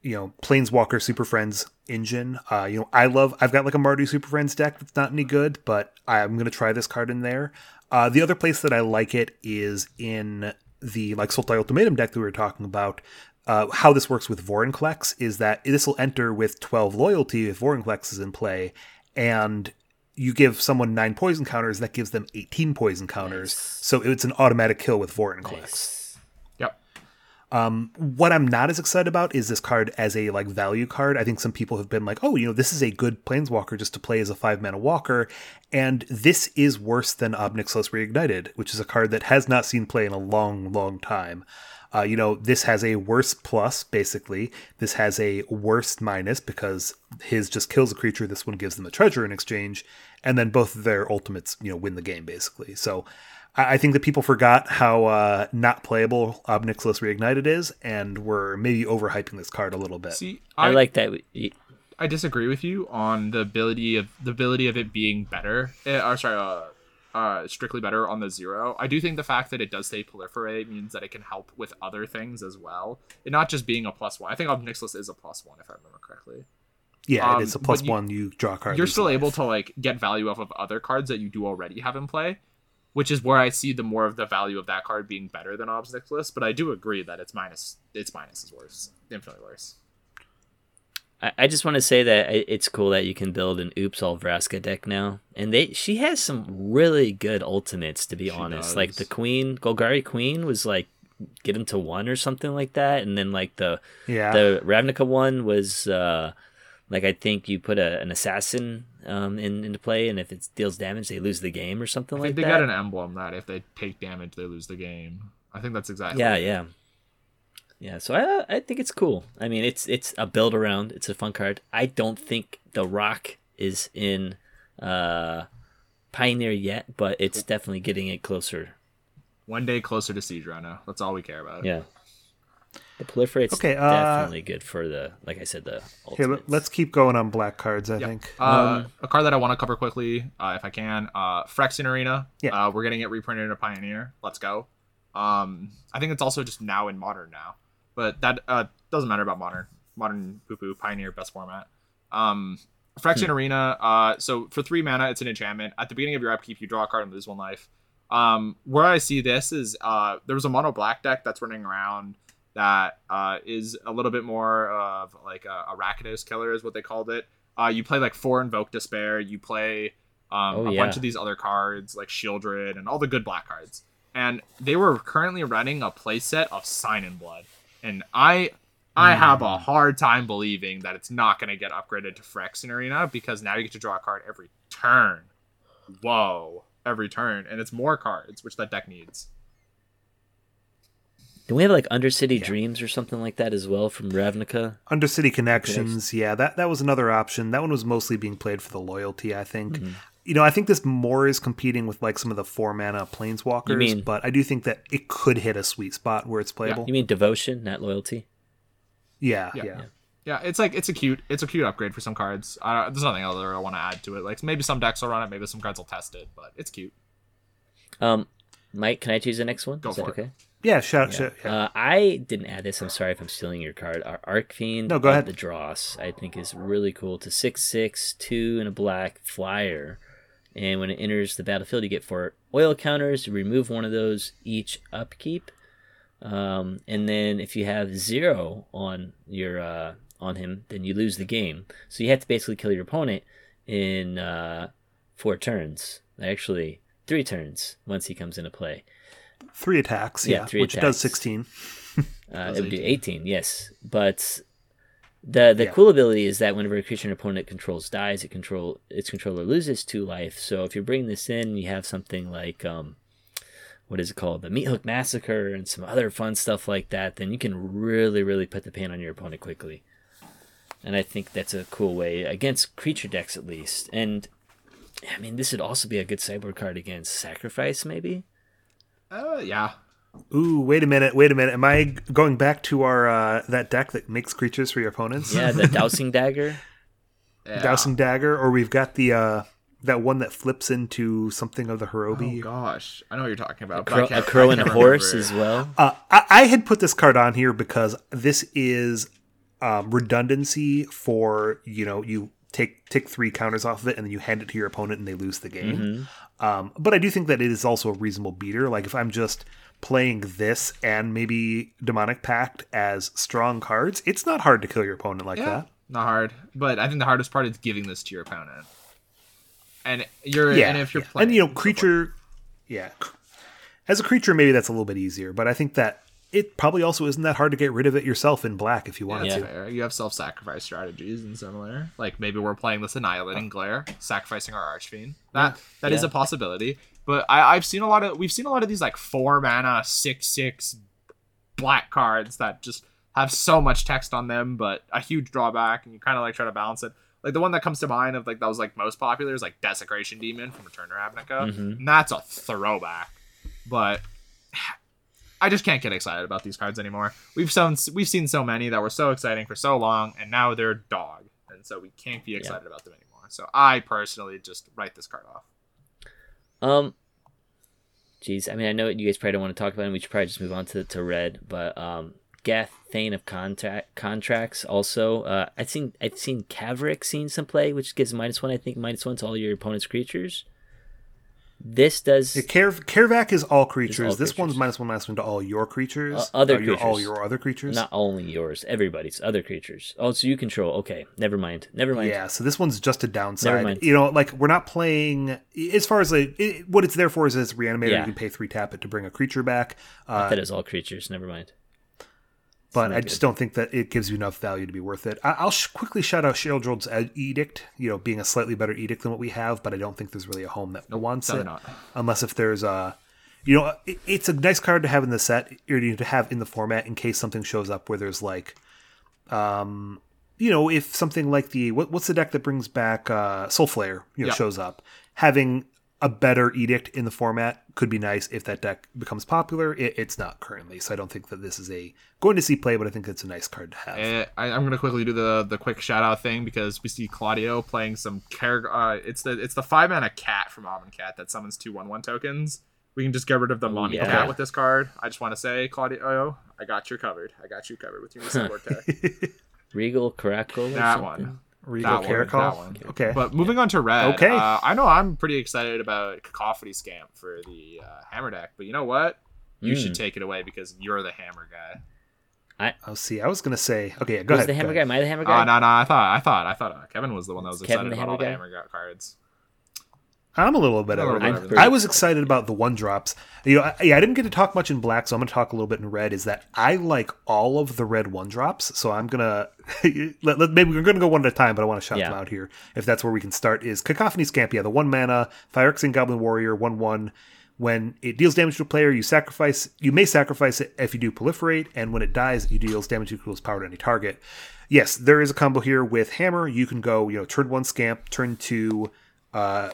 [0.02, 3.78] you know planeswalker super friends engine uh you know i love i've got like a
[3.78, 7.22] mardu super friends deck that's not any good but i'm gonna try this card in
[7.22, 7.52] there
[7.90, 12.12] uh the other place that i like it is in the like sultai ultimatum deck
[12.12, 13.00] that we were talking about
[13.48, 17.60] uh, how this works with Vorinclex is that this will enter with 12 loyalty if
[17.60, 18.74] Vorinclex is in play,
[19.16, 19.72] and
[20.14, 23.54] you give someone nine poison counters, that gives them 18 poison counters.
[23.54, 23.58] Nice.
[23.58, 25.60] So it's an automatic kill with Vorinclex.
[25.60, 25.97] Nice.
[27.52, 27.72] Yep.
[27.96, 31.16] What I'm not as excited about is this card as a like value card.
[31.16, 33.78] I think some people have been like, "Oh, you know, this is a good planeswalker
[33.78, 35.28] just to play as a five mana walker,"
[35.72, 39.64] and this is worse than Ob Nixilis Reignited, which is a card that has not
[39.66, 41.44] seen play in a long, long time.
[41.94, 44.52] Uh, you know, this has a worse plus, basically.
[44.78, 48.26] This has a worse minus because his just kills a creature.
[48.26, 49.86] This one gives them a treasure in exchange,
[50.22, 52.74] and then both of their ultimates, you know, win the game basically.
[52.74, 53.06] So,
[53.58, 58.18] I, I think that people forgot how uh, not playable Ob Nixilis Reignited is, and
[58.18, 60.14] we're maybe overhyping this card a little bit.
[60.14, 61.20] See, I, I, like that.
[61.98, 65.72] I disagree with you on the ability of the ability of it being better.
[65.84, 68.76] Eh, or sorry, uh, uh, strictly better on the zero.
[68.78, 71.50] I do think the fact that it does say proliferate means that it can help
[71.56, 74.32] with other things as well, and not just being a plus one.
[74.32, 76.44] I think Ob Nixilis is a plus one if I remember correctly.
[77.06, 78.08] yeah, um, it's a plus you- one.
[78.08, 78.78] You draw a card.
[78.78, 79.14] You're still life.
[79.14, 82.06] able to like get value off of other cards that you do already have in
[82.06, 82.38] play,
[82.98, 85.56] which is where I see the more of the value of that card being better
[85.56, 86.34] than Ob Nixilis.
[86.34, 87.76] But I do agree that it's minus.
[87.94, 89.76] Its minus is worse, infinitely worse.
[91.22, 94.02] I, I just want to say that it's cool that you can build an Oops
[94.02, 98.04] All Vraska deck now, and they she has some really good ultimates.
[98.06, 99.04] To be She honest, like the.
[99.04, 100.88] Queen Golgari Queen was like
[101.44, 104.32] get him to one or something like that, and then like the Yeah.
[104.32, 106.32] the Ravnica one was uh
[106.90, 110.48] like I think you put a, an assassin um in into play, and if it
[110.54, 112.60] deals damage, they lose the game or something I like think they that.
[112.60, 115.30] got an emblem that if they take damage, they lose the game.
[115.52, 116.20] I think that's exactly.
[116.20, 116.64] yeah, yeah,
[117.78, 117.98] yeah.
[117.98, 119.24] So I I think it's cool.
[119.40, 120.92] I mean, it's it's a build around.
[120.92, 121.60] It's a fun card.
[121.72, 124.36] I don't think the Rock is in
[124.80, 125.44] uh
[126.12, 128.74] Pioneer yet, but it's definitely getting it closer.
[129.46, 130.78] One day closer to Siege Rhino.
[130.86, 131.64] That's all we care about.
[131.64, 131.80] Yeah.
[132.98, 135.82] The proliferate's Okay, uh, definitely good for the like I said the
[136.16, 137.90] Here, let, us keep going on black cards.
[137.90, 138.08] I Yep.
[138.08, 138.34] think.
[138.40, 138.44] Uh,
[138.84, 141.08] Um, a card that I want to cover quickly, uh, if I can.
[141.14, 142.26] Uh, Phyrexian Arena.
[142.42, 142.66] Yeah.
[142.66, 144.14] Uh, we're getting it reprinted in a Pioneer.
[144.22, 144.66] Let's go.
[145.14, 147.54] Um, I think it's also just now in Modern now,
[147.94, 149.66] but that uh, doesn't matter about Modern.
[149.96, 151.66] Modern poo poo Pioneer best format.
[152.12, 152.58] Um,
[153.00, 153.32] Phyrexian Hmm.
[153.32, 153.76] Arena.
[153.80, 155.72] Uh, so for three mana, it's an enchantment.
[155.78, 157.68] At the beginning of your upkeep, you draw a card and lose one life.
[158.10, 161.64] Um, where I see this is uh, there was a mono black deck that's running
[161.64, 162.16] around
[162.54, 166.74] that uh, is a little bit more of like a, a Rakdos killer is what
[166.74, 167.26] they called it.
[167.58, 169.20] Uh, you play like four Invoke Despair.
[169.20, 169.94] You play
[170.30, 170.82] um, Oh, a yeah.
[170.82, 173.82] bunch of these other cards like Sheoldred and all the good black cards.
[174.14, 177.44] And they were currently running a playset of Sign in Blood.
[177.82, 178.50] And I
[178.96, 182.70] I have a hard time believing that it's not going to get upgraded to Phyrexian
[182.70, 185.20] Arena because now you get to draw a card every turn.
[186.02, 189.28] Whoa, every turn, and it's more cards, which that deck needs.
[191.48, 194.76] Do we have like Undercity Dreams or something like that as well from Ravnica?
[194.90, 197.50] Undercity Connections, yeah, that that was another option.
[197.52, 199.78] That one was mostly being played for the loyalty, I think.
[199.78, 199.92] Mm-hmm.
[200.24, 203.06] You know, I think this more is competing with like some of the four mana
[203.06, 206.52] planeswalkers, mean- but I do think that it could hit a sweet spot where it's
[206.52, 206.84] playable.
[206.86, 208.26] You mean Devotion, not Loyalty?
[209.18, 209.64] Yeah, Yeah.
[209.64, 209.80] yeah.
[210.26, 212.58] Yeah, it's like it's a cute, it's a cute upgrade for some cards.
[212.60, 214.24] Uh, there's nothing other I want to add to it.
[214.24, 216.70] Like maybe some decks will run it, maybe some cards will test it, but it's
[216.70, 216.92] cute.
[218.02, 218.26] Um,
[218.74, 219.78] Mike, can I choose the next one?
[219.78, 220.18] Go Is that for it.
[220.18, 220.30] okay?
[220.62, 221.54] Yeah, shout, shout yeah.
[221.54, 222.82] Uh, I didn't add this.
[222.82, 224.02] I'm sorry if I'm stealing your card.
[224.04, 224.88] Our Archfiend.
[224.88, 225.26] No, go ahead.
[225.26, 227.18] The Dross, I think, is really cool.
[227.18, 230.00] To six six two and a black flyer,
[230.56, 233.26] and when it enters the battlefield, you get four oil counters.
[233.26, 235.52] You remove one of those each upkeep,
[236.22, 241.18] um, and then if you have zero on your uh, on him, then you lose
[241.18, 241.66] the game.
[241.88, 243.22] So you have to basically kill your opponent
[243.66, 244.70] in uh,
[245.14, 246.00] four turns.
[246.20, 248.82] Actually, three turns once he comes into play.
[249.54, 250.86] Three attacks, Yeah, yeah, three which attacks.
[250.96, 251.46] does 16.
[252.32, 252.84] Uh, it would do 18.
[253.22, 253.70] 18, yes.
[253.82, 254.40] But
[255.24, 255.70] the the Yeah.
[255.72, 259.44] cool ability is that whenever a creature an opponent controls dies, it control its controller
[259.44, 260.38] loses two life.
[260.38, 262.96] So if you're bringing this in, you have something like um,
[263.88, 267.16] what is it called, the Meathook Massacre, and some other fun stuff like that.
[267.16, 269.82] Then you can really, really put the pain on your opponent quickly.
[270.84, 273.90] And I think that's a cool way against creature decks, at least.
[273.92, 274.28] And
[275.12, 278.22] I mean, this would also be a good sideboard card against Sacrifice, maybe.
[279.10, 279.72] Uh, yeah,
[280.34, 281.52] Ooh, wait a minute, wait a minute.
[281.54, 285.34] Am I going back to our uh, that deck that makes creatures for your opponents?
[285.34, 286.56] Yeah, the Dowsing Dagger.
[287.46, 287.62] yeah.
[287.62, 289.42] Dowsing Dagger, or we've got the uh,
[289.82, 293.64] that one that flips into something of the Oh gosh, I know what you're talking
[293.64, 293.86] about.
[293.86, 295.70] but I Crow, a can't- crow and a horse as well.
[295.78, 299.08] Uh, I, I had put this card on here because this is
[299.62, 304.12] um, redundancy for you know you take take three counters off of it and then
[304.12, 305.76] you hand it to your opponent and they lose the game.
[305.76, 306.44] Mm-hmm.
[306.44, 308.68] Um, but I do think that it is also a reasonable beater.
[308.68, 309.44] Like if I'm just
[309.80, 314.94] playing this and maybe Demonic Pact as strong cards, it's not hard to kill your
[314.94, 315.68] opponent like Yeah, that.
[315.88, 318.66] not hard, but I think the hardest part is giving this to your opponent.
[319.84, 321.08] And you're Yeah, and if you're yeah.
[321.10, 322.14] playing, and you know creature,
[322.66, 322.90] yeah,
[323.86, 326.82] as a creature maybe that's a little bit easier, but I think that it probably
[326.82, 329.10] also isn't that hard to get rid of it yourself in black if you Yeah,
[329.14, 329.46] wanted that's to.
[329.48, 329.68] fair.
[329.68, 331.88] You have self-sacrifice strategies and similar.
[331.96, 335.14] Like maybe we're playing this annihilating glare, sacrificing our archfiend.
[335.32, 336.08] That that is Yeah.
[336.08, 336.78] a possibility.
[337.06, 339.40] But I, I've seen a lot of we've seen a lot of these like four
[339.40, 340.76] mana six six
[341.56, 342.84] black cards that just
[343.16, 346.34] have so much text on them, but a huge drawback, and you kind of like
[346.34, 346.92] try to balance it.
[347.24, 349.40] Like the one that comes to mind of like that was like most popular is
[349.42, 351.78] like Desecration Demon from Return to Ravnica, Mhm.
[351.78, 353.10] and that's a throwback.
[353.66, 354.02] But
[355.40, 357.14] I just can't get excited about these cards anymore.
[357.36, 360.54] We've shown, we've seen so many that were so exciting for so long, and now
[360.54, 363.26] they're dog, and so we can't be excited about them anymore.
[363.28, 365.44] So I personally just write this card off.
[366.60, 366.94] Um,
[368.22, 369.92] jeez, I mean, I know you guys probably don't want to talk about it.
[369.92, 371.40] We should probably just move on to to red.
[371.46, 375.22] But um, Geth Thane of contract contracts also.
[375.22, 378.50] Uh, I've seen I've seen Kavrik seen some play, which gives minus one.
[378.50, 380.44] I think minus one to all your opponent's creatures.
[381.60, 382.42] This does Yeah,
[383.32, 384.12] is all creatures.
[384.12, 386.16] all this one's minus one, minus one to all your creatures.
[386.16, 387.74] Uh, other Or your- all your other creatures.
[387.74, 389.94] not only yours, everybody's other creatures.
[389.98, 390.74] Oh, so you control.
[390.76, 391.66] Okay, never mind.
[391.74, 392.08] Never mind.
[392.10, 393.52] Yeah, so this one's just a downside.
[393.54, 393.78] Never mind.
[393.82, 395.38] You know, like we're not playing.
[395.72, 397.98] As far as like it, what it's there for is as reanimator, Yeah.
[397.98, 399.76] you can pay three tap it to bring a creature back.
[400.06, 401.10] Uh, it was all creatures.
[401.10, 401.52] Never mind.
[402.74, 405.18] But I just don't think that it gives you enough value to be worth it.
[405.24, 407.64] I, I'll sh- quickly shout out Sheoldred's edict.
[407.78, 410.10] You know, being a slightly better edict than what we have, but I don't think
[410.10, 411.52] there's really a home that wants definitely it.
[411.66, 411.76] not.
[411.94, 412.98] Unless if there's a,
[413.44, 416.30] you know, it, it's a nice card to have in the set or to have
[416.30, 418.54] in the format in case something shows up where there's like,
[419.30, 420.00] um,
[420.36, 423.66] you know, if something like the what, what's the deck that brings back uh, Soul
[423.66, 424.34] Flare, you know, Yeah.
[424.34, 424.82] shows up,
[425.14, 425.64] having
[426.00, 429.74] a better edict in the format could be nice if that deck becomes popular.
[429.74, 432.56] It, it's not currently, so I don't think that this is a going to see
[432.56, 433.98] play, but I think it's a nice card to have.
[433.98, 437.08] Eh, I, I'm gonna quickly do the the quick shout out thing because we see
[437.08, 438.72] Claudio playing some care.
[438.72, 442.02] Uh, it's the it's the five mana cat from Amonkhet that summons two one one
[442.02, 442.62] tokens.
[442.94, 444.06] We can just get rid of the Monty yeah.
[444.06, 444.90] Cat with this card.
[445.00, 447.32] I just want to say, Claudio, I got you covered.
[447.42, 448.62] I got you covered with your new sideboard.
[449.72, 450.64] Regal Caracal.
[450.64, 451.26] or that something?
[451.26, 451.40] one.
[451.68, 452.40] Regal that one, Caracal?
[452.40, 452.76] that one.
[452.90, 453.12] Okay.
[453.14, 454.14] But moving on to red.
[454.14, 454.28] Okay.
[454.30, 458.66] Uh, I know I'm pretty excited about Cacophony Scamp for the uh, Hammer deck, but
[458.66, 459.18] you know what?
[459.60, 459.82] You Mm.
[459.82, 461.80] should take it away because you're the Hammer guy.
[462.60, 464.48] I oh, see, I was gonna say, okay, yeah, go Who's ahead.
[464.48, 464.80] the hammer guy?
[464.80, 464.86] ahead.
[464.88, 465.44] Am I the hammer Oh guy?
[465.44, 467.60] no, no, I thought, I thought, I thought uh, Kevin was the one that was
[467.60, 468.58] Is Kevin excited the about all Hammer the guy?
[468.58, 469.16] Hammer Guy cards.
[470.38, 473.14] I'm a little bit of bit I was excited about the one drops.
[473.44, 475.28] You know, I, yeah, I didn't get to talk much in black, so I'm going
[475.28, 476.12] to talk a little bit in red.
[476.12, 479.48] Is that I like all of the red one drops, so I'm gonna
[480.22, 481.86] let, let- maybe we're going to go one at a time, but I want to
[481.86, 482.10] shout Yeah.
[482.10, 482.48] them out here.
[482.76, 484.52] If that's where we can start, is Cacophony Scamp?
[484.54, 487.12] Yeah, the one mana Phyrexian Goblin Warrior one one.
[487.56, 489.68] When it deals damage to a player, you sacrifice.
[489.80, 493.12] You may sacrifice it if you do proliferate, and when it dies, it deals damage
[493.12, 494.22] equal its power to any target.
[494.68, 496.46] Yes, there is a combo here with Hammer.
[496.46, 498.92] You can go, you know, turn one Scamp, turn two
[499.34, 499.70] uh,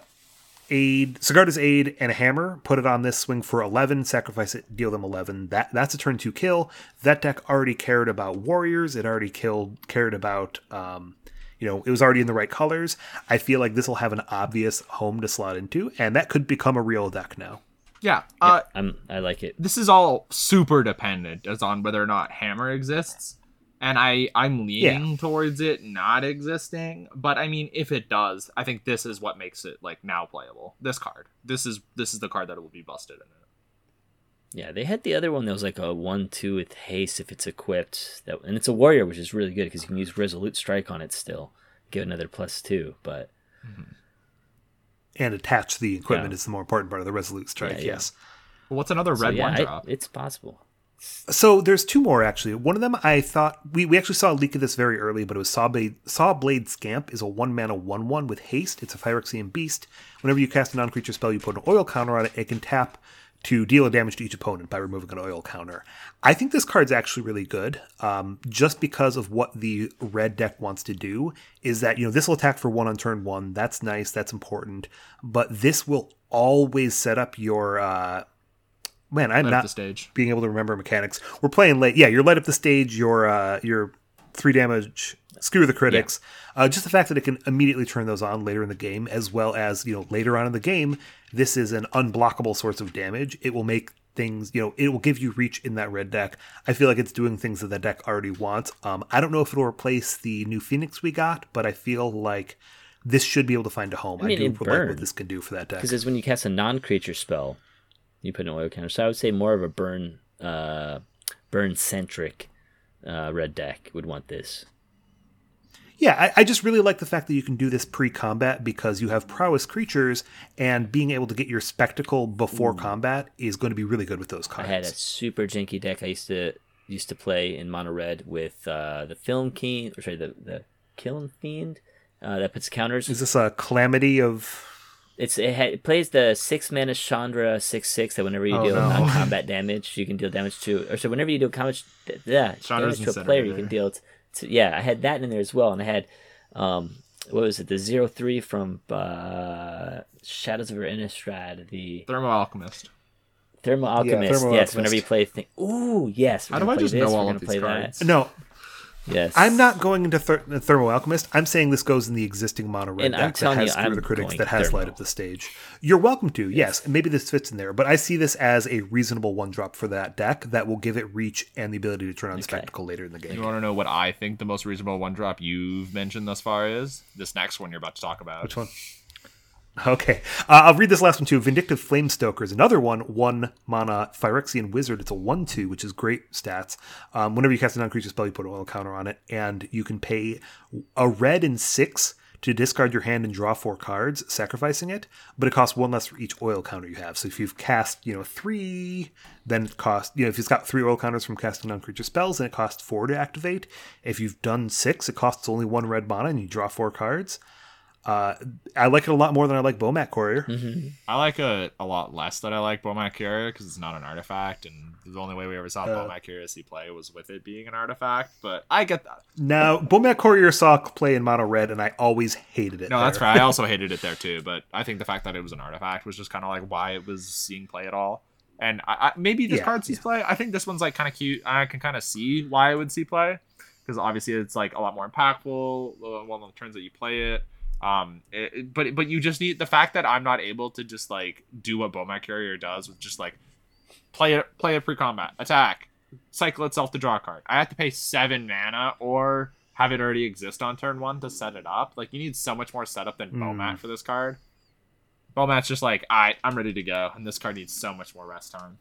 [0.70, 2.60] aid, Sigarda's aid, and a hammer.
[2.64, 4.04] Put it on this swing for eleven.
[4.04, 5.48] Sacrifice it, deal them eleven.
[5.48, 6.70] That that's a turn two kill.
[7.02, 8.96] That deck already cared about warriors.
[8.96, 10.60] It already killed cared about.
[10.70, 11.16] Um,
[11.60, 12.96] you know, it was already in the right colors.
[13.30, 16.46] I feel like this will have an obvious home to slot into, and that could
[16.46, 17.60] become a real deck now.
[18.00, 18.24] Yeah.
[18.40, 19.54] Uh, I'm I like it.
[19.58, 23.36] this is all super dependent as on whether or not hammer exists
[23.84, 28.64] and i i'm leaning towards it not existing but i mean if it does i
[28.64, 32.20] think this is what makes it like now playable this card this is this is
[32.20, 35.52] the card that will be busted in it Yeah, they had the other one that
[35.52, 38.22] was like a one-two with haste if it's equipped.
[38.24, 40.92] That and it's a warrior, which is really good because you can use resolute strike
[40.92, 41.50] on it still,
[41.90, 42.94] give another plus two.
[43.02, 43.30] But
[43.66, 43.82] mm-hmm.
[45.16, 46.36] And attach the equipment Yeah.
[46.36, 47.78] is the more important part of the resolute strike.
[47.78, 47.92] Yeah, yeah.
[47.94, 48.12] Yes.
[48.68, 50.63] well, what's another so, red yeah, one I- drop it's possible.
[51.30, 52.54] So there's two more actually.
[52.54, 55.24] One of them I thought we, we actually saw a leak of this very early,
[55.24, 58.82] but it was Sawblade Sawblade Scamp is a one mana one one with haste.
[58.82, 59.86] It's a Phyrexian beast.
[60.20, 62.32] Whenever you cast a non creature spell, you put an oil counter on it.
[62.36, 62.98] It can tap
[63.44, 65.84] to deal a damage to each opponent by removing an oil counter.
[66.22, 70.60] I think this card's actually really good, um, just because of what the red deck
[70.60, 71.32] wants to do.
[71.62, 73.52] Is that you know this will attack for one on turn one.
[73.52, 74.10] That's nice.
[74.10, 74.88] That's important.
[75.22, 77.78] But this will always set up your.
[77.78, 78.24] Uh,
[79.14, 81.20] man, I'm Light not the stage being able to remember mechanics.
[81.40, 81.96] We're playing late.
[81.96, 82.96] Yeah, you're light up the stage.
[82.96, 83.92] Your uh, your
[84.32, 86.20] three damage screw the critics.
[86.56, 89.06] Uh, just the fact that it can immediately turn those on later in the game,
[89.08, 90.98] as well as you know later on in the game,
[91.32, 93.38] this is an unblockable source of damage.
[93.40, 96.36] It will make things you know it will give you reach in that red deck.
[96.66, 98.72] I feel like it's doing things that the deck already wants.
[98.82, 102.10] Um, I don't know if it'll replace the new Phoenix we got, but I feel
[102.10, 102.58] like.
[103.06, 104.22] This should be able to find a home.
[104.22, 105.80] I, mean, do it like what this can do for that deck.
[105.80, 107.58] Because it's when you cast a non-creature spell,
[108.24, 108.88] you put an oil counter.
[108.88, 111.00] So I would say more of a burn, uh,
[111.50, 112.48] burn centric
[113.06, 114.64] uh, red deck would want this.
[115.96, 119.00] Yeah, I, I just really like the fact that you can do this pre-combat because
[119.00, 120.24] you have prowess creatures,
[120.58, 124.18] and being able to get your spectacle before combat is going to be really good
[124.18, 124.68] with those cards.
[124.68, 126.54] I had a super janky deck I used to
[126.88, 130.64] used to play in mono red with uh, the film king, or sorry, the the
[130.96, 131.80] killing fiend
[132.20, 133.08] uh, that puts counters.
[133.08, 134.73] Is this a calamity of?
[135.16, 138.64] It's it, ha- it plays the six mana Chandra six six that whenever you Oh,
[138.64, 138.88] deal no.
[138.88, 141.82] non combat damage, you can deal damage to, or so whenever you deal combat,
[142.24, 143.90] yeah, Chandra's damage to a player, you can Incinerator.
[144.00, 144.02] deal.
[144.36, 146.06] To, yeah, I had that in there as well, and I had
[146.56, 146.96] um,
[147.30, 152.90] what was it, the zero three from uh, Shadows of Innistrad, the thermo alchemist
[153.62, 154.40] Thermal Alchemist.
[154.42, 155.06] Thermal yes, whenever you Alchemist.
[155.34, 155.46] play, thing.
[155.58, 156.48] Ooh, yes.
[156.48, 157.98] How do I just this, know we're all gonna of these play cards?
[158.00, 158.04] That.
[158.04, 158.28] No,
[159.06, 161.28] Yes, I'm not going into ther- Thermal Alchemist.
[161.32, 163.72] I'm saying this goes in the existing mono red And I'm deck that has you,
[163.72, 164.80] Screw I'm the Critics going that has Thermal.
[164.80, 165.50] light up the stage.
[165.82, 166.84] You're welcome to, yes.
[166.84, 169.76] and Maybe this fits in there, but I see this as a reasonable one drop
[169.76, 172.84] for that deck that will give it reach and the ability to turn on Spectacle
[172.86, 173.34] later in the game.
[173.34, 176.40] you want to know what i think the most reasonable one drop you've mentioned thus
[176.40, 178.68] far is this next one you're about to talk about Which one?
[179.86, 181.40] Okay, uh, I'll read this last one too.
[181.40, 185.00] Vindictive Flamestoker is another one, one mana Phyrexian Wizard.
[185.00, 186.76] It's a one-two, which is great stats.
[187.12, 189.68] Um, whenever you cast a non-creature spell, you put an oil counter on it, and
[189.72, 190.38] you can pay
[190.96, 195.08] a red and six to discard your hand and draw four cards, sacrificing it.
[195.36, 197.18] But it costs one less for each oil counter you have.
[197.18, 199.10] So if you've cast, you know, three,
[199.44, 202.38] then it costs, you know, if it's got three oil counters from casting non-creature spells,
[202.38, 203.66] then it costs four to activate.
[204.04, 207.40] If you've done six, it costs only one red mana, and you draw four cards.
[208.06, 208.34] Uh,
[208.76, 210.46] I like it a lot more than I like Bomat Courier.
[211.08, 214.04] I like it a lot less than I like Bomat Courier because it's not an
[214.04, 217.30] artifact, and the only way we ever saw Uh, Bomat Courier see play was with
[217.30, 218.32] it being an artifact.
[218.42, 219.22] But I get that.
[219.38, 222.90] Now, Bomat Courier saw play in mono red, and I always hated it.
[222.90, 223.26] No, that's there.
[223.26, 223.36] fair.
[223.36, 225.60] I also hated it there too, but I think the fact that it was an
[225.60, 228.22] artifact was just kind of like why it was seeing play at all.
[228.58, 230.22] And I, I, maybe this Yeah, card sees play.
[230.24, 231.42] I think this one's like kind of cute.
[231.44, 233.38] I can kind of see why it would see play
[233.82, 236.26] because obviously it's like a lot more impactful.
[236.26, 237.42] One of the turns that you play it.
[237.84, 240.82] Um, it, it- but but you just need the fact that I'm not able to
[240.84, 243.34] just like do what Bomat Courier does with just like
[244.12, 245.88] play it play it pre combat attack
[246.30, 247.42] cycle itself to draw a card.
[247.46, 251.28] I have to pay seven mana or have it already exist on turn one to
[251.28, 251.92] set it up.
[251.96, 253.42] Like you need so much more setup than Hmm.
[253.42, 254.38] Bomat for this card.
[255.36, 258.24] Bomat's just like, I I'm ready to go, and this card needs so much more
[258.26, 258.78] rest time.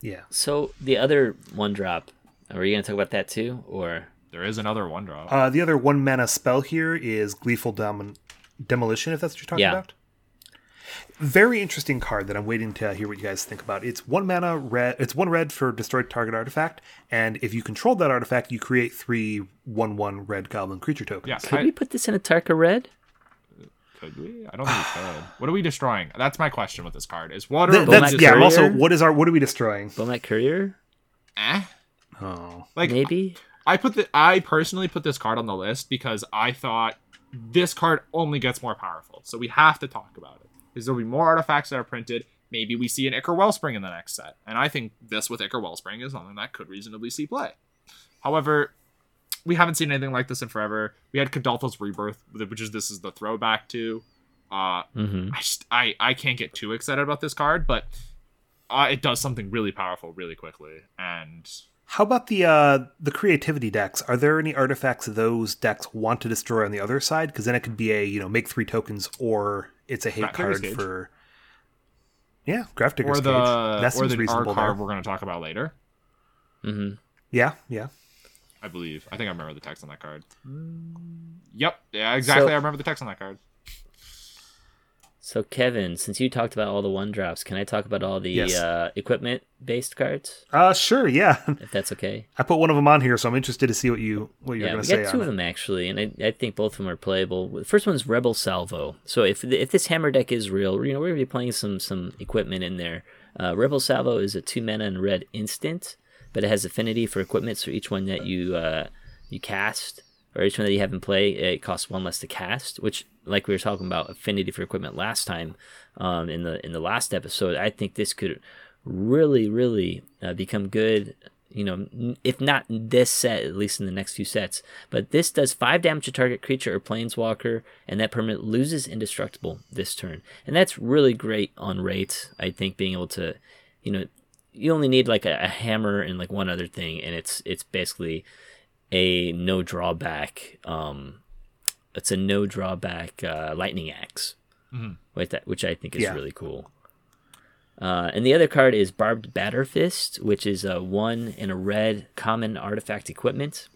[0.00, 0.22] Yeah.
[0.30, 2.10] So the other one drop,
[2.50, 5.32] are you gonna talk about that too, or There is another one drop.
[5.32, 8.16] Uh, the other one mana spell here is Gleeful Domin-
[8.64, 9.72] Demolition, if that's what you're talking Yeah.
[9.72, 9.92] about.
[11.18, 13.84] Very interesting card that I'm waiting to hear what you guys think about.
[13.84, 14.96] It's one mana red.
[14.98, 18.92] It's one red for destroy target artifact, and if you control that artifact, you create
[18.92, 21.28] three one one red goblin creature tokens.
[21.28, 22.88] Yes, Could I- we put this in a Tarka red?
[24.00, 24.46] Could we?
[24.52, 25.24] I don't think we could.
[25.38, 26.12] What are we destroying?
[26.16, 27.32] That's my question with this card.
[27.32, 28.32] Is what Th- are that's yeah.
[28.34, 29.12] I'm also, what is our?
[29.12, 29.90] What are we destroying?
[29.90, 30.76] Bomat Courier?
[31.36, 31.62] Eh?
[32.22, 33.36] Oh, Like Maybe?
[33.68, 36.96] I put the I personally put this card on the list because I thought
[37.32, 39.20] this card only gets more powerful.
[39.24, 40.48] So we have to talk about it.
[40.72, 42.24] Because there'll be more artifacts that are printed.
[42.50, 44.36] Maybe we see an Ichor Wellspring in the next set.
[44.46, 47.50] And I think this with Ichor Wellspring is something that could reasonably see play.
[48.20, 48.72] However,
[49.44, 50.94] we haven't seen anything like this in forever.
[51.12, 54.02] We had Kuldotha Rebirth, which is this is the throwback to.
[54.50, 55.34] Uh, Mm-hmm.
[55.34, 57.84] I just I I can't get too excited about this card, but
[58.70, 60.78] uh, it does something really powerful really quickly.
[60.98, 61.50] And
[61.92, 64.02] How about the uh, the creativity decks?
[64.02, 67.28] Are there any artifacts those decks want to destroy on the other side?
[67.28, 70.20] Because then it could be a you know make three tokens, or it's a hate
[70.20, 70.74] Graph card Cage.
[70.74, 71.08] for
[72.44, 73.80] yeah, Grafdigger's or the Cage.
[73.80, 74.54] That or seems the our reasonable.
[74.54, 75.72] card we're going to talk about later.
[76.62, 76.96] Mm-hmm.
[77.30, 77.86] Yeah, yeah.
[78.62, 79.08] I believe.
[79.10, 80.24] I think I remember the text on that card.
[81.54, 81.80] Yep.
[81.92, 82.48] Yeah, exactly.
[82.48, 83.38] So- I remember the text on that card.
[85.28, 88.18] So Kevin, since you talked about all the one drops, can I talk about all
[88.18, 88.54] the Yes.
[88.56, 90.46] uh, equipment based cards?
[90.54, 91.06] Uh, sure.
[91.06, 92.28] Yeah, If that's okay.
[92.38, 94.54] I put one of them on here, so I'm interested to see what you what
[94.54, 96.56] you're yeah, going to got say two on of them actually, and I, I think
[96.56, 97.46] both of them are playable.
[97.48, 98.96] The first one's Rebel Salvo.
[99.04, 101.78] So if if this hammer deck is real, you know we're gonna be playing some
[101.78, 103.04] some equipment in there.
[103.38, 105.96] Uh, Rebel Salvo is a two mana and red instant,
[106.32, 107.58] but it has affinity for equipment.
[107.58, 108.86] So each one that you uh,
[109.28, 110.02] you cast
[110.34, 112.78] or each one that you have in play, it costs one less to cast.
[112.80, 115.56] Which, like we were talking about affinity for equipment last time
[115.96, 118.40] um, in the in the last episode, I think this could
[118.84, 121.14] really really uh, become good
[121.50, 124.62] you know, if not this set, at least in the next few sets.
[124.90, 129.60] But this does 5 damage to target creature or planeswalker, and that permanent loses indestructible
[129.72, 130.22] this turn.
[130.46, 133.34] And that's really great on rate, I think, being able to,
[133.82, 134.04] you know,
[134.52, 137.62] you only need like a, a hammer and like one other thing, and it's it's
[137.62, 138.24] basically
[138.92, 140.58] a no drawback.
[140.64, 141.20] Um,
[141.94, 144.34] it's a no drawback uh, lightning axe,
[145.14, 146.14] which, that, which I think is Yeah.
[146.14, 146.70] really cool.
[147.80, 152.08] Uh, and the other card is Barbed Batterfist, which is a one in a red
[152.16, 153.68] common artifact equipment.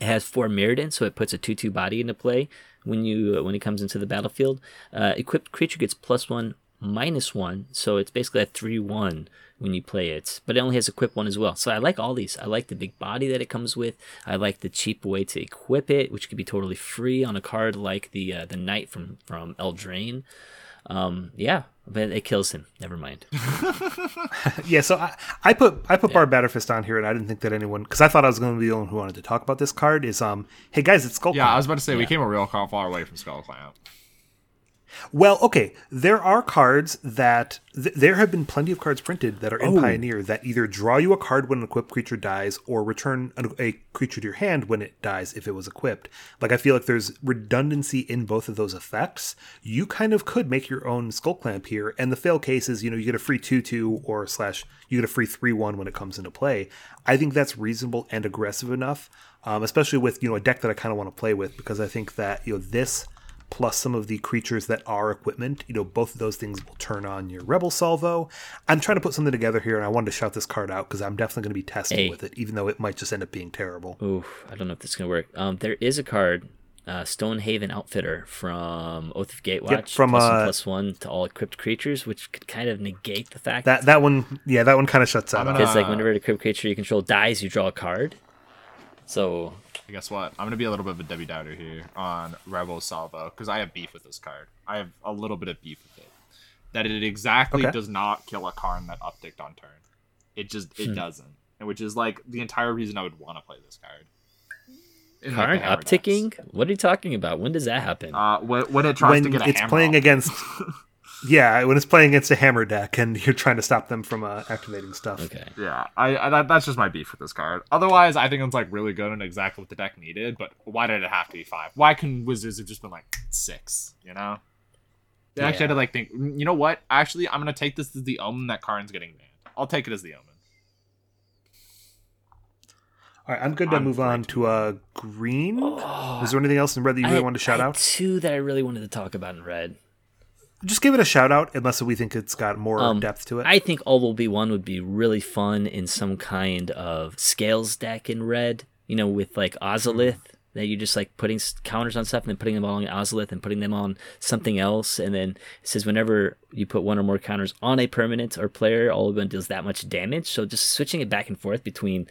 [0.00, 2.48] It has for Mirrodin, so it puts a two-two body into play
[2.84, 4.60] when you when it comes into the battlefield.
[4.92, 9.28] Uh, equipped creature gets plus one, minus one, so it's basically a three-one
[9.58, 10.40] when you play it.
[10.46, 11.54] But it only has equip one as well.
[11.54, 12.36] So I like all these.
[12.38, 13.94] I like the big body that it comes with.
[14.26, 17.40] I like the cheap way to equip it, which could be totally free on a
[17.40, 20.22] card like the uh, the Knight from from Eldraine.
[20.86, 22.66] Um, yeah, but it kills him.
[22.80, 23.26] Never mind.
[24.66, 27.40] Yeah, so I, I put I put Barb Batterfist on here, and I didn't think
[27.40, 29.14] that anyone because I thought I was going to be the only one who wanted
[29.16, 30.04] to talk about this card.
[30.04, 31.34] Is um, hey guys, it's Skull.
[31.34, 31.52] Yeah, Clamp.
[31.52, 33.72] I was about to say we came a real far far away from Skullclamp.
[35.12, 39.52] Well, okay, there are cards that th- there have been plenty of cards printed that
[39.52, 39.80] are in Oh.
[39.80, 43.48] Pioneer that either draw you a card when an equipped creature dies, or return a,
[43.62, 46.08] a creature to your hand when it dies if it was equipped.
[46.40, 49.36] Like I feel like there's redundancy in both of those effects.
[49.62, 52.90] You kind of could make your own Skullclamp here, and the fail case is you
[52.90, 55.76] know you get a free two two or slash you get a free three one
[55.76, 56.68] when it comes into play.
[57.06, 59.08] I think that's reasonable and aggressive enough,
[59.44, 61.56] um, especially with you know a deck that I kind of want to play with
[61.56, 63.06] because I think that you know this
[63.50, 66.76] plus some of the creatures that are equipment, you know, both of those things will
[66.78, 68.28] turn on your Rebel Salvo.
[68.68, 70.88] I'm trying to put something together here, and I wanted to shout this card out
[70.88, 72.08] because I'm definitely going to be testing Hey.
[72.08, 73.98] with it, even though it might just end up being terrible.
[74.02, 75.26] Oof, I don't know if this is gonna work.
[75.34, 76.48] Um, there is a card,
[76.86, 81.24] uh, Stonehaven Outfitter from Oath of Gatewatch, from, plus one, uh, plus one to all
[81.24, 84.86] equipped creatures, which could kind of negate the fact That that one, yeah, that one
[84.86, 85.46] kind of shuts out.
[85.46, 88.14] Because like whenever an equipped creature you control dies, you draw a card.
[89.06, 89.54] So
[89.90, 90.32] And guess what?
[90.38, 93.48] I'm gonna be a little bit of a Debbie Downer here on Rebel Salvo because
[93.48, 94.46] I have beef with this card.
[94.64, 96.10] I have a little bit of beef with it.
[96.74, 97.72] That it exactly Okay.
[97.72, 99.70] does not kill a card that upticked on turn.
[100.36, 100.82] It just Hmm.
[100.92, 103.80] it doesn't, and which is like the entire reason I would want to play this
[103.82, 104.06] card.
[105.22, 106.36] In, like, the upticking?
[106.36, 106.48] decks.
[106.52, 107.40] What are you talking about?
[107.40, 108.14] When does that happen?
[108.14, 109.96] Uh, when, when it tries when to get a it's hammer playing off.
[109.96, 110.30] against,
[111.28, 114.24] yeah, when it's playing against a hammer deck, and you're trying to stop them from
[114.24, 115.20] uh, activating stuff.
[115.24, 115.44] okay.
[115.58, 117.62] Yeah, I, I that, that's just my beef with this card.
[117.70, 120.36] Otherwise, I think it's like really good and exactly what the deck needed.
[120.38, 121.70] But why did it have to be five?
[121.74, 123.94] Why couldn't Wizards have just been like six?
[124.02, 124.38] You know?
[125.34, 126.12] They actually had to like think.
[126.12, 126.80] "Mm, You know what?
[126.90, 129.30] Actually, I'm gonna take this as the omen that Karn's getting banned.
[129.56, 130.26] I'll take it as the omen.
[133.28, 134.28] All right, I'm good to I'm move on great.
[134.28, 135.62] to uh, green.
[135.62, 137.76] Is there anything else in red that you really had- wanted to shout I out?
[137.76, 139.76] two that I really wanted to talk about in red.
[140.64, 143.40] Just give it a shout out, unless we think it's got more Um, depth to
[143.40, 143.46] it.
[143.46, 147.76] I think all will be one would be really fun in some kind of scales
[147.76, 148.64] deck in red.
[148.86, 150.18] You know, with like Ozolith
[150.54, 153.30] that you're just like putting counters on stuff and then putting them all on Ozolith
[153.30, 154.98] and putting them on something else.
[154.98, 158.48] And then it says whenever you put one or more counters on a permanent or
[158.48, 160.26] player, all of them deals that much damage.
[160.26, 162.08] So just switching it back and forth between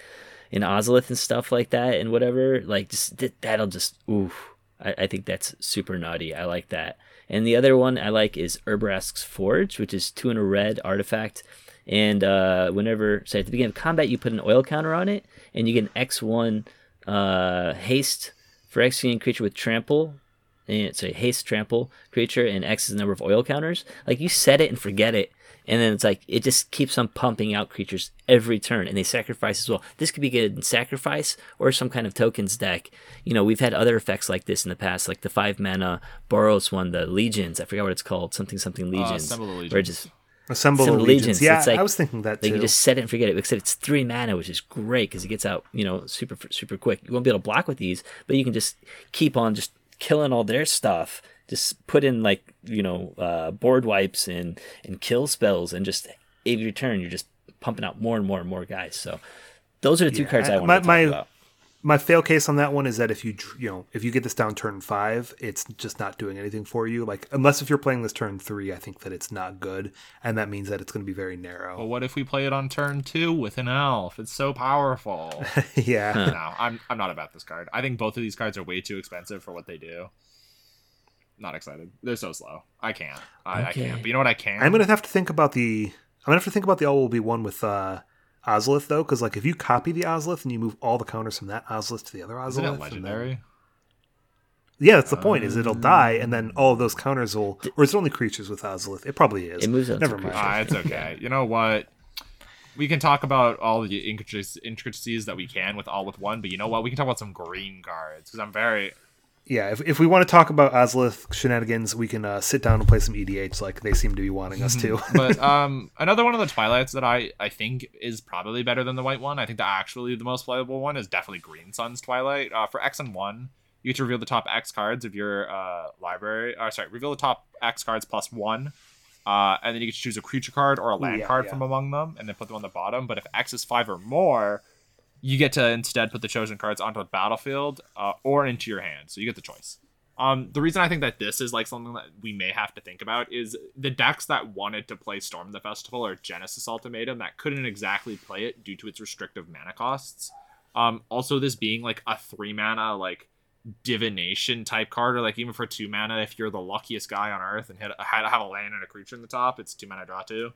[0.53, 4.31] an Ozolith and stuff like that and whatever, like just th- that'll just ooh.
[4.79, 6.33] I, I think that's super naughty.
[6.33, 6.97] I like that.
[7.29, 10.79] And the other one I like is Urabrask's Forge, which is two in a red
[10.83, 11.43] artifact.
[11.85, 15.09] And uh, whenever, so at the beginning of combat, you put an oil counter on
[15.09, 16.65] it, and you get an X1
[17.07, 18.33] uh, haste
[18.67, 20.15] for executing creature with trample.
[20.67, 23.85] And sorry, haste trample creature, and X is the number of oil counters.
[24.05, 25.31] Like you set it and forget it,
[25.69, 29.03] and then it's like it just keeps on pumping out creatures every turn, and they
[29.03, 29.81] sacrifice as well.
[29.97, 32.89] This could be good in sacrifice or some kind of tokens deck.
[33.23, 36.01] You know, we've had other effects like this in the past, like the five mana
[36.29, 37.61] Boros one, the Legions.
[37.61, 39.87] I forgot what it's called, something something uh, Legions, Assemble the where Legions.
[39.87, 40.07] just
[40.51, 41.19] Assemble Some allegiance.
[41.37, 42.55] allegiance, Yeah, it's like- I was thinking that like too.
[42.55, 43.37] you just set it and forget it.
[43.37, 46.75] Except it's three mana, which is great because it gets out, you know, super super
[46.75, 47.01] quick.
[47.05, 48.75] You won't be able to block with these, but you can just
[49.11, 51.21] keep on just killing all their stuff.
[51.47, 56.07] Just put in like you know uh, board wipes and and kill spells, and just
[56.45, 57.27] every turn you're just
[57.59, 58.95] pumping out more and more and more guys.
[58.95, 59.19] So
[59.81, 61.27] those are the two Yeah, cards I I- want my- to talk my- about.
[61.81, 64.23] My fail case on that one is that if you you know if you get
[64.23, 67.05] this down turn five, it's just not doing anything for you.
[67.05, 70.37] Like unless if you're playing this turn three, I think that it's not good, and
[70.37, 71.77] that means that it's going to be very narrow.
[71.77, 74.19] But what if we play it on turn two with an elf?
[74.19, 75.41] It's so powerful.
[75.75, 77.69] yeah, no, I'm I'm not about this card.
[77.71, 80.09] I think both of these cards are way too expensive for what they do.
[81.39, 81.89] Not excited.
[82.03, 82.63] They're so slow.
[82.81, 83.19] I can't.
[83.45, 84.01] I, I can't.
[84.01, 84.61] But you know what I can?
[84.61, 85.85] I'm gonna have to think about the.
[85.87, 88.01] I'm gonna have to think about the all will be one with uh,
[88.45, 91.37] Ozolith though, because like if you copy the Ozolith and you move all the counters
[91.39, 93.39] from that Ozolith to the other Ozolith, Isn't and it then- legendary?
[94.81, 95.43] yeah, that's the point.
[95.43, 98.49] Is it'll die, and then all of those counters will, or is it only creatures
[98.49, 99.05] with Ozolith?
[99.05, 99.63] It probably is.
[99.63, 100.33] It moves on Never mind.
[100.35, 101.17] Ah, it's okay.
[101.19, 101.87] You know what?
[102.77, 106.49] We can talk about all the intricacies that we can with all with one, but
[106.51, 106.83] you know what?
[106.83, 108.93] We can talk about some green cards because I'm very
[109.49, 112.79] Yeah, if, if we want to talk about Ozolith shenanigans, we can uh, sit down
[112.79, 114.99] and play some EDH like they seem to be wanting us to.
[115.15, 118.95] but um, another one of the Twilights that I I think is probably better than
[118.95, 119.39] the white one.
[119.39, 122.53] I think the actually the most playable one is definitely Green Sun's Twilight.
[122.53, 123.49] Uh, for X and one,
[123.81, 126.55] you get to reveal the top X cards of your uh, library.
[126.55, 128.71] Or sorry, reveal the top X cards plus one.
[129.25, 131.45] Uh, and then you get to choose a creature card or a land yeah, card
[131.45, 131.51] yeah.
[131.51, 133.07] from among them, and then put them on the bottom.
[133.07, 134.61] But if X is five or more,
[135.21, 138.81] you get to instead put the chosen cards onto the battlefield uh, or into your
[138.81, 139.09] hand.
[139.09, 139.77] So you get the choice.
[140.17, 142.81] Um, the reason I think that this is like something that we may have to
[142.81, 147.19] think about is the decks that wanted to play Storm the Festival or Genesis Ultimatum
[147.19, 150.29] that couldn't exactly play it due to its restrictive mana costs.
[150.75, 153.29] Um, also, this being like a three mana like
[153.83, 157.41] divination type card, or like even for two mana, if you're the luckiest guy on
[157.41, 159.87] Earth and hit had have a land and a creature in the top, it's two
[159.87, 160.51] mana draw two.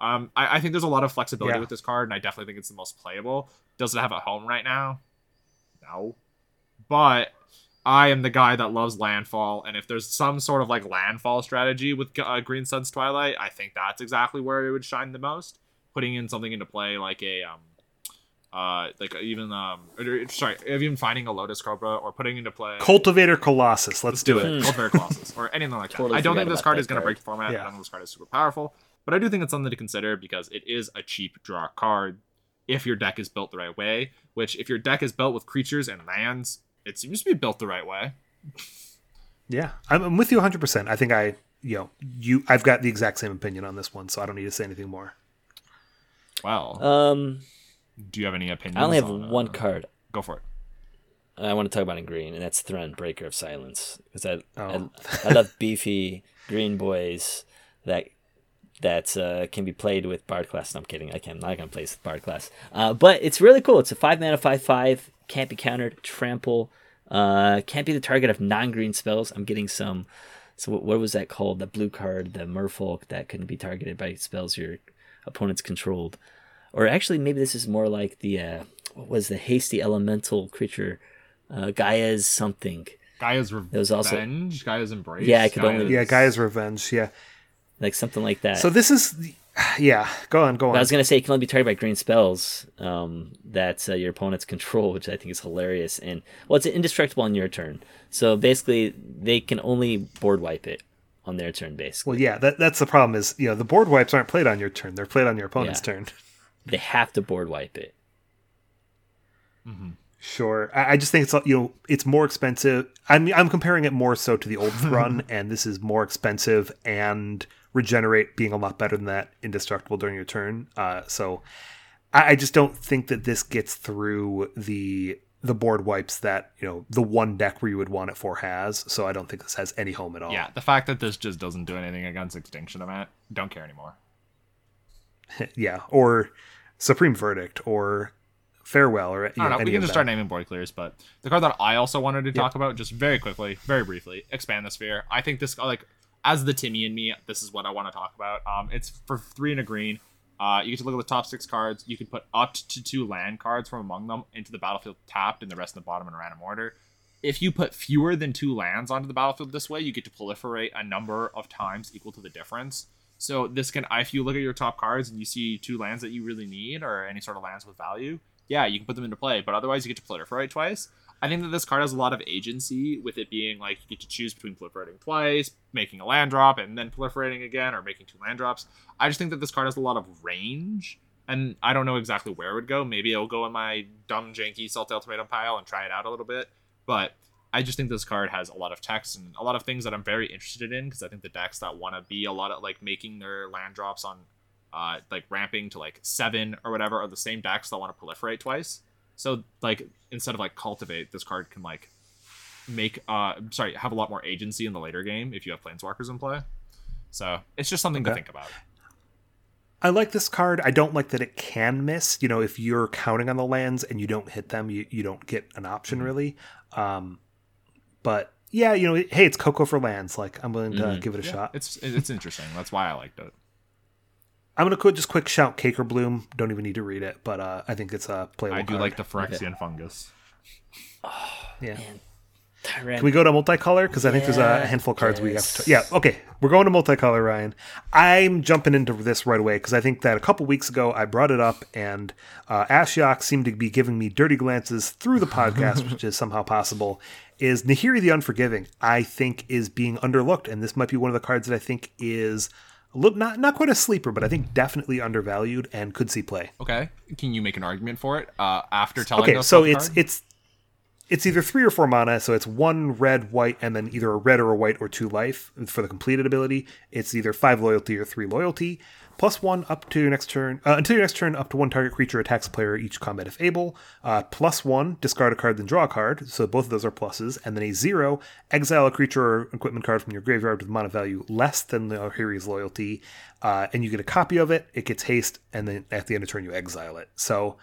[0.00, 1.60] Um, I, I think there's a lot of flexibility Yeah.
[1.60, 3.50] with this card, and I definitely think it's the most playable.
[3.78, 5.00] Does it have a home right now?
[5.82, 6.16] No,
[6.88, 7.32] but
[7.84, 11.42] I am the guy that loves landfall, and if there's some sort of like landfall
[11.42, 15.18] strategy with uh, Green Sun's Twilight, I think that's exactly where it would shine the
[15.18, 15.58] most.
[15.94, 17.60] Putting in something into play like a um,
[18.52, 22.76] uh, like even um, or- sorry, even finding a Lotus Cobra or putting into play.
[22.80, 24.04] Cultivator Colossus.
[24.04, 24.44] Let's Let's do do it.
[24.58, 24.62] it.
[24.62, 25.96] Cultivator Colossus or anything like that.
[25.96, 27.52] Totally I don't think this card is going to break the format.
[27.52, 27.60] Yeah.
[27.60, 29.76] I don't think this card is super powerful, but I do think it's something to
[29.76, 32.20] consider because it is a cheap draw card
[32.68, 34.12] if your deck is built the right way.
[34.34, 37.58] Which, if your deck is built with creatures and lands, it seems to be built
[37.58, 38.12] the right way.
[39.48, 40.60] Yeah, I'm, I'm with you 100.
[40.60, 42.42] percent I think I, you know, you.
[42.48, 44.64] I've got the exact same opinion on this one, so I don't need to say
[44.64, 45.14] anything more.
[46.42, 46.72] Wow.
[46.80, 47.40] Um,
[48.10, 48.78] do you have any opinions?
[48.80, 49.86] I only have on, uh, one card.
[50.12, 50.42] Go for it.
[51.38, 54.42] I want to talk about in green, and that's Thrun, Breaker of Silence, because I,
[54.60, 54.90] Oh.
[55.24, 57.44] I I love beefy green boys
[57.84, 58.08] that
[58.82, 60.74] that uh, can be played with Bard class.
[60.74, 61.12] No, I'm kidding.
[61.12, 61.32] I can.
[61.36, 62.50] I'm not gonna play with Bard class.
[62.72, 63.78] Uh, but it's really cool.
[63.78, 65.10] It's a five mana, five five.
[65.28, 66.02] Can't be countered.
[66.02, 66.70] Trample.
[67.10, 69.32] Uh, can't be the target of non-green spells.
[69.32, 70.06] I'm getting some.
[70.56, 71.58] So what, what was that called?
[71.58, 74.76] The blue card, the Merfolk that couldn't be targeted by spells your
[75.26, 76.18] opponents controlled.
[76.72, 78.64] Or actually, maybe this is more like the uh,
[78.94, 81.00] what was the hasty elemental creature,
[81.50, 82.86] uh, Gaea's something.
[83.20, 83.72] Gaea's Revenge.
[83.74, 85.26] was also- Gaea's Embrace.
[85.28, 86.92] Yeah, I could only- Yeah, Gaea's Revenge.
[86.92, 87.10] Yeah.
[87.82, 88.58] Like something like that.
[88.58, 89.14] So this is,
[89.78, 90.08] yeah.
[90.30, 91.96] Go on, go But I was gonna say it can only be targeted by green
[91.96, 95.98] spells um, that uh, your opponents control, which I think is hilarious.
[95.98, 97.82] And well, it's indestructible on your turn.
[98.10, 100.82] So basically, they can only board wipe it
[101.26, 101.76] on their turn.
[101.76, 102.38] Basically, Well, yeah.
[102.38, 103.18] That that's the problem.
[103.18, 105.46] Is you know the board wipes aren't played on your turn; they're played on your
[105.46, 105.92] opponent's Yeah.
[105.94, 106.06] turn.
[106.66, 107.94] they have to board wipe it.
[110.24, 110.70] Sure.
[110.72, 112.86] I, I just think it's you know it's more expensive.
[113.08, 116.70] I'm I'm comparing it more so to the old Thrun, and this is more expensive
[116.84, 120.68] and regenerate being a lot better than that indestructible during your turn.
[120.76, 121.42] Uh, so
[122.12, 126.68] I, I just don't think that this gets through the the board wipes that you
[126.68, 128.84] know the one deck where you would want it for has.
[128.90, 130.32] So I don't think this has any home at all.
[130.32, 133.96] Yeah, the fact that this just doesn't do anything against Extinction Event, don't care anymore.
[135.56, 136.30] yeah, or
[136.78, 138.12] Supreme Verdict or
[138.64, 139.56] Farewell or you I don't know.
[139.56, 142.24] any We can just start naming board clears, but the card that I also wanted
[142.24, 145.04] to talk about, just very quickly, very briefly, expand the sphere.
[145.10, 145.84] I think this like
[146.24, 148.40] as the Timmy and me, this is what I want to talk about.
[148.46, 150.00] Um, it's for three and a green.
[150.38, 151.84] Uh, you get to look at the top six cards.
[151.86, 155.42] You can put up to two land cards from among them into the battlefield tapped,
[155.42, 156.74] and the rest in the bottom in random order.
[157.22, 160.10] If you put fewer than two lands onto the battlefield this way, you get to
[160.10, 162.86] proliferate a number of times equal to the difference.
[163.18, 166.02] So this can, if you look at your top cards and you see two lands
[166.02, 168.18] that you really need or any sort of lands with value,
[168.48, 169.40] yeah, you can put them into play.
[169.40, 170.88] But otherwise, you get to proliferate twice.
[171.22, 173.88] I think that this card has a lot of agency with it being like you
[173.88, 177.80] get to choose between proliferating twice, making a land drop, and then proliferating again, or
[177.80, 178.66] making two land drops.
[178.98, 180.98] I just think that this card has a lot of range,
[181.28, 182.84] and I don't know exactly where it would go.
[182.84, 186.10] Maybe it'll go in my dumb, janky Sultai Ultimatum pile and try it out a
[186.10, 186.48] little bit.
[186.86, 187.12] But
[187.52, 189.84] I just think this card has a lot of text and a lot of things
[189.84, 192.32] that I'm very interested in because I think the decks that want to be a
[192.32, 194.18] lot of like making their land drops on,
[194.72, 198.04] uh, like ramping to like seven or whatever are the same decks that want to
[198.04, 198.80] proliferate twice.
[199.16, 201.88] So like instead of like cultivate, this card can like
[202.68, 205.62] make uh sorry have a lot more agency in the later game if you have
[205.62, 206.40] planeswalkers in play.
[207.10, 208.46] So it's just something to think about.
[209.84, 210.60] I like this card.
[210.64, 212.18] I don't like that it can miss.
[212.20, 215.02] You know, if you're counting on the lands and you don't hit them, you, you
[215.02, 216.06] don't get an option Mm-hmm.
[216.06, 216.36] really.
[216.74, 217.18] Um,
[218.04, 220.16] but yeah, you know, hey, it's Coco for lands.
[220.18, 221.00] Like I'm willing to Mhm.
[221.02, 221.50] give it a Yeah, shot.
[221.54, 222.44] it's it's interesting.
[222.54, 223.32] That's why I liked it.
[224.56, 226.24] I'm gonna quick, just quick shout Cankerbloom.
[226.36, 228.58] Don't even need to read it, but uh, I think it's a playable.
[228.58, 228.80] I do card.
[228.80, 230.10] like the Phyrexian fungus.
[231.02, 231.10] Oh,
[231.60, 231.78] yeah.
[232.84, 233.88] Man, Can we go to multicolor?
[233.88, 235.68] Because I think there's a handful of cards we have to.
[235.68, 235.90] yes.
[235.90, 236.18] Yeah, okay.
[236.40, 237.56] We're going to multicolor, Ryan.
[237.92, 241.04] I'm jumping into this right away because I think that a couple weeks ago I
[241.04, 242.14] brought it up and
[242.48, 246.44] uh, Ashiok seemed to be giving me dirty glances through the podcast, which is somehow
[246.44, 247.00] possible.
[247.40, 248.68] Is Nahiri the Unforgiving?
[248.80, 251.58] I think is being underlooked, and this might be one of the cards that I
[251.58, 252.48] think is
[252.94, 256.22] a little not not quite a sleeper, but I think definitely undervalued and could see
[256.22, 256.50] play.
[256.60, 259.46] Okay, can you make an argument for it uh, after telling Okay, us?
[259.46, 259.98] so it's card?
[259.98, 260.22] it's
[261.08, 264.16] it's either three or four mana, so it's one red, white, and then either a
[264.16, 266.66] red or a white or two life for the completed ability.
[266.90, 268.80] It's either five loyalty or three loyalty,
[269.22, 271.36] plus one up to your next turn uh, until your next turn.
[271.36, 273.76] Up to one target creature attacks a player each combat if able.
[274.02, 276.28] Uh, plus one, discard a card then draw a card.
[276.28, 278.18] So both of those are pluses, and then a zero,
[278.50, 281.98] exile a creature or equipment card from your graveyard with mana value less than the
[281.98, 283.00] Nahiri's loyalty,
[283.42, 284.66] uh, and you get a copy of it.
[284.74, 287.08] It gets haste, and then at the end of turn you exile it.
[287.14, 287.58] So.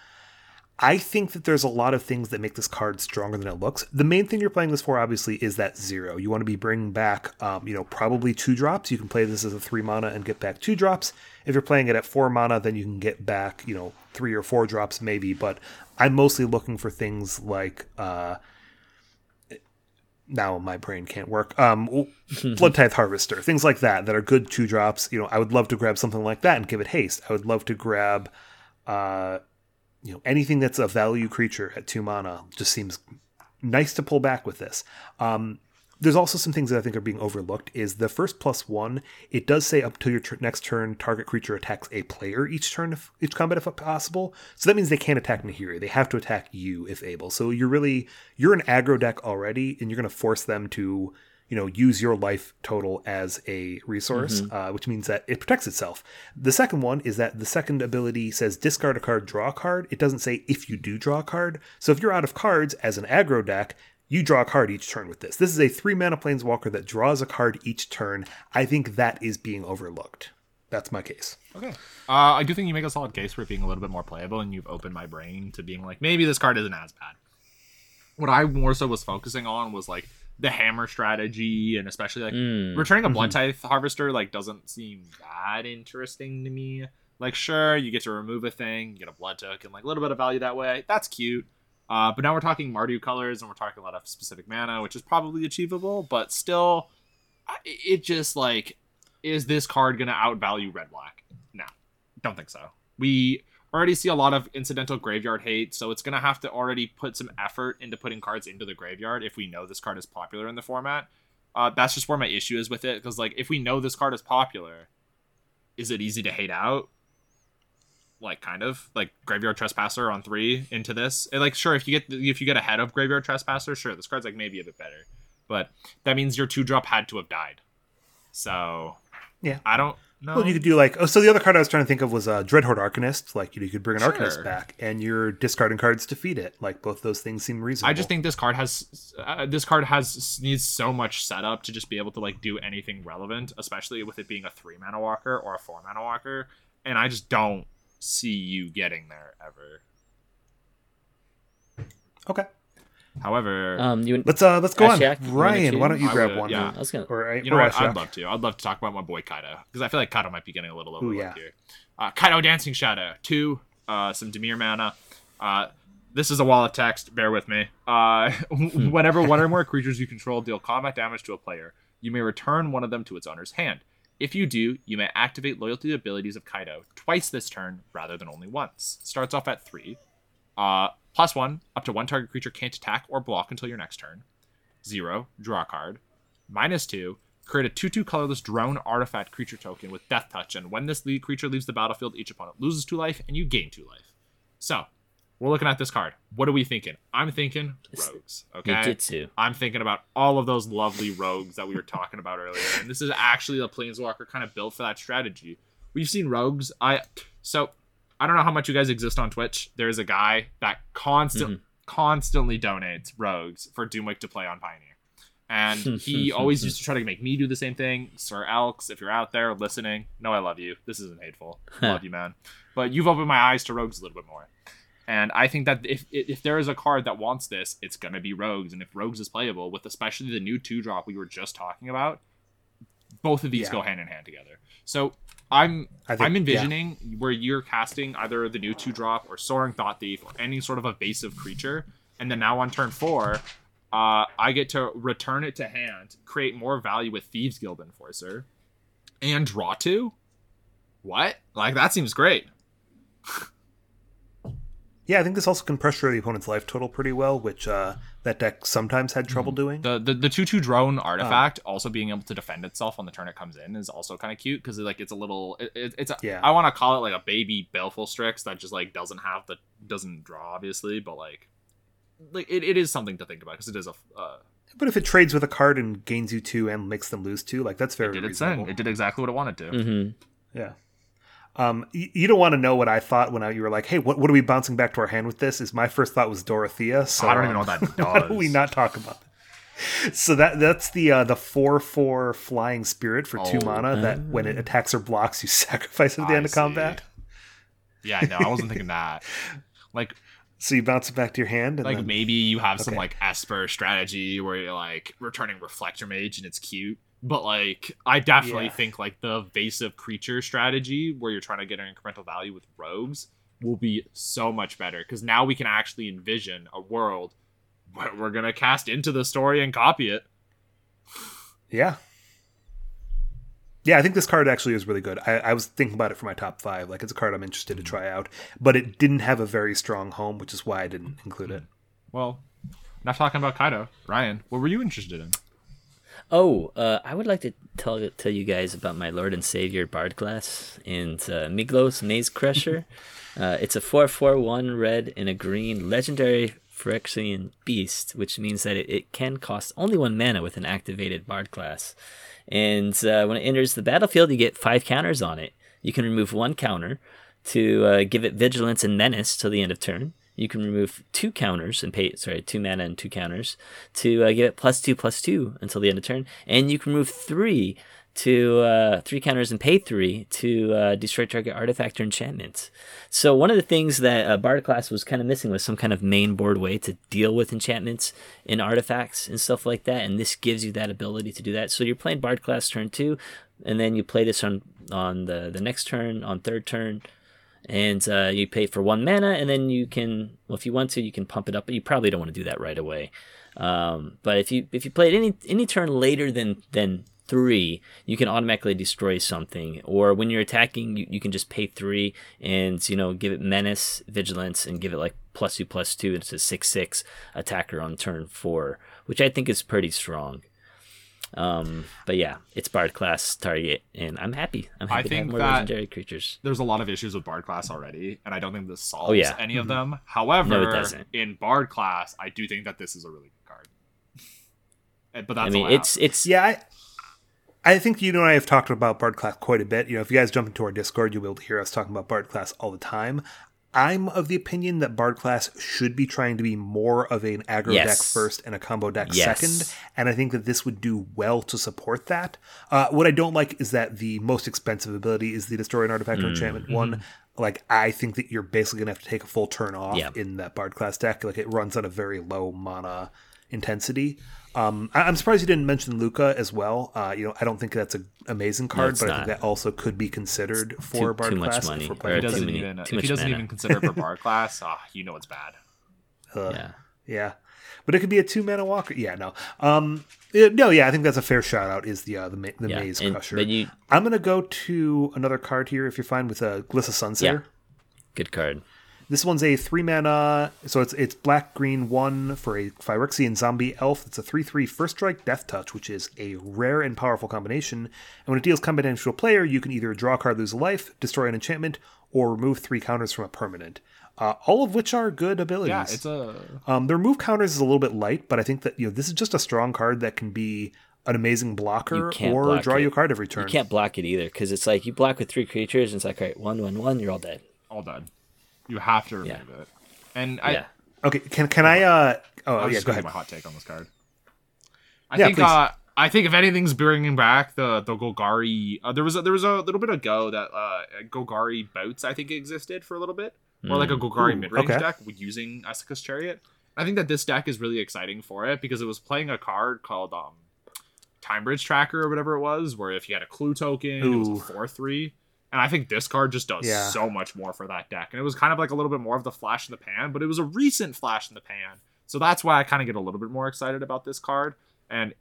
[0.82, 3.60] I think that there's a lot of things that make this card stronger than it
[3.60, 3.86] looks.
[3.92, 6.16] The main thing you're playing this for, obviously, is that zero.
[6.16, 8.90] You want to be bringing back, um, you know, probably two drops.
[8.90, 11.12] You can play this as a three mana and get back two drops.
[11.46, 14.34] If you're playing it at four mana, then you can get back, you know, three
[14.34, 15.34] or four drops maybe.
[15.34, 15.60] But
[15.98, 18.36] I'm mostly looking for things like, uh,
[20.30, 21.60] now my brain can't work.
[21.60, 21.88] Um,
[22.30, 25.10] Bloodtithe Harvester, things like that, that are good two drops.
[25.12, 27.22] You know, I would love to grab something like that and give it haste.
[27.30, 28.30] I would love to grab,
[28.88, 29.40] uh,
[30.04, 33.00] you know anything that's a value creature at two mana just seems
[33.62, 34.84] nice to pull back with this.
[35.20, 35.60] Um
[36.02, 39.02] there's also some things that i think are being overlooked is the first plus one
[39.32, 42.94] it does say up to your next turn target creature attacks a player each turn
[42.94, 44.34] if each combat if possible.
[44.56, 47.30] So that means they can't attack nahiri they have to attack you if able.
[47.30, 51.14] So you're really you're an aggro deck already and you're going to force them to
[51.50, 55.68] you know use your life total as a resource uh, which means that it protects
[55.68, 56.04] itself.
[56.36, 59.88] The second one is that the second ability says discard a card draw a card.
[59.90, 61.60] It doesn't say if you do draw a card.
[61.80, 63.76] So if you're out of cards as an aggro deck
[64.10, 65.36] you draw a card each turn with this.
[65.36, 68.26] This is a three mana planeswalker that draws a card each turn.
[68.54, 70.32] I think that is being overlooked.
[70.72, 71.38] That's my case.
[71.56, 71.70] Okay.
[71.70, 73.90] Uh, I do think you make a solid case for it being a little bit
[73.90, 76.92] more playable, and you've opened my brain to being like, maybe this card isn't as
[76.92, 77.16] bad.
[78.18, 80.08] What I more so was focusing on was like
[80.40, 82.78] the hammer strategy, and especially like Mm.
[82.78, 86.86] returning a bloodtithe harvester like doesn't seem that interesting to me.
[87.20, 89.88] Like, sure, you get to remove a thing, you get a blood token, like a
[89.88, 90.86] little bit of value that way.
[90.88, 91.46] That's cute.
[91.90, 94.82] Uh, but now we're talking Mardu colors, and we're talking a lot of specific mana,
[94.82, 96.88] which is probably achievable, but still,
[97.66, 98.78] it just like
[99.24, 101.24] is this card gonna outvalue red black?
[101.54, 101.66] No,
[102.22, 102.70] don't think so.
[102.98, 106.88] We already see a lot of incidental graveyard hate, so it's gonna have to already
[106.88, 110.06] put some effort into putting cards into the graveyard if we know this card is
[110.06, 111.08] popular in the format.
[111.56, 113.96] Uh, that's just where my issue is with it, because like if we know this
[113.96, 114.88] card is popular,
[115.78, 116.90] is it easy to hate out?
[118.22, 121.28] Like kind of like graveyard trespasser on three into this.
[121.32, 124.08] And like sure, if you get if you get ahead of graveyard trespasser, sure, this
[124.08, 125.06] card's like maybe a bit better,
[125.48, 125.70] but
[126.04, 127.62] that means your two drop had to have died.
[128.32, 128.98] So
[129.42, 129.60] Yeah.
[129.66, 130.36] I don't know.
[130.36, 132.02] Well, you could do like oh, so the other card I was trying to think
[132.02, 133.36] of was a uh, Dreadhorde Arcanist.
[133.36, 134.12] Like you, know, you could bring an Sure.
[134.12, 136.56] Arcanist back, and you're discarding cards to feed it.
[136.60, 137.90] Like both those things seem reasonable.
[137.90, 141.72] I just think this card has uh, this card has needs so much setup to
[141.72, 145.00] just be able to like do anything relevant, especially with it being a three mana
[145.00, 146.48] walker or a four mana walker,
[146.86, 147.66] and I just don't
[148.00, 149.82] see you getting there ever.
[152.30, 152.46] okay.
[153.22, 155.34] However, Um, you Let's uh let's go Ashiok, on.
[155.34, 156.50] Ryan, why don't you grab would, one?
[156.50, 156.74] yeah.
[156.76, 157.06] I was gonna.
[157.06, 157.74] Or, you know or what?
[157.74, 157.90] Ashiok.
[157.90, 158.26] I'd love to.
[158.26, 160.54] I'd love to talk about my boy Kaito because I feel like Kaito might be
[160.54, 161.34] getting a little overlooked yeah.
[161.34, 161.54] here.
[161.98, 164.94] Uh, Kaito Dancing Shadow, two, uh, some Dimir mana.
[165.40, 165.68] Uh,
[166.14, 167.14] this is a wall of text.
[167.14, 167.68] Bear with me.
[167.88, 172.12] Uh, whenever one or more creatures you control deal combat damage to a player, you
[172.12, 173.82] may return one of them to its owner's hand.
[174.20, 178.28] If you do, you may activate loyalty abilities of Kaito twice this turn rather than
[178.28, 179.00] only once.
[179.04, 179.98] Starts off at three.
[180.60, 183.98] Uh, plus one, up to one target creature can't attack or block until your next
[183.98, 184.24] turn.
[184.86, 186.00] Zero, draw a card.
[186.50, 190.70] Minus two, create a 2 2 colorless drone artifact creature token with Death Touch, and
[190.70, 193.70] when this lead creature leaves the battlefield, each opponent loses two life and you gain
[193.70, 194.12] two life.
[194.60, 194.84] So,
[195.40, 196.14] we're looking at this card.
[196.36, 196.98] What are we thinking?
[197.14, 198.44] I'm thinking rogues.
[198.54, 198.74] Okay.
[199.38, 202.90] I'm thinking about all of those lovely rogues that we were talking about earlier, and
[202.90, 205.58] this is actually a planeswalker kind of built for that strategy.
[205.94, 206.74] We've seen rogues.
[206.82, 207.02] I
[207.42, 207.70] so
[208.20, 209.72] I don't know how much you guys exist on Twitch.
[209.76, 211.64] There's a guy that constant mm-hmm.
[211.86, 214.98] constantly donates rogues for Doomwick to play on Pioneer,
[215.50, 218.12] and he always used to try to make me do the same thing.
[218.18, 220.76] Sir Elks, if you're out there listening, no, I love you.
[220.86, 221.60] This isn't hateful.
[221.82, 222.36] I love you, man.
[222.76, 224.48] But you've opened my eyes to rogues a little bit more.
[225.10, 228.20] And I think that if if there is a card that wants this, it's gonna
[228.20, 228.74] be Rogues.
[228.74, 231.90] And if Rogues is playable, with especially the new two drop we were just talking
[231.90, 232.22] about,
[233.24, 233.72] both of these Yeah.
[233.72, 234.60] go hand in hand together.
[234.86, 235.14] So
[235.52, 240.00] I'm think- I'm envisioning where you're casting either the new two drop or Soaring Thought
[240.00, 241.86] Thief or any sort of evasive creature,
[242.20, 243.36] and then now on turn four,
[243.92, 248.46] uh, I get to return it to hand, create more value with Thieves Guild Enforcer,
[249.22, 250.14] and draw two.
[251.02, 251.38] What?
[251.56, 252.46] Like that seems great.
[255.10, 257.96] Yeah, I think this also can pressure the opponent's life total pretty well, which uh,
[258.22, 259.34] that deck sometimes had Mm-hmm.
[259.34, 259.82] trouble doing.
[259.82, 263.12] The the the two two drone artifact also being able to defend itself on the
[263.12, 265.72] turn it comes in is also kind of cute because like it's a little it,
[265.74, 266.40] it- it's a, Yeah.
[266.44, 269.48] I want to call it like a baby Baleful Strix that just like doesn't have
[269.48, 269.56] the
[269.88, 271.50] doesn't draw obviously but like
[272.32, 274.38] like it, it is something to think about because it is a uh,
[274.78, 277.42] But if it trades with a card and gains you two and makes them lose
[277.42, 278.66] two, like that's very it did its reasonable.
[278.66, 280.10] thing it did exactly what it wanted to hmm
[280.54, 280.74] Yeah.
[281.60, 284.00] Um, you don't want to know what I thought when I, you were like, "Hey,
[284.00, 286.30] what, what are we bouncing back to our hand with this?" Is my first thought
[286.30, 287.06] was Dorothea.
[287.06, 290.16] So I don't even um, know what that Why don't we not talk about that?
[290.16, 293.66] So that that's the uh, the four four flying spirit for two Oh.
[293.66, 293.96] mana.
[293.98, 297.02] That when it attacks or blocks, you sacrifice it at the I end of combat.
[298.04, 299.24] yeah no I wasn't thinking that
[299.94, 300.16] like
[300.58, 302.96] So you bounce it back to your hand, and like then, maybe you have some
[302.96, 306.98] like Esper strategy where you're like returning Reflector Mage and it's cute.
[307.22, 308.72] But like I definitely Yeah.
[308.72, 312.64] think like the evasive creature strategy where you're trying to get an incremental value with
[312.78, 313.28] rogues
[313.62, 317.34] will be so much better because now we can actually envision a world
[317.94, 320.24] where we're gonna cast into the story and copy it.
[321.70, 321.96] yeah,
[323.84, 323.98] yeah.
[323.98, 325.20] I think this card actually is really good.
[325.26, 326.90] I, I was thinking about it for my top five.
[326.90, 327.88] Like it's a card I'm interested to mm.
[327.88, 328.30] try out,
[328.62, 331.64] but it didn't have a very strong home, which is why I didn't include it.
[331.64, 331.68] Mm.
[332.12, 332.40] Well,
[333.04, 333.88] not talking about Kaito.
[334.08, 335.32] Ryan, what were you interested in?
[336.32, 339.86] Oh, uh, I would like to tell tell you guys about my Lord and Savior
[339.86, 342.86] Bard class and uh, Migloz Maze Crusher.
[343.40, 348.64] uh, it's a four four one red and a green legendary Phyrexian beast, which means
[348.64, 351.96] that it, it can cost only one mana with an activated Bard class.
[352.48, 355.54] And uh, when it enters the battlefield, you get five counters on it.
[355.82, 357.00] You can remove one counter
[357.46, 360.14] to uh, give it Vigilance and Menace till the end of turn.
[360.40, 363.58] You can remove two counters and pay sorry two mana and two counters
[363.96, 366.80] to uh, give it plus two plus two until the end of turn, and you
[366.80, 367.76] can remove three
[368.16, 372.72] to uh, three counters and pay three to uh, destroy target artifact or enchantment.
[373.10, 375.76] So one of the things that uh, Bard class was kind of missing was some
[375.76, 378.14] kind of main board way to deal with enchantments
[378.46, 381.70] and artifacts and stuff like that, and this gives you that ability to do that.
[381.70, 383.18] So you're playing Bard class turn two,
[383.66, 387.02] and then you play this on on the the next turn on third turn
[387.68, 390.92] and uh, you pay for one mana, and then you can, well, if you want
[390.92, 392.78] to, you can pump it up, but you probably don't want to do that right
[392.78, 393.12] away.
[393.58, 397.82] Um, but if you if you play it any any turn later than than three,
[398.06, 399.82] you can automatically destroy something.
[399.86, 403.42] Or when you're attacking, you, you can just pay three and you know give it
[403.42, 406.16] menace, vigilance, and give it like plus two plus two.
[406.16, 407.04] It's a six six
[407.36, 410.42] attacker on turn four, which I think is pretty strong.
[411.36, 414.70] Um, but yeah, it's Bard class target, and I'm happy.
[414.82, 416.40] I'm I happy to have think more that- legendary creatures.
[416.44, 419.10] There's a lot of issues with Bard class already, and I don't think this solves
[419.10, 419.36] Oh, yeah.
[419.40, 420.00] any of them.
[420.06, 421.08] However, No, it doesn't.
[421.14, 423.68] in Bard class, I do think that this is a really good card.
[425.14, 426.04] Eh, but that's I mean, all I it's have.
[426.04, 426.64] it's Yeah, I,
[427.66, 429.88] I think you know and I have talked about Bard class quite a bit.
[429.88, 431.72] You know, if you guys jump into our Discord, you'll be able to hear us
[431.72, 433.22] talking about Bard class all the time.
[433.74, 437.44] I'm of the opinion that Bard class should be trying to be more of an
[437.44, 437.88] aggro Yes.
[438.00, 439.40] deck first and a combo deck Yes.
[439.40, 442.38] second, and I think that this would do well to support that.
[442.72, 445.92] Uh, what I don't like is that the most expensive ability is the Destroy an
[445.92, 446.74] Artifact or Mm, Enchantment mm-hmm.
[446.76, 447.04] one.
[447.38, 450.10] Like, I think that you're basically gonna have to take a full turn off Yeah.
[450.16, 451.24] in that Bard class deck.
[451.24, 453.12] Like, it runs at a very low mana
[453.52, 454.20] intensity.
[454.56, 456.92] Um, I- I'm surprised you didn't mention Lukka as well.
[456.96, 459.44] Uh, you know, I don't think that's an amazing card, it's but I think that
[459.44, 461.68] also could be considered for Too- Bard too much class.
[461.68, 463.36] money, if we're or playing He doesn't many- even too if much he doesn't mana.
[463.36, 465.54] even consider it for bar class, ah, you know it's bad.
[466.36, 466.72] Uh, yeah.
[467.08, 467.32] Yeah,
[467.88, 468.94] but it could be a two mana walker.
[468.94, 471.88] Yeah, no, um, it- no, yeah, I think that's a fair shout out.
[471.88, 472.80] Is the uh, the ma- the Yeah.
[472.80, 473.42] maze and- crusher?
[473.42, 477.22] you I'm gonna go to another card here if you're fine with a Glissa Sunslayer.
[477.22, 477.40] Yeah.
[478.16, 478.62] good card.
[479.10, 483.76] This one's a three mana, so it's it's black green one for a Phyrexian zombie
[483.80, 484.06] elf.
[484.06, 487.86] It's a 3 3 first strike death touch, which is a rare and powerful combination.
[487.86, 490.38] And when it deals combat damage to a player, you can either draw a card,
[490.38, 491.80] lose a life, destroy an enchantment,
[492.12, 493.80] or remove three counters from a permanent.
[494.20, 495.70] Uh, all of which are good abilities.
[495.70, 496.36] Yeah, it's a
[496.68, 498.92] Um, the remove counters is a little bit light, but I think that you know
[498.94, 500.72] this is just a strong card that can be
[501.08, 502.82] an amazing blocker or block draw it.
[502.82, 503.48] you a card every turn.
[503.48, 506.06] You can't block it either because it's like you block with three creatures and it's
[506.06, 507.42] like all right, one, one, one, you're all dead.
[507.72, 508.12] all dead.
[508.70, 509.62] You have to remove Yeah.
[509.64, 509.68] it.
[510.16, 510.66] And I, yeah.
[511.04, 511.82] Okay, can can I?
[511.84, 513.04] uh Oh I was yeah, just go gonna ahead.
[513.06, 513.88] my hot take on this card.
[515.12, 515.44] I Yeah, think please.
[515.44, 519.34] uh, I think if anything's bringing back the the Golgari, uh, there was a, there
[519.34, 523.16] was a little bit ago that uh, Golgari boats I think existed for a little
[523.16, 523.34] bit,
[523.70, 524.80] or like a Golgari Ooh, mid range okay.
[524.80, 526.42] deck using Esika's Chariot.
[526.78, 529.38] I think that this deck is really exciting for it because it was playing a
[529.38, 530.34] card called um,
[531.20, 534.16] Time Bridge Tracker or whatever it was, where if you had a clue token, it
[534.16, 535.14] was a four three.
[535.52, 536.90] And I think this card just does Yeah.
[536.90, 538.10] so much more for that deck.
[538.12, 539.78] And it was kind of like a little bit more of the flash in the
[539.78, 541.78] pan, but it was a recent flash in the pan.
[542.06, 544.56] So that's why I kind of get a little bit more excited about this card.
[544.90, 545.14] And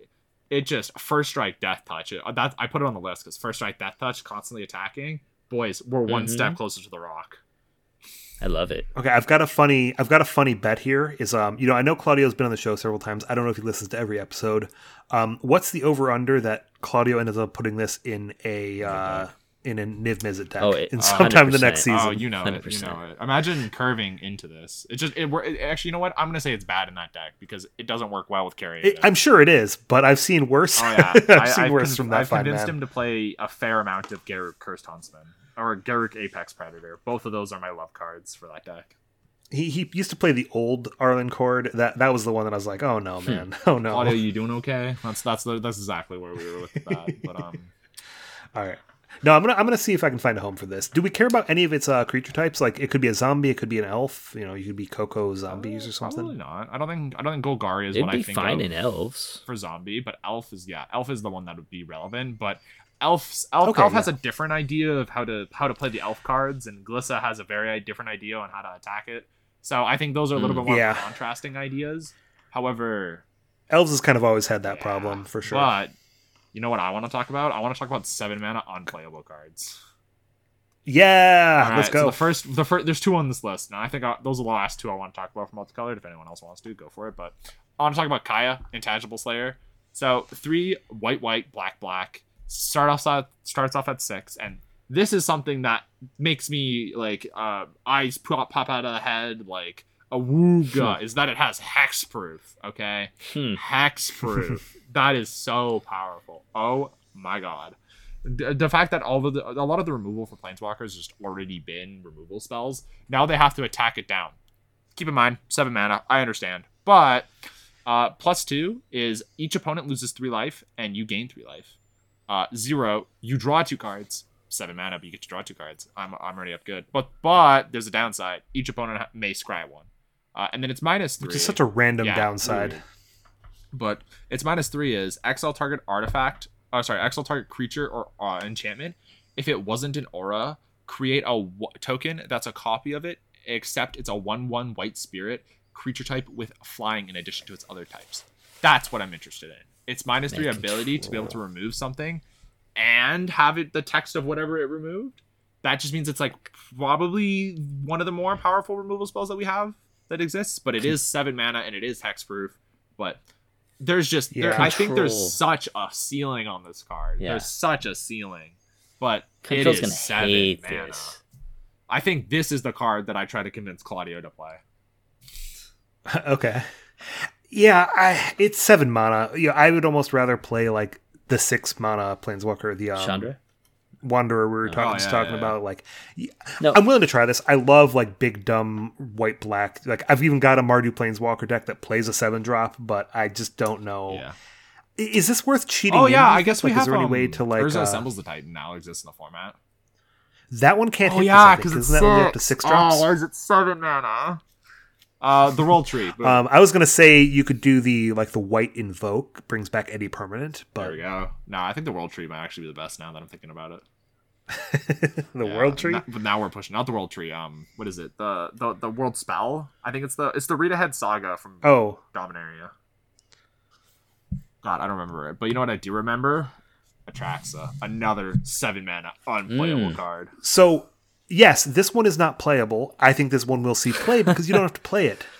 [0.50, 2.12] it just first strike death touch.
[2.12, 5.20] It, that I put it on the list because first strike death touch, constantly attacking.
[5.50, 6.30] Boys, we're one Mhm.
[6.30, 7.38] step closer to the rock.
[8.40, 8.86] I love it.
[8.96, 11.16] Okay, I've got a funny I've got a funny bet here.
[11.18, 13.24] Is um you know I know Claudio's been on the show several times.
[13.28, 14.68] I don't know if he listens to every episode.
[15.10, 19.26] Um, what's the over under that Claudio ends up putting this in a uh,
[19.64, 21.60] in a Niv Mizzet deck Oh, it- in uh, sometime the 100%.
[21.60, 21.98] next season?
[22.00, 22.64] Oh, you know it.
[22.72, 23.16] You know it.
[23.20, 24.86] Imagine curving into this.
[24.88, 26.14] It just it, it actually you know what?
[26.16, 28.86] I'm gonna say it's bad in that deck because it doesn't work well with carrying.
[28.86, 30.80] It- I'm sure it is, but I've seen worse.
[30.82, 32.76] Oh yeah, I've I, seen I've, worse con- from that I've convinced man.
[32.76, 35.22] him to play a fair amount of Garruk Cursed Huntsman
[35.56, 37.00] or Garruk Apex Predator.
[37.04, 38.94] Both of those are my love cards for that deck.
[39.50, 41.72] He he used to play the old Arlinn Kord.
[41.72, 43.92] That that was the one that I was like, oh no, man, oh no.
[43.92, 44.94] Claudio, you doing okay?
[45.02, 47.22] That's that's the, that's exactly where we were with that.
[47.24, 47.58] But um,
[48.54, 48.78] All right.
[49.22, 50.88] No, I'm gonna I'm gonna see if I can find a home for this.
[50.88, 52.60] Do we care about any of its uh, creature types?
[52.60, 54.34] Like it could be a zombie, it could be an elf.
[54.38, 56.20] You know, you could be Coco zombies or something.
[56.20, 56.68] probably not.
[56.72, 58.60] I don't think I don't think Golgari is It'd what be I think fine of
[58.60, 59.42] in elves.
[59.46, 62.38] for zombie, but elf is yeah, elf is the one that would be relevant.
[62.38, 62.60] But
[63.00, 66.00] elf elf, Okay, elf has a different idea of how to how to play the
[66.00, 69.28] elf cards, and Glissa has a very different idea on how to attack it.
[69.62, 70.94] So I think those are a little Mm, bit more yeah.
[70.94, 72.14] contrasting ideas.
[72.50, 73.24] However,
[73.70, 75.58] Elves has kind of always had that Yeah, problem for sure.
[75.58, 75.90] But
[76.52, 77.52] you know what I want to talk about?
[77.52, 79.80] I want to talk about seven mana unplayable cards.
[80.84, 82.00] yeah, All let's go.
[82.00, 84.40] So the first, the first, there's two on this list, and I think I, those
[84.40, 85.98] are the last two I want to talk about for multicolored.
[85.98, 87.16] If anyone else wants to, go for it.
[87.16, 87.34] But
[87.78, 89.58] I want to talk about Kaya, Intangible Slayer.
[89.92, 92.22] So three white, white, black, black.
[92.46, 94.58] Start off at, starts off at six, and
[94.88, 95.82] this is something that
[96.18, 101.02] makes me like uh, eyes pop, pop out of the head like a wooga.
[101.02, 102.40] is that it has hexproof?
[102.64, 103.54] Okay, Hmm.
[103.54, 104.76] hexproof.
[104.92, 106.44] that is so powerful.
[106.54, 107.74] Oh my god.
[108.24, 110.96] The, the fact that all of the a lot of the removal for planeswalkers has
[110.96, 112.84] just already been removal spells.
[113.08, 114.30] Now they have to attack it down.
[114.96, 116.02] Keep in mind, seven mana.
[116.10, 117.26] I understand, but
[117.86, 121.76] uh, plus two is each opponent loses three life and you gain three life.
[122.28, 124.24] Uh, zero, you draw two cards.
[124.50, 125.88] Seven mana, but you get to draw two cards.
[125.96, 126.86] I'm I'm already up good.
[126.92, 128.42] But but there's a downside.
[128.54, 129.84] Each opponent may scry one,
[130.38, 132.72] uh, and then it's minus three Which is such a random Yeah, downside.
[132.72, 132.82] really.
[133.72, 136.48] But its minus three is exile target artifact.
[136.72, 138.94] Oh, sorry, exile target creature or uh, enchantment.
[139.36, 140.56] If it wasn't an aura,
[140.86, 141.50] create a w-
[141.80, 145.44] token that's a copy of it, except it's a one-one white spirit
[145.74, 148.24] creature type with flying in addition to its other types.
[148.62, 149.56] That's what I'm interested in.
[149.86, 152.20] Its minus three Man, ability to be able to remove something
[152.74, 155.20] and have it the text of whatever it removed.
[155.62, 159.44] That just means it's like probably one of the more powerful removal spells that we
[159.44, 159.74] have
[160.08, 162.50] that exists, but it is seven mana and it is hexproof.
[162.96, 163.20] But
[163.80, 167.20] there's just there, I think there's such a ceiling on this card.
[167.20, 167.30] Yeah.
[167.30, 168.52] There's such a ceiling,
[168.98, 170.86] but Control's it gonna is seven mana.
[170.86, 171.22] this.
[171.88, 174.56] I think this is the card that I try to convince Claudio to play.
[176.26, 176.62] okay.
[177.50, 179.30] Yeah, I it's seven mana.
[179.36, 183.38] Yeah, I would almost rather play like the six mana planeswalker, the um, Chandra.
[184.02, 185.62] Wanderer we were talking, Oh, just yeah, talking yeah, about.
[185.62, 185.84] Like,
[186.60, 186.72] No.
[186.74, 187.40] I'm willing to try this.
[187.46, 189.80] I love like big dumb white black.
[189.86, 193.28] Like I've even got a Mardu Planeswalker deck that plays a seven drop, but I
[193.28, 194.14] just don't know.
[194.14, 194.32] Yeah.
[194.96, 195.98] Is this worth cheating?
[195.98, 196.46] Oh in, yeah, do I think?
[196.46, 196.82] guess we like, have.
[196.82, 199.08] Is there any um, way to like Urza uh, assembles the Titan now exists in
[199.08, 199.54] the format.
[200.52, 201.26] that one can't Oh hit?
[201.26, 202.62] yeah, because because it's isn't that only up to six.
[202.62, 202.96] six drops?
[202.96, 204.42] Oh, why is it seven mana?
[205.20, 206.12] Uh, the world tree.
[206.24, 209.88] Um, I was gonna say you could do the like the white invoke brings back
[209.92, 211.30] any permanent, but there we go.
[211.46, 213.50] No, I think the world tree might actually be the best now that I'm thinking
[213.50, 213.80] about it.
[215.34, 215.92] the Yeah, world tree.
[215.92, 217.32] na- but now we're pushing out the world tree.
[217.32, 218.16] Um, what is it?
[218.16, 219.70] The the the world spell.
[219.84, 222.70] I think it's the it's the read ahead saga from Oh, Dominaria.
[224.62, 226.48] God, I don't remember it, but you know what I do remember?
[227.10, 229.96] Atraxa, another seven mana unplayable Mm.
[229.96, 230.28] card.
[230.42, 230.88] so
[231.28, 232.94] yes, this one is not playable.
[232.98, 235.24] I think this one will see play because you don't have to play it.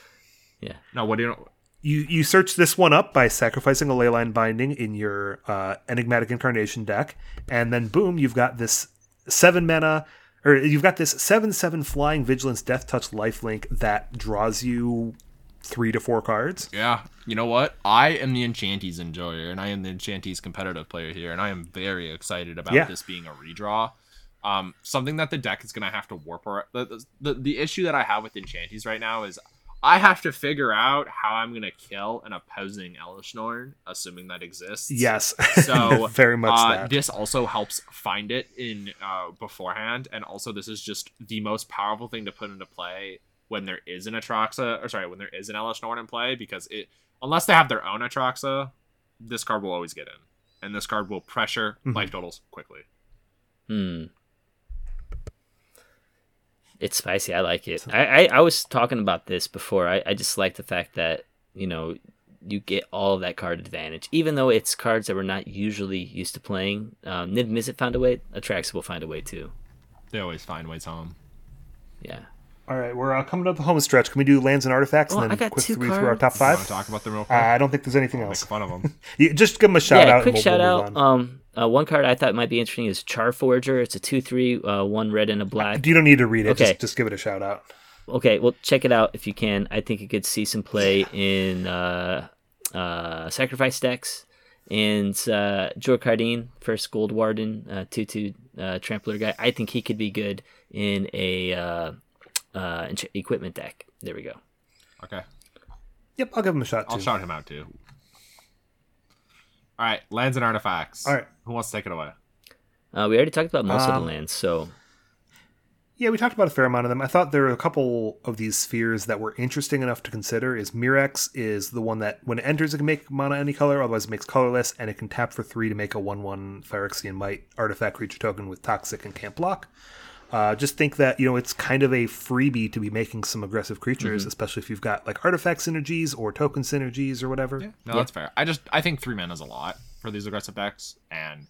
[0.61, 0.73] Yeah.
[0.93, 1.29] No, what do you?
[1.29, 1.47] know?
[1.83, 6.33] You you search this one up by sacrificing a leyline binding in your uh, enigmatic
[6.33, 7.15] incarnation deck,
[7.49, 8.89] and then boom, you've got this
[9.29, 10.05] seven mana,
[10.45, 15.15] or you've got this seven seven flying vigilance death touch lifelink that draws you
[15.63, 16.69] three to four cards.
[16.73, 17.77] Yeah, you know what?
[17.85, 21.51] I am the Enchanties enjoyer, and I am the Enchanties competitive player here, and I
[21.51, 22.87] am very excited about Yeah.
[22.87, 23.93] this being a redraw.
[24.45, 26.47] Um, something that the deck is gonna have to warp.
[26.47, 29.39] Or the, the the issue that I have with Enchanties right now is
[29.83, 34.43] I have to figure out how I'm gonna kill an opposing Elesh Norn, assuming that
[34.43, 34.91] exists.
[34.91, 35.35] Yes,
[35.65, 36.91] So very much uh, that.
[36.91, 41.69] This also helps find it in uh, beforehand, and also this is just the most
[41.69, 45.31] powerful thing to put into play when there is an Atraxa, or sorry, when there
[45.33, 46.89] is an Elesh Norn in play, because it
[47.23, 48.71] unless they have their own Atraxa,
[49.21, 50.15] this card will always get in,
[50.67, 51.95] and this card will pressure Mhm.
[51.95, 52.81] life totals quickly.
[53.69, 54.05] Hmm.
[56.81, 57.35] It's spicy.
[57.35, 57.85] I like it.
[57.93, 59.89] I, I, I was talking about this before.
[59.89, 61.25] I, I just like the fact that,
[61.55, 61.97] you know,
[62.47, 64.09] you get all of that card advantage.
[64.13, 66.95] Even though it's cards that we're not usually used to playing.
[67.05, 68.21] Um, Niv Mizzet found a way.
[68.33, 69.51] Atraxa will find a way too.
[70.13, 71.17] They always find ways home.
[72.01, 72.21] Yeah.
[72.69, 74.11] All right, we're uh, coming up the home stretch.
[74.11, 76.07] Can we do lands and artifacts Oh, and I then got quick two three through
[76.07, 76.21] our cards.
[76.21, 76.57] top You five?
[76.57, 77.39] want to talk about them real Uh, quick?
[77.39, 78.45] I don't think there's anything Make else.
[78.45, 78.95] fun of them.
[79.19, 80.23] You, just give them a shout yeah, out.
[80.23, 80.89] quick and we'll- shout we'll out.
[80.89, 81.21] move on.
[81.21, 83.83] Um, uh, one card I thought might be interesting is Charforger.
[83.83, 85.85] It's a 2 3, uh, one red and a black.
[85.87, 86.51] you don't need to read it.
[86.51, 86.67] Okay.
[86.67, 87.65] Just, just give it a shout out.
[88.09, 89.69] Okay, well, check it out if you can.
[89.71, 92.29] I think it could see some play in uh,
[92.75, 94.25] uh, sacrifice decks.
[94.71, 99.35] And uh, Jor Kadeen, first Goldwarden, uh, 2 2 uh, Trampler guy.
[99.39, 101.93] I think he could be good in a uh,
[102.55, 103.87] uh, equipment deck.
[104.01, 104.35] There we go.
[105.05, 105.23] Okay,
[106.19, 106.95] Yep, I'll give him a shot too.
[106.95, 107.65] I'll shout him out too.
[109.79, 111.07] All right, lands and artifacts.
[111.07, 111.27] All right.
[111.49, 112.11] Who wants to take it away?
[112.93, 114.69] Uh, we already talked about most of Um, the lands, so
[115.97, 117.01] Yeah, we talked about a fair amount of them.
[117.03, 120.55] I thought there were a couple of these spheres that were interesting enough to consider.
[120.55, 123.83] Is Mirrex is the one that when it enters it can make mana any color,
[123.83, 127.15] otherwise it makes colorless, and it can tap for three to make a one-one Phyrexian
[127.15, 129.67] Mite artifact creature token with toxic and can't block.
[130.31, 133.43] Uh, just think that you know it's kind of a freebie to be making some
[133.43, 137.59] aggressive creatures, especially if you've got like artifact synergies or token synergies or whatever.
[137.61, 138.31] Yeah, no, that's fair.
[138.37, 139.79] I just I think three mana is a lot
[140.09, 141.47] for these aggressive decks, and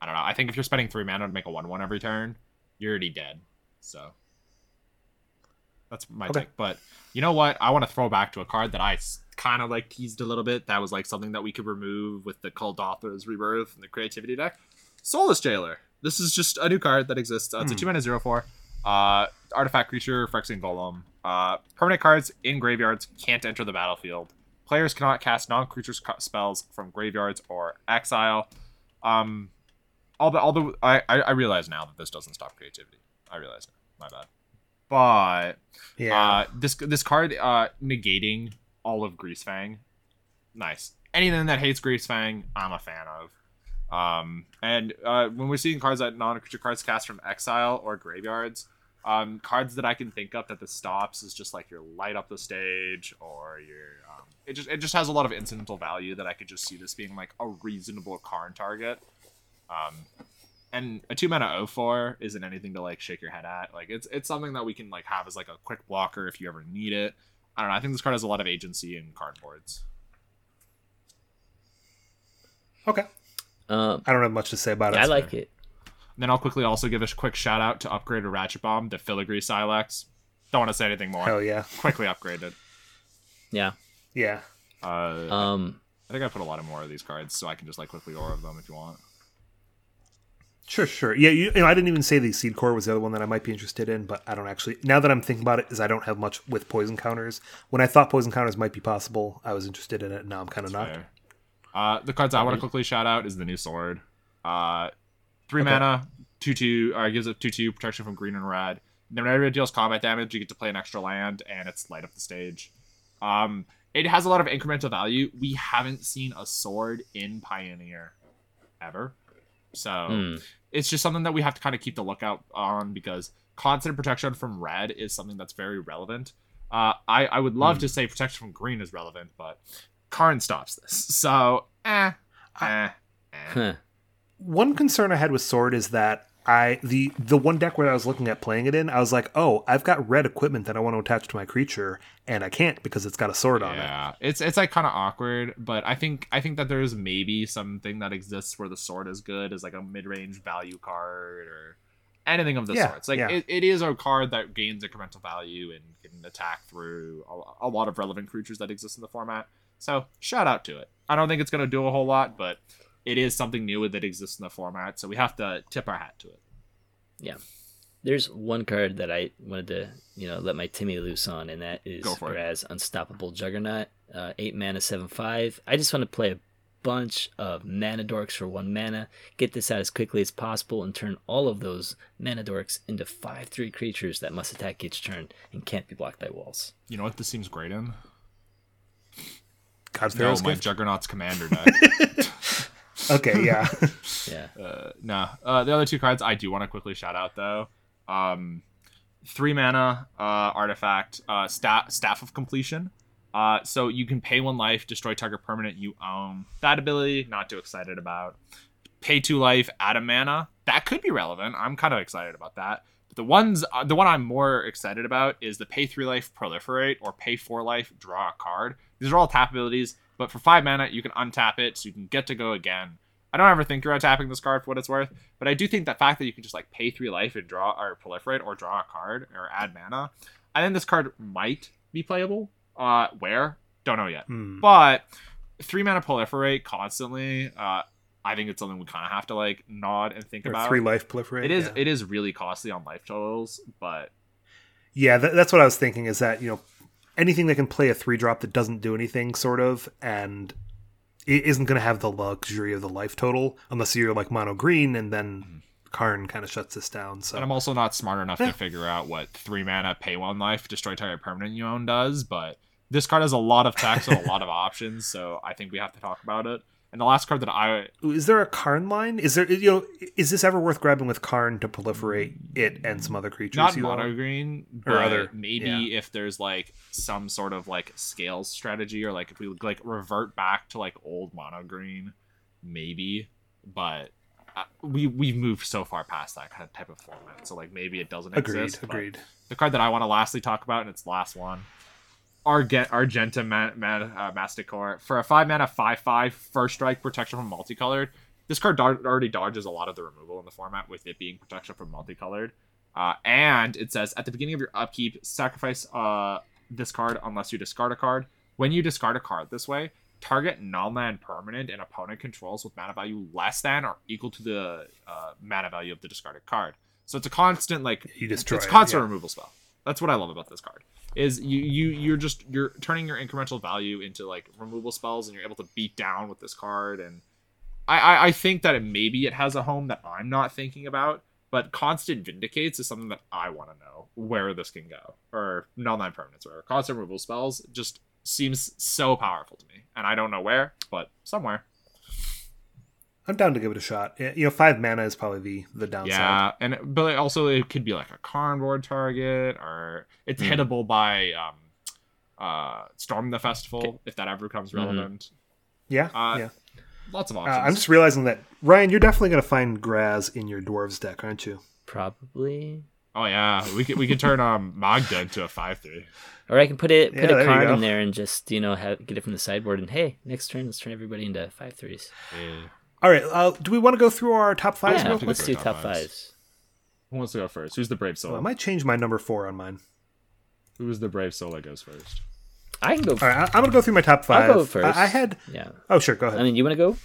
[0.00, 0.22] I don't know.
[0.24, 2.36] I think if you're spending three mana to make a one-one every turn,
[2.78, 3.40] you're already dead.
[3.80, 4.10] So
[5.90, 6.40] that's my Okay.
[6.40, 6.56] take.
[6.56, 6.78] But
[7.12, 7.56] you know what?
[7.60, 8.98] I want to throw back to a card that I
[9.36, 10.66] kind of like teased a little bit.
[10.66, 14.36] That was like something that we could remove with the Kuldotha's Rebirth and the Creativity
[14.36, 14.58] deck.
[15.02, 15.78] Soulless Jailer.
[16.02, 17.52] This is just a new card that exists.
[17.52, 18.46] Uh, it's a two mana zero four.
[18.84, 21.02] Uh, artifact creature, Phyrexian Golem.
[21.22, 24.32] Uh, permanent cards in graveyards can't enter the battlefield.
[24.70, 28.46] Players cannot cast non-creature spells from graveyards or exile.
[29.02, 29.50] Um,
[30.20, 32.98] all the all the I I I realize now that this doesn't stop creativity.
[33.28, 34.04] I realize now.
[34.04, 34.26] My bad.
[34.88, 35.58] But
[35.96, 38.52] Yeah, uh, this this card uh, negating
[38.84, 39.78] all of Greasefang,
[40.54, 40.92] nice.
[41.12, 43.32] Anything that hates Greasefang, I'm a fan of.
[43.92, 48.68] Um, and uh, when we're seeing cards that non-creature cards cast from exile or graveyards,
[49.04, 52.16] um, cards that I can think of that this stops is just like your light
[52.16, 55.76] up the stage or your um, it just it just has a lot of incidental
[55.76, 58.98] value that I could just see this being like a reasonable card target.
[59.70, 59.94] Um,
[60.72, 63.72] and a two mana 04 isn't anything to like shake your head at.
[63.72, 66.40] Like it's it's something that we can like have as like a quick blocker if
[66.40, 67.14] you ever need it.
[67.56, 67.76] I don't know.
[67.76, 69.80] I think this card has a lot of agency in cardboards.
[72.86, 73.04] okay.
[73.68, 74.98] um, I don't have much to say about it.
[74.98, 75.50] I like it.
[76.20, 78.90] And then I'll quickly also give a quick shout out to upgrade a Ratchet Bomb
[78.90, 80.04] to Filigree Silex.
[80.52, 81.24] Don't want to say anything more.
[81.24, 82.52] Hell yeah, Quickly upgraded.
[83.50, 83.72] Yeah.
[84.12, 84.40] yeah.
[84.82, 85.80] Uh, Um,
[86.10, 87.78] I think I put a lot of more of these cards, so I can just
[87.78, 88.98] like quickly aura of them if you want.
[90.68, 91.16] Sure, sure.
[91.16, 93.12] Yeah, you, you know, I didn't even say the seed core was the other one
[93.12, 94.76] that I might be interested in, but I don't actually.
[94.84, 97.40] Now that I'm thinking about it, is I don't have much with poison counters.
[97.70, 100.26] When I thought poison counters might be possible, I was interested in it.
[100.26, 100.98] Now I'm kind of not.
[101.74, 104.02] Uh, the cards I want to quickly shout out is the new sword.
[104.44, 104.90] Uh,
[105.50, 106.08] three mana,
[106.40, 108.80] two two, uh, gives it two two protection from green and red.
[109.10, 111.90] Then, whenever it deals combat damage, you get to play an extra land, and it's
[111.90, 112.70] light up the stage.
[113.20, 115.30] Um, it has a lot of incremental value.
[115.38, 118.12] We haven't seen a sword in Pioneer
[118.80, 119.14] ever,
[119.74, 120.34] so Hmm.
[120.72, 123.96] it's just something that we have to kind of keep the lookout on because constant
[123.96, 126.32] protection from red is something that's very relevant.
[126.70, 129.58] Uh, I I would love to say protection from green is relevant, but
[130.10, 130.92] Karn stops this.
[130.92, 132.12] So eh,
[132.60, 132.88] eh,
[133.56, 133.72] eh.
[134.40, 137.92] One concern I had with Sword is that I the the one deck where I
[137.92, 140.76] was looking at playing it in, I was like, oh, I've got red equipment that
[140.76, 143.62] I want to attach to my creature, and I can't because it's got a sword
[143.62, 143.82] on it.
[143.82, 147.44] Yeah, it's it's like kind of awkward, but I think I think that there's maybe
[147.44, 151.46] something that exists where the sword is good as like a mid range value card
[151.46, 151.76] or
[152.26, 153.08] anything of the Yeah, sorts.
[153.08, 153.28] Like yeah.
[153.28, 157.68] it, it is a card that gains incremental value and can attack through a, a
[157.68, 159.46] lot of relevant creatures that exist in the format.
[159.78, 160.88] So shout out to it.
[161.08, 162.58] I don't think it's gonna do a whole lot, but
[163.04, 165.96] it is something new that exists in the format, so we have to tip our
[165.98, 166.40] hat to it.
[167.18, 167.36] Yeah.
[168.02, 171.60] There's one card that I wanted to, you know, let my Timmy loose on, and
[171.60, 172.14] that is Go.
[172.14, 175.60] Graaz Unstoppable Juggernaut, uh, eight mana, seven five.
[175.66, 176.38] I just want to play a
[176.82, 180.94] bunch of mana dorks for one mana, get this out as quickly as possible, and
[180.94, 185.28] turn all of those mana dorks into five three creatures that must attack each turn
[185.52, 186.72] and can't be blocked by walls.
[186.88, 187.92] You know what this seems great in?
[189.92, 190.54] God's No, Pharaoh's my.
[190.54, 191.66] Juggernaut's commander deck.
[193.16, 193.68] Okay, yeah.
[194.30, 194.46] Yeah.
[194.62, 195.26] Uh, no.
[195.44, 197.68] Uh, the other two cards I do want to quickly shout out though.
[198.08, 198.62] Um,
[199.26, 202.90] three mana uh, artifact, uh, sta- staff of compleation.
[203.32, 206.44] Uh, so you can pay one life, destroy target permanent you own.
[206.60, 208.36] That ability, not too excited about.
[209.00, 210.48] Pay two life, add a mana.
[210.66, 211.54] That could be relevant.
[211.56, 212.84] I'm kind of excited about that.
[213.08, 216.32] But the ones, uh, the one I'm more excited about is the pay three life,
[216.34, 218.76] proliferate, or pay four life, draw a card.
[218.98, 221.92] These are all tap abilities, but for five mana, you can untap it, so you
[221.92, 222.98] can get to go again.
[223.32, 225.08] I don't ever think you're tapping this card for what it's worth,
[225.38, 227.46] but I do think the fact that you can just like pay three life and
[227.46, 230.10] draw or proliferate or draw a card or add mana,
[230.54, 232.50] I think this card might be playable.
[232.76, 233.56] Uh, where?
[233.84, 234.24] Don't know yet.
[234.26, 234.60] Hmm.
[234.60, 235.02] But
[235.62, 237.50] three mana proliferate constantly.
[237.56, 237.82] Uh,
[238.24, 240.68] I think it's something we kind of have to like nod and think Or about.
[240.68, 241.44] three life proliferate.
[241.44, 241.72] It is yeah.
[241.76, 244.10] it is really costly on life totals, but
[244.92, 246.06] Yeah, that, that's what I was thinking.
[246.06, 246.60] Is that you know
[247.16, 250.52] anything that can play a three drop that doesn't do anything, sort of, and
[251.26, 254.54] it isn't going to have the luxury of the life total unless you're like mono
[254.54, 255.58] green, and then mm-hmm.
[255.90, 257.22] Karn kind of shuts this down.
[257.22, 260.38] So and I'm also not smart enough to figure out what three mana pay one
[260.38, 262.24] life destroy target permanent you own does.
[262.24, 262.58] But
[262.90, 265.72] this card has a lot of text and a lot of options, so I think
[265.72, 266.62] we have to talk about it.
[266.92, 269.20] And the last card that I is there a Karn line?
[269.20, 269.84] Is there you know
[270.16, 273.56] is this ever worth grabbing with Karn to proliferate it and some other creatures?
[273.58, 275.98] not mono green, Or other- maybe yeah.
[275.98, 280.34] if there's like some sort of like scales strategy or like if we like revert
[280.34, 282.12] back to like old mono green,
[282.62, 283.28] maybe.
[283.64, 284.10] But
[284.56, 287.72] uh, we we've moved so far past that kind of type of format, so like
[287.72, 288.62] maybe it doesn't Agreed.
[288.64, 288.82] exist.
[288.82, 289.16] Agreed.
[289.48, 291.60] the card that I want to lastly talk about, and it's the last one.
[292.46, 294.98] Argent, Argentum, Man, uh, Masticore.
[295.00, 298.10] For a 5 mana 5 5 first strike protection from multicolored,
[298.48, 301.18] this card dar- already dodges a lot of the removal in the format with it
[301.18, 302.52] being protection from multicolored.
[302.96, 306.38] Uh, and it says at the beginning of your upkeep, sacrifice uh,
[306.70, 308.26] this card unless you discard a card.
[308.56, 312.76] When you discard a card this way, target non land permanent and opponent controls with
[312.76, 316.74] mana value less than or equal to the uh, mana value of the discarded card.
[317.06, 319.04] So it's a constant like You destroy it's it, constant yeah.
[319.04, 319.52] removal spell.
[319.84, 320.82] That's what I love about this card.
[321.16, 325.34] Is you you you're just you're turning your incremental value into like removal spells, and
[325.34, 327.00] you're able to beat down with this card.
[327.00, 327.22] And
[327.88, 330.86] I I, I think that it, maybe it has a home that I'm not thinking
[330.86, 331.24] about.
[331.50, 335.66] But constant vindicates is something that I want to know where this can go, or
[335.76, 337.66] non-land permanents, or constant removal spells.
[337.72, 341.64] Just seems so powerful to me, and I don't know where, but somewhere.
[343.30, 344.18] I'm down to give it a shot.
[344.18, 346.18] You know, five mana is probably the the downside.
[346.18, 350.48] Yeah, and but also it could be like a carnivore target, or it's Hmm.
[350.50, 351.54] hittable by um,
[352.38, 354.76] uh, storm the festival if that ever becomes Mhm.
[354.76, 355.30] relevant.
[355.88, 356.48] Yeah, Uh, yeah.
[357.12, 357.66] Lots of Uh, options.
[357.66, 361.24] I'm just realizing that Ryan, you're definitely going to find Graaz in your dwarves deck,
[361.24, 361.60] aren't you?
[361.86, 362.84] Probably.
[363.16, 366.06] oh yeah, we could we could turn um Magda into a five three.
[366.48, 368.76] Or I can put it put there a card in there and just you know
[368.76, 371.72] have, get it from the sideboard and hey next turn let's turn everybody into five
[371.74, 372.10] threes.
[373.02, 373.22] All right.
[373.22, 375.38] Uh, do we want to go through our top fives yeah, real to quick?
[375.38, 375.98] let's do Top top fives.
[375.98, 376.32] fives.
[377.10, 377.76] Who wants to go first?
[377.76, 378.32] Who's the brave soul?
[378.32, 379.80] Well, I might change my number four on mine.
[380.78, 382.20] Who's the brave soul that goes first?
[382.82, 383.12] I can go.
[383.12, 384.96] All right, I- I'm going to go through my top 5 I'll go first.
[384.96, 385.36] I, I had.
[385.52, 385.68] Yeah.
[385.90, 386.14] Oh, sure.
[386.14, 386.40] Go ahead.
[386.40, 386.96] I mean, you want to go?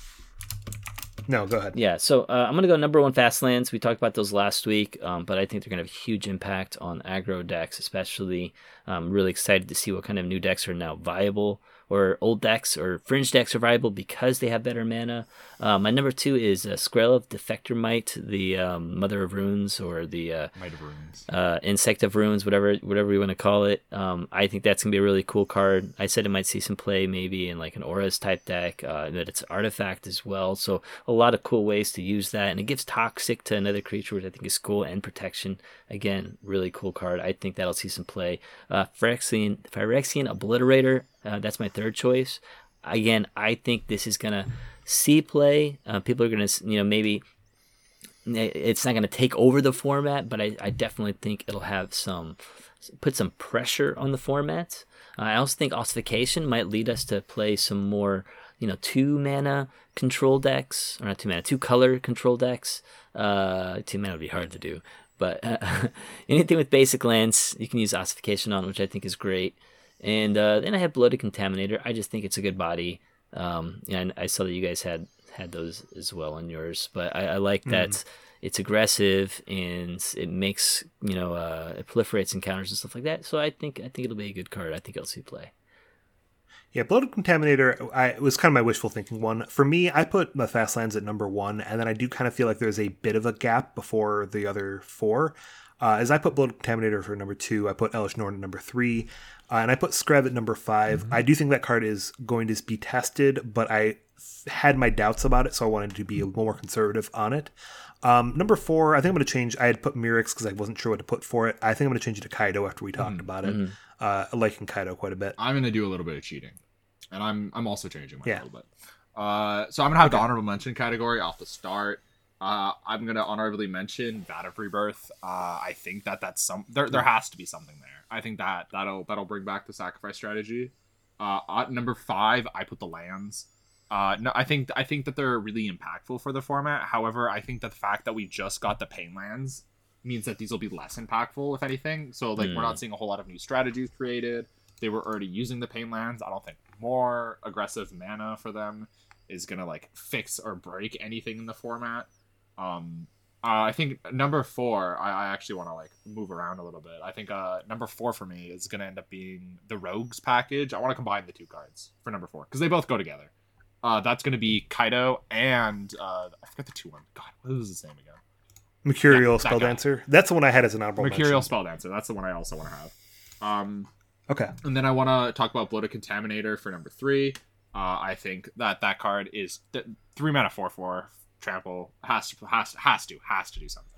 [1.28, 1.74] no, go ahead.
[1.76, 3.72] Yeah, so uh, I'm going to go number one Fastlands.
[3.72, 6.06] We talked about those last week, um, but I think they're going to have a
[6.06, 8.54] huge impact on aggro decks, especially.
[8.86, 12.42] I'm really excited to see what kind of new decks are now viable or old
[12.42, 15.26] decks or fringe decks are viable because they have better mana.
[15.60, 20.06] Uh, my number two is uh, of Defector Mite, the um, Mother of Runes or
[20.06, 21.26] the uh, Might of Runes.
[21.30, 23.84] uh, Insect of Runes, whatever whatever you want to call it.
[23.92, 25.94] Um, I think that's gonna be a really cool card.
[25.98, 28.84] I said it might see some play maybe in like an Auras type deck.
[28.84, 32.50] Uh, that it's artifact as well, so a lot of cool ways to use that,
[32.50, 35.60] and it gives toxic to another creature, which I think is cool, and protection.
[35.90, 37.20] Again, really cool card.
[37.20, 38.40] I think that'll see some play.
[38.70, 41.04] Uh, Phyrexian, Phyrexian Obliterator.
[41.24, 42.40] Uh, that's my third choice.
[42.84, 44.46] Again, I think this is gonna
[44.86, 45.80] see play.
[45.86, 47.22] Uh, people are gonna, you know, maybe
[48.26, 51.94] it's not going to take over the format, but I, I, definitely think it'll have
[51.94, 52.38] some
[53.02, 54.84] put some pressure on the format.
[55.18, 58.26] Uh, I also think ossification might lead us to play some more,
[58.60, 62.82] you know, two mana control decks, or not two mana, two color control decks.
[63.14, 64.82] Uh, two mana would be hard to do,
[65.18, 65.88] but uh,
[66.30, 69.56] anything with basic lands you can use ossification on, which I think is great.
[70.06, 71.82] And uh, then I have bloated contaminator.
[71.84, 73.02] I just think it's a good body.
[73.34, 77.14] Um, and I saw that you guys had had those as well on yours, but
[77.16, 78.06] I, I like that mm.
[78.42, 83.26] it's aggressive and it makes you know uh, it proliferates encounters and stuff like that.
[83.26, 84.74] So I think I think it'll be a good card.
[84.74, 85.52] I think it'll see play.
[86.72, 89.46] Yeah, Bloated Contaminator I, it was kind of my wishful thinking one.
[89.48, 92.34] For me, I put the Fastlands at number one, and then I do kind of
[92.34, 95.34] feel like there's a bit of a gap before the other four.
[95.82, 98.60] Uh, as I put Bloated Contaminator for number two, I put Elesh Norn at number
[98.60, 99.08] three,
[99.52, 101.14] uh, and I put Skrelv at number 5 mm-hmm.
[101.14, 103.98] I do think that card is going to be tested, but I
[104.48, 107.34] had my doubts about it, so I wanted to be a little more conservative on
[107.34, 107.50] it.
[108.04, 109.58] Um, number four, I think I'm going to change.
[109.58, 111.58] I had put Mirrex because I wasn't sure what to put for it.
[111.62, 113.20] I think I'm going to change it to Kaito after we talked mm-hmm.
[113.22, 113.56] about it.
[113.56, 113.74] Mm-hmm.
[114.00, 115.34] Uh, liking Kaito quite a bit.
[115.38, 116.52] I'm going to do a little bit of cheating,
[117.12, 118.42] and I'm I'm also changing mine yeah.
[118.42, 118.66] a little bit.
[119.16, 120.18] Uh, so I'm gonna have okay.
[120.18, 122.04] the honorable mention category off the start.
[122.42, 125.10] Uh, I'm gonna honorably mention Vat of Rebirth.
[125.24, 126.90] Uh, I think that that's some there.
[126.90, 128.06] There has to be something there.
[128.12, 130.72] I think that that'll that'll bring back the sacrifice strategy.
[131.20, 133.48] Uh, at number five, I put the lands.
[133.90, 136.84] Uh, no, I think I think that they're really impactful for the format.
[136.84, 139.64] However, I think that the fact that we just got the pain lands
[140.04, 142.12] means that these will be less impactful, if anything.
[142.12, 142.56] So like mm.
[142.56, 142.78] we're not hmm.
[142.78, 144.48] seeing a whole lot of new strategies created.
[144.82, 146.22] They were already using the pain lands.
[146.22, 148.88] I don't think more aggressive mana for them
[149.30, 152.08] is gonna like fix or break anything in the format.
[152.58, 153.08] Um,
[153.44, 156.82] uh, I think number four, I, I actually want to like move around a little
[156.82, 157.00] bit.
[157.04, 160.20] I think uh, number four for me is going to end up being the Rogues
[160.20, 160.74] package.
[160.74, 163.32] I want to combine the two cards for number four because they both go together.
[163.84, 167.04] Uh, that's going to be Kaito and uh, I forgot the two one.
[167.14, 168.16] God, what was his name again?
[168.84, 170.04] Mercurial yeah, Spell Dancer.
[170.08, 171.04] That's the one I had as an honorable.
[171.04, 171.90] Mercurial Spelldancer.
[171.90, 172.94] That's the one I also want to have.
[173.42, 173.88] Um,
[174.30, 174.50] okay.
[174.64, 177.34] And then I want to talk about Bloated Contaminator for number three.
[177.74, 181.10] Uh, I think that that card is th- three mana four four
[181.46, 183.92] trample has to has to, has to has to do something.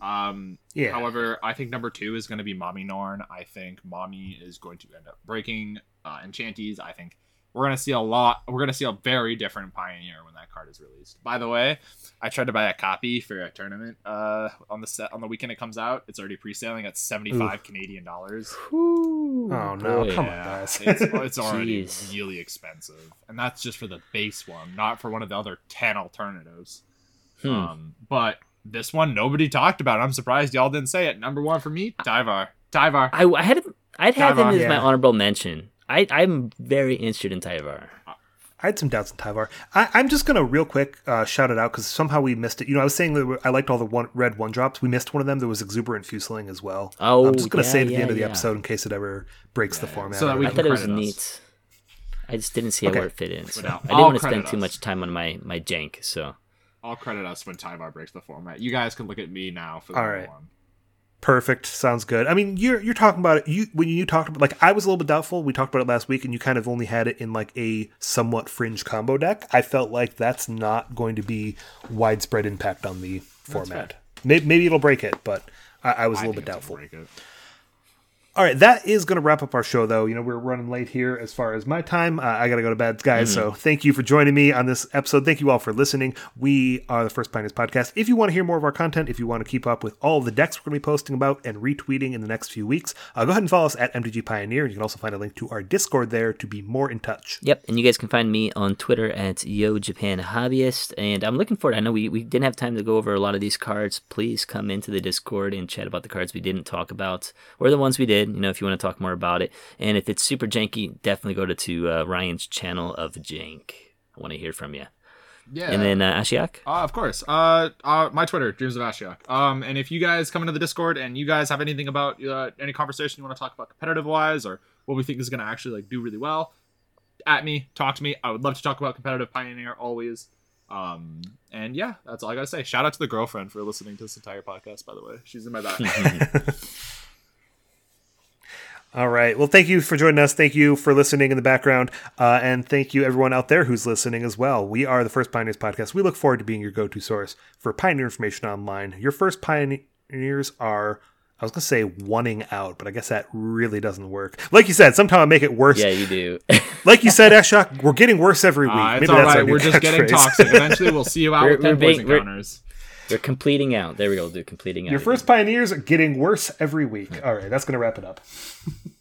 [0.00, 0.92] Um, yeah.
[0.92, 3.22] However, I think number two is going to be Mommy Norn.
[3.30, 6.80] I think Mommy is going to end up breaking uh, Enchanties.
[6.80, 7.18] I think
[7.52, 8.42] we're going to see a lot.
[8.46, 11.22] We're going to see a very different Pioneer when that card is released.
[11.22, 11.78] By the way,
[12.22, 15.26] I tried to buy a copy for a tournament uh, on the set on the
[15.26, 16.04] weekend it comes out.
[16.06, 18.54] It's already pre-selling at seventy five Canadian dollars.
[18.72, 20.04] Oh no!
[20.04, 20.14] Boy.
[20.14, 20.80] Come on, guys.
[20.80, 25.22] it's, it's already really expensive, and that's just for the base one, not for one
[25.22, 26.82] of the other ten alternatives.
[27.42, 27.48] Hmm.
[27.48, 30.00] Um, but this one nobody talked about.
[30.00, 31.18] I'm surprised y'all didn't say it.
[31.18, 32.48] Number one for me, Tyvar.
[32.70, 33.10] Tyvar.
[33.12, 33.62] I, I had
[33.98, 34.68] I'd have Tyvar, him as yeah.
[34.68, 35.70] my honorable mention.
[35.90, 37.88] I, I'm very interested in Tyvar.
[38.06, 39.48] I had some doubts in Tyvar.
[39.74, 42.68] I, am just gonna real quick uh, shout it out because somehow we missed it.
[42.68, 44.80] You know, I was saying that I liked all the one, red one drops.
[44.80, 45.40] We missed one of them.
[45.40, 46.94] There was exuberant fuseling as well.
[47.00, 48.28] Oh, I'm just gonna yeah, say it at yeah, the end of the yeah.
[48.28, 50.20] episode in case it ever breaks the format.
[50.20, 51.40] So that we I thought it was neat.
[52.28, 53.00] I just didn't see okay.
[53.00, 53.46] where it fit in.
[53.46, 54.50] So I didn't want to spend us.
[54.50, 56.04] too much time on my my jank.
[56.04, 56.36] So
[56.84, 58.60] I'll credit us when Tyvar breaks the format.
[58.60, 60.28] You guys can look at me now for the all right.
[60.28, 60.48] one.
[61.20, 61.66] Perfect.
[61.66, 62.26] Sounds good.
[62.26, 63.48] I mean, you're you're talking about it.
[63.48, 65.42] You when you talked about like I was a little bit doubtful.
[65.42, 67.52] We talked about it last week, and you kind of only had it in like
[67.56, 69.46] a somewhat fringe combo deck.
[69.52, 71.56] I felt like that's not going to be
[71.90, 73.96] widespread impact on the format.
[74.24, 75.42] Maybe, maybe, it'll break it, but
[75.82, 76.78] I, I was a little bit doubtful.
[78.40, 80.06] All right, that is going to wrap up our show, though.
[80.06, 82.18] You know, we're running late here as far as my time.
[82.18, 83.28] Uh, I got to go to bed, guys.
[83.28, 83.50] Mm-hmm.
[83.50, 85.26] So thank you for joining me on this episode.
[85.26, 86.16] Thank you all for listening.
[86.38, 87.92] We are the First Pioneers Podcast.
[87.96, 89.84] If you want to hear more of our content, if you want to keep up
[89.84, 92.50] with all the decks we're going to be posting about and retweeting in the next
[92.50, 94.64] few weeks, uh, go ahead and follow us at MTG Pioneer.
[94.64, 97.40] You can also find a link to our Discord there to be more in touch.
[97.42, 100.94] Yep, and you guys can find me on Twitter at Yo Japan Hobbyist.
[100.96, 101.76] And I'm looking forward.
[101.76, 103.98] I know we, we didn't have time to go over a lot of these cards.
[104.08, 107.68] Please come into the Discord and chat about the cards we didn't talk about or
[107.68, 108.29] the ones we did.
[108.34, 109.52] You know, if you want to talk more about it.
[109.78, 113.72] And if it's super janky, definitely go to, to uh, Ryan's channel of jank.
[114.16, 114.86] I want to hear from you.
[115.52, 115.70] Yeah.
[115.70, 116.56] And then uh, Ashiok?
[116.66, 117.24] Uh, of course.
[117.26, 119.28] Uh, uh, my Twitter, Dreams of Ashiok.
[119.28, 122.24] Um, and if you guys come into the Discord and you guys have anything about
[122.24, 125.28] uh, any conversation you want to talk about competitive wise or what we think is
[125.28, 126.52] going to actually like do really well,
[127.26, 128.16] at me, talk to me.
[128.22, 130.28] I would love to talk about competitive pioneer always.
[130.68, 132.62] Um, and yeah, that's all I gotta say.
[132.62, 134.86] Shout out to the girlfriend for listening to this entire podcast.
[134.86, 135.80] By the way, she's in my back.
[138.92, 139.38] All right.
[139.38, 140.32] Well, thank you for joining us.
[140.34, 141.92] Thank you for listening in the background.
[142.18, 144.66] Uh, and thank you, everyone out there who's listening as well.
[144.66, 145.94] We are the First Pioneers Podcast.
[145.94, 148.96] We look forward to being your go to source for pioneer information online.
[148.98, 151.00] Your first pioneers are,
[151.38, 154.40] I was going to say, wanting out, but I guess that really doesn't work.
[154.50, 155.78] Like you said, sometimes I make it worse.
[155.78, 156.38] Yeah, you do.
[156.84, 158.74] like you said, Ashiok, we're getting worse every week.
[158.76, 159.46] Uh, it's Maybe all that's right.
[159.46, 160.10] We're just getting catchphrase.
[160.10, 160.46] toxic.
[160.48, 162.62] Eventually, we'll see you out We're- with ten we're being- poison we're- counters.
[163.10, 163.96] We're completing out.
[163.96, 164.28] There we go.
[164.30, 164.92] Do completing out.
[164.92, 167.16] Your first pioneers are getting worse every week.
[167.16, 167.24] Hmm.
[167.26, 168.20] All right, that's going to wrap it up.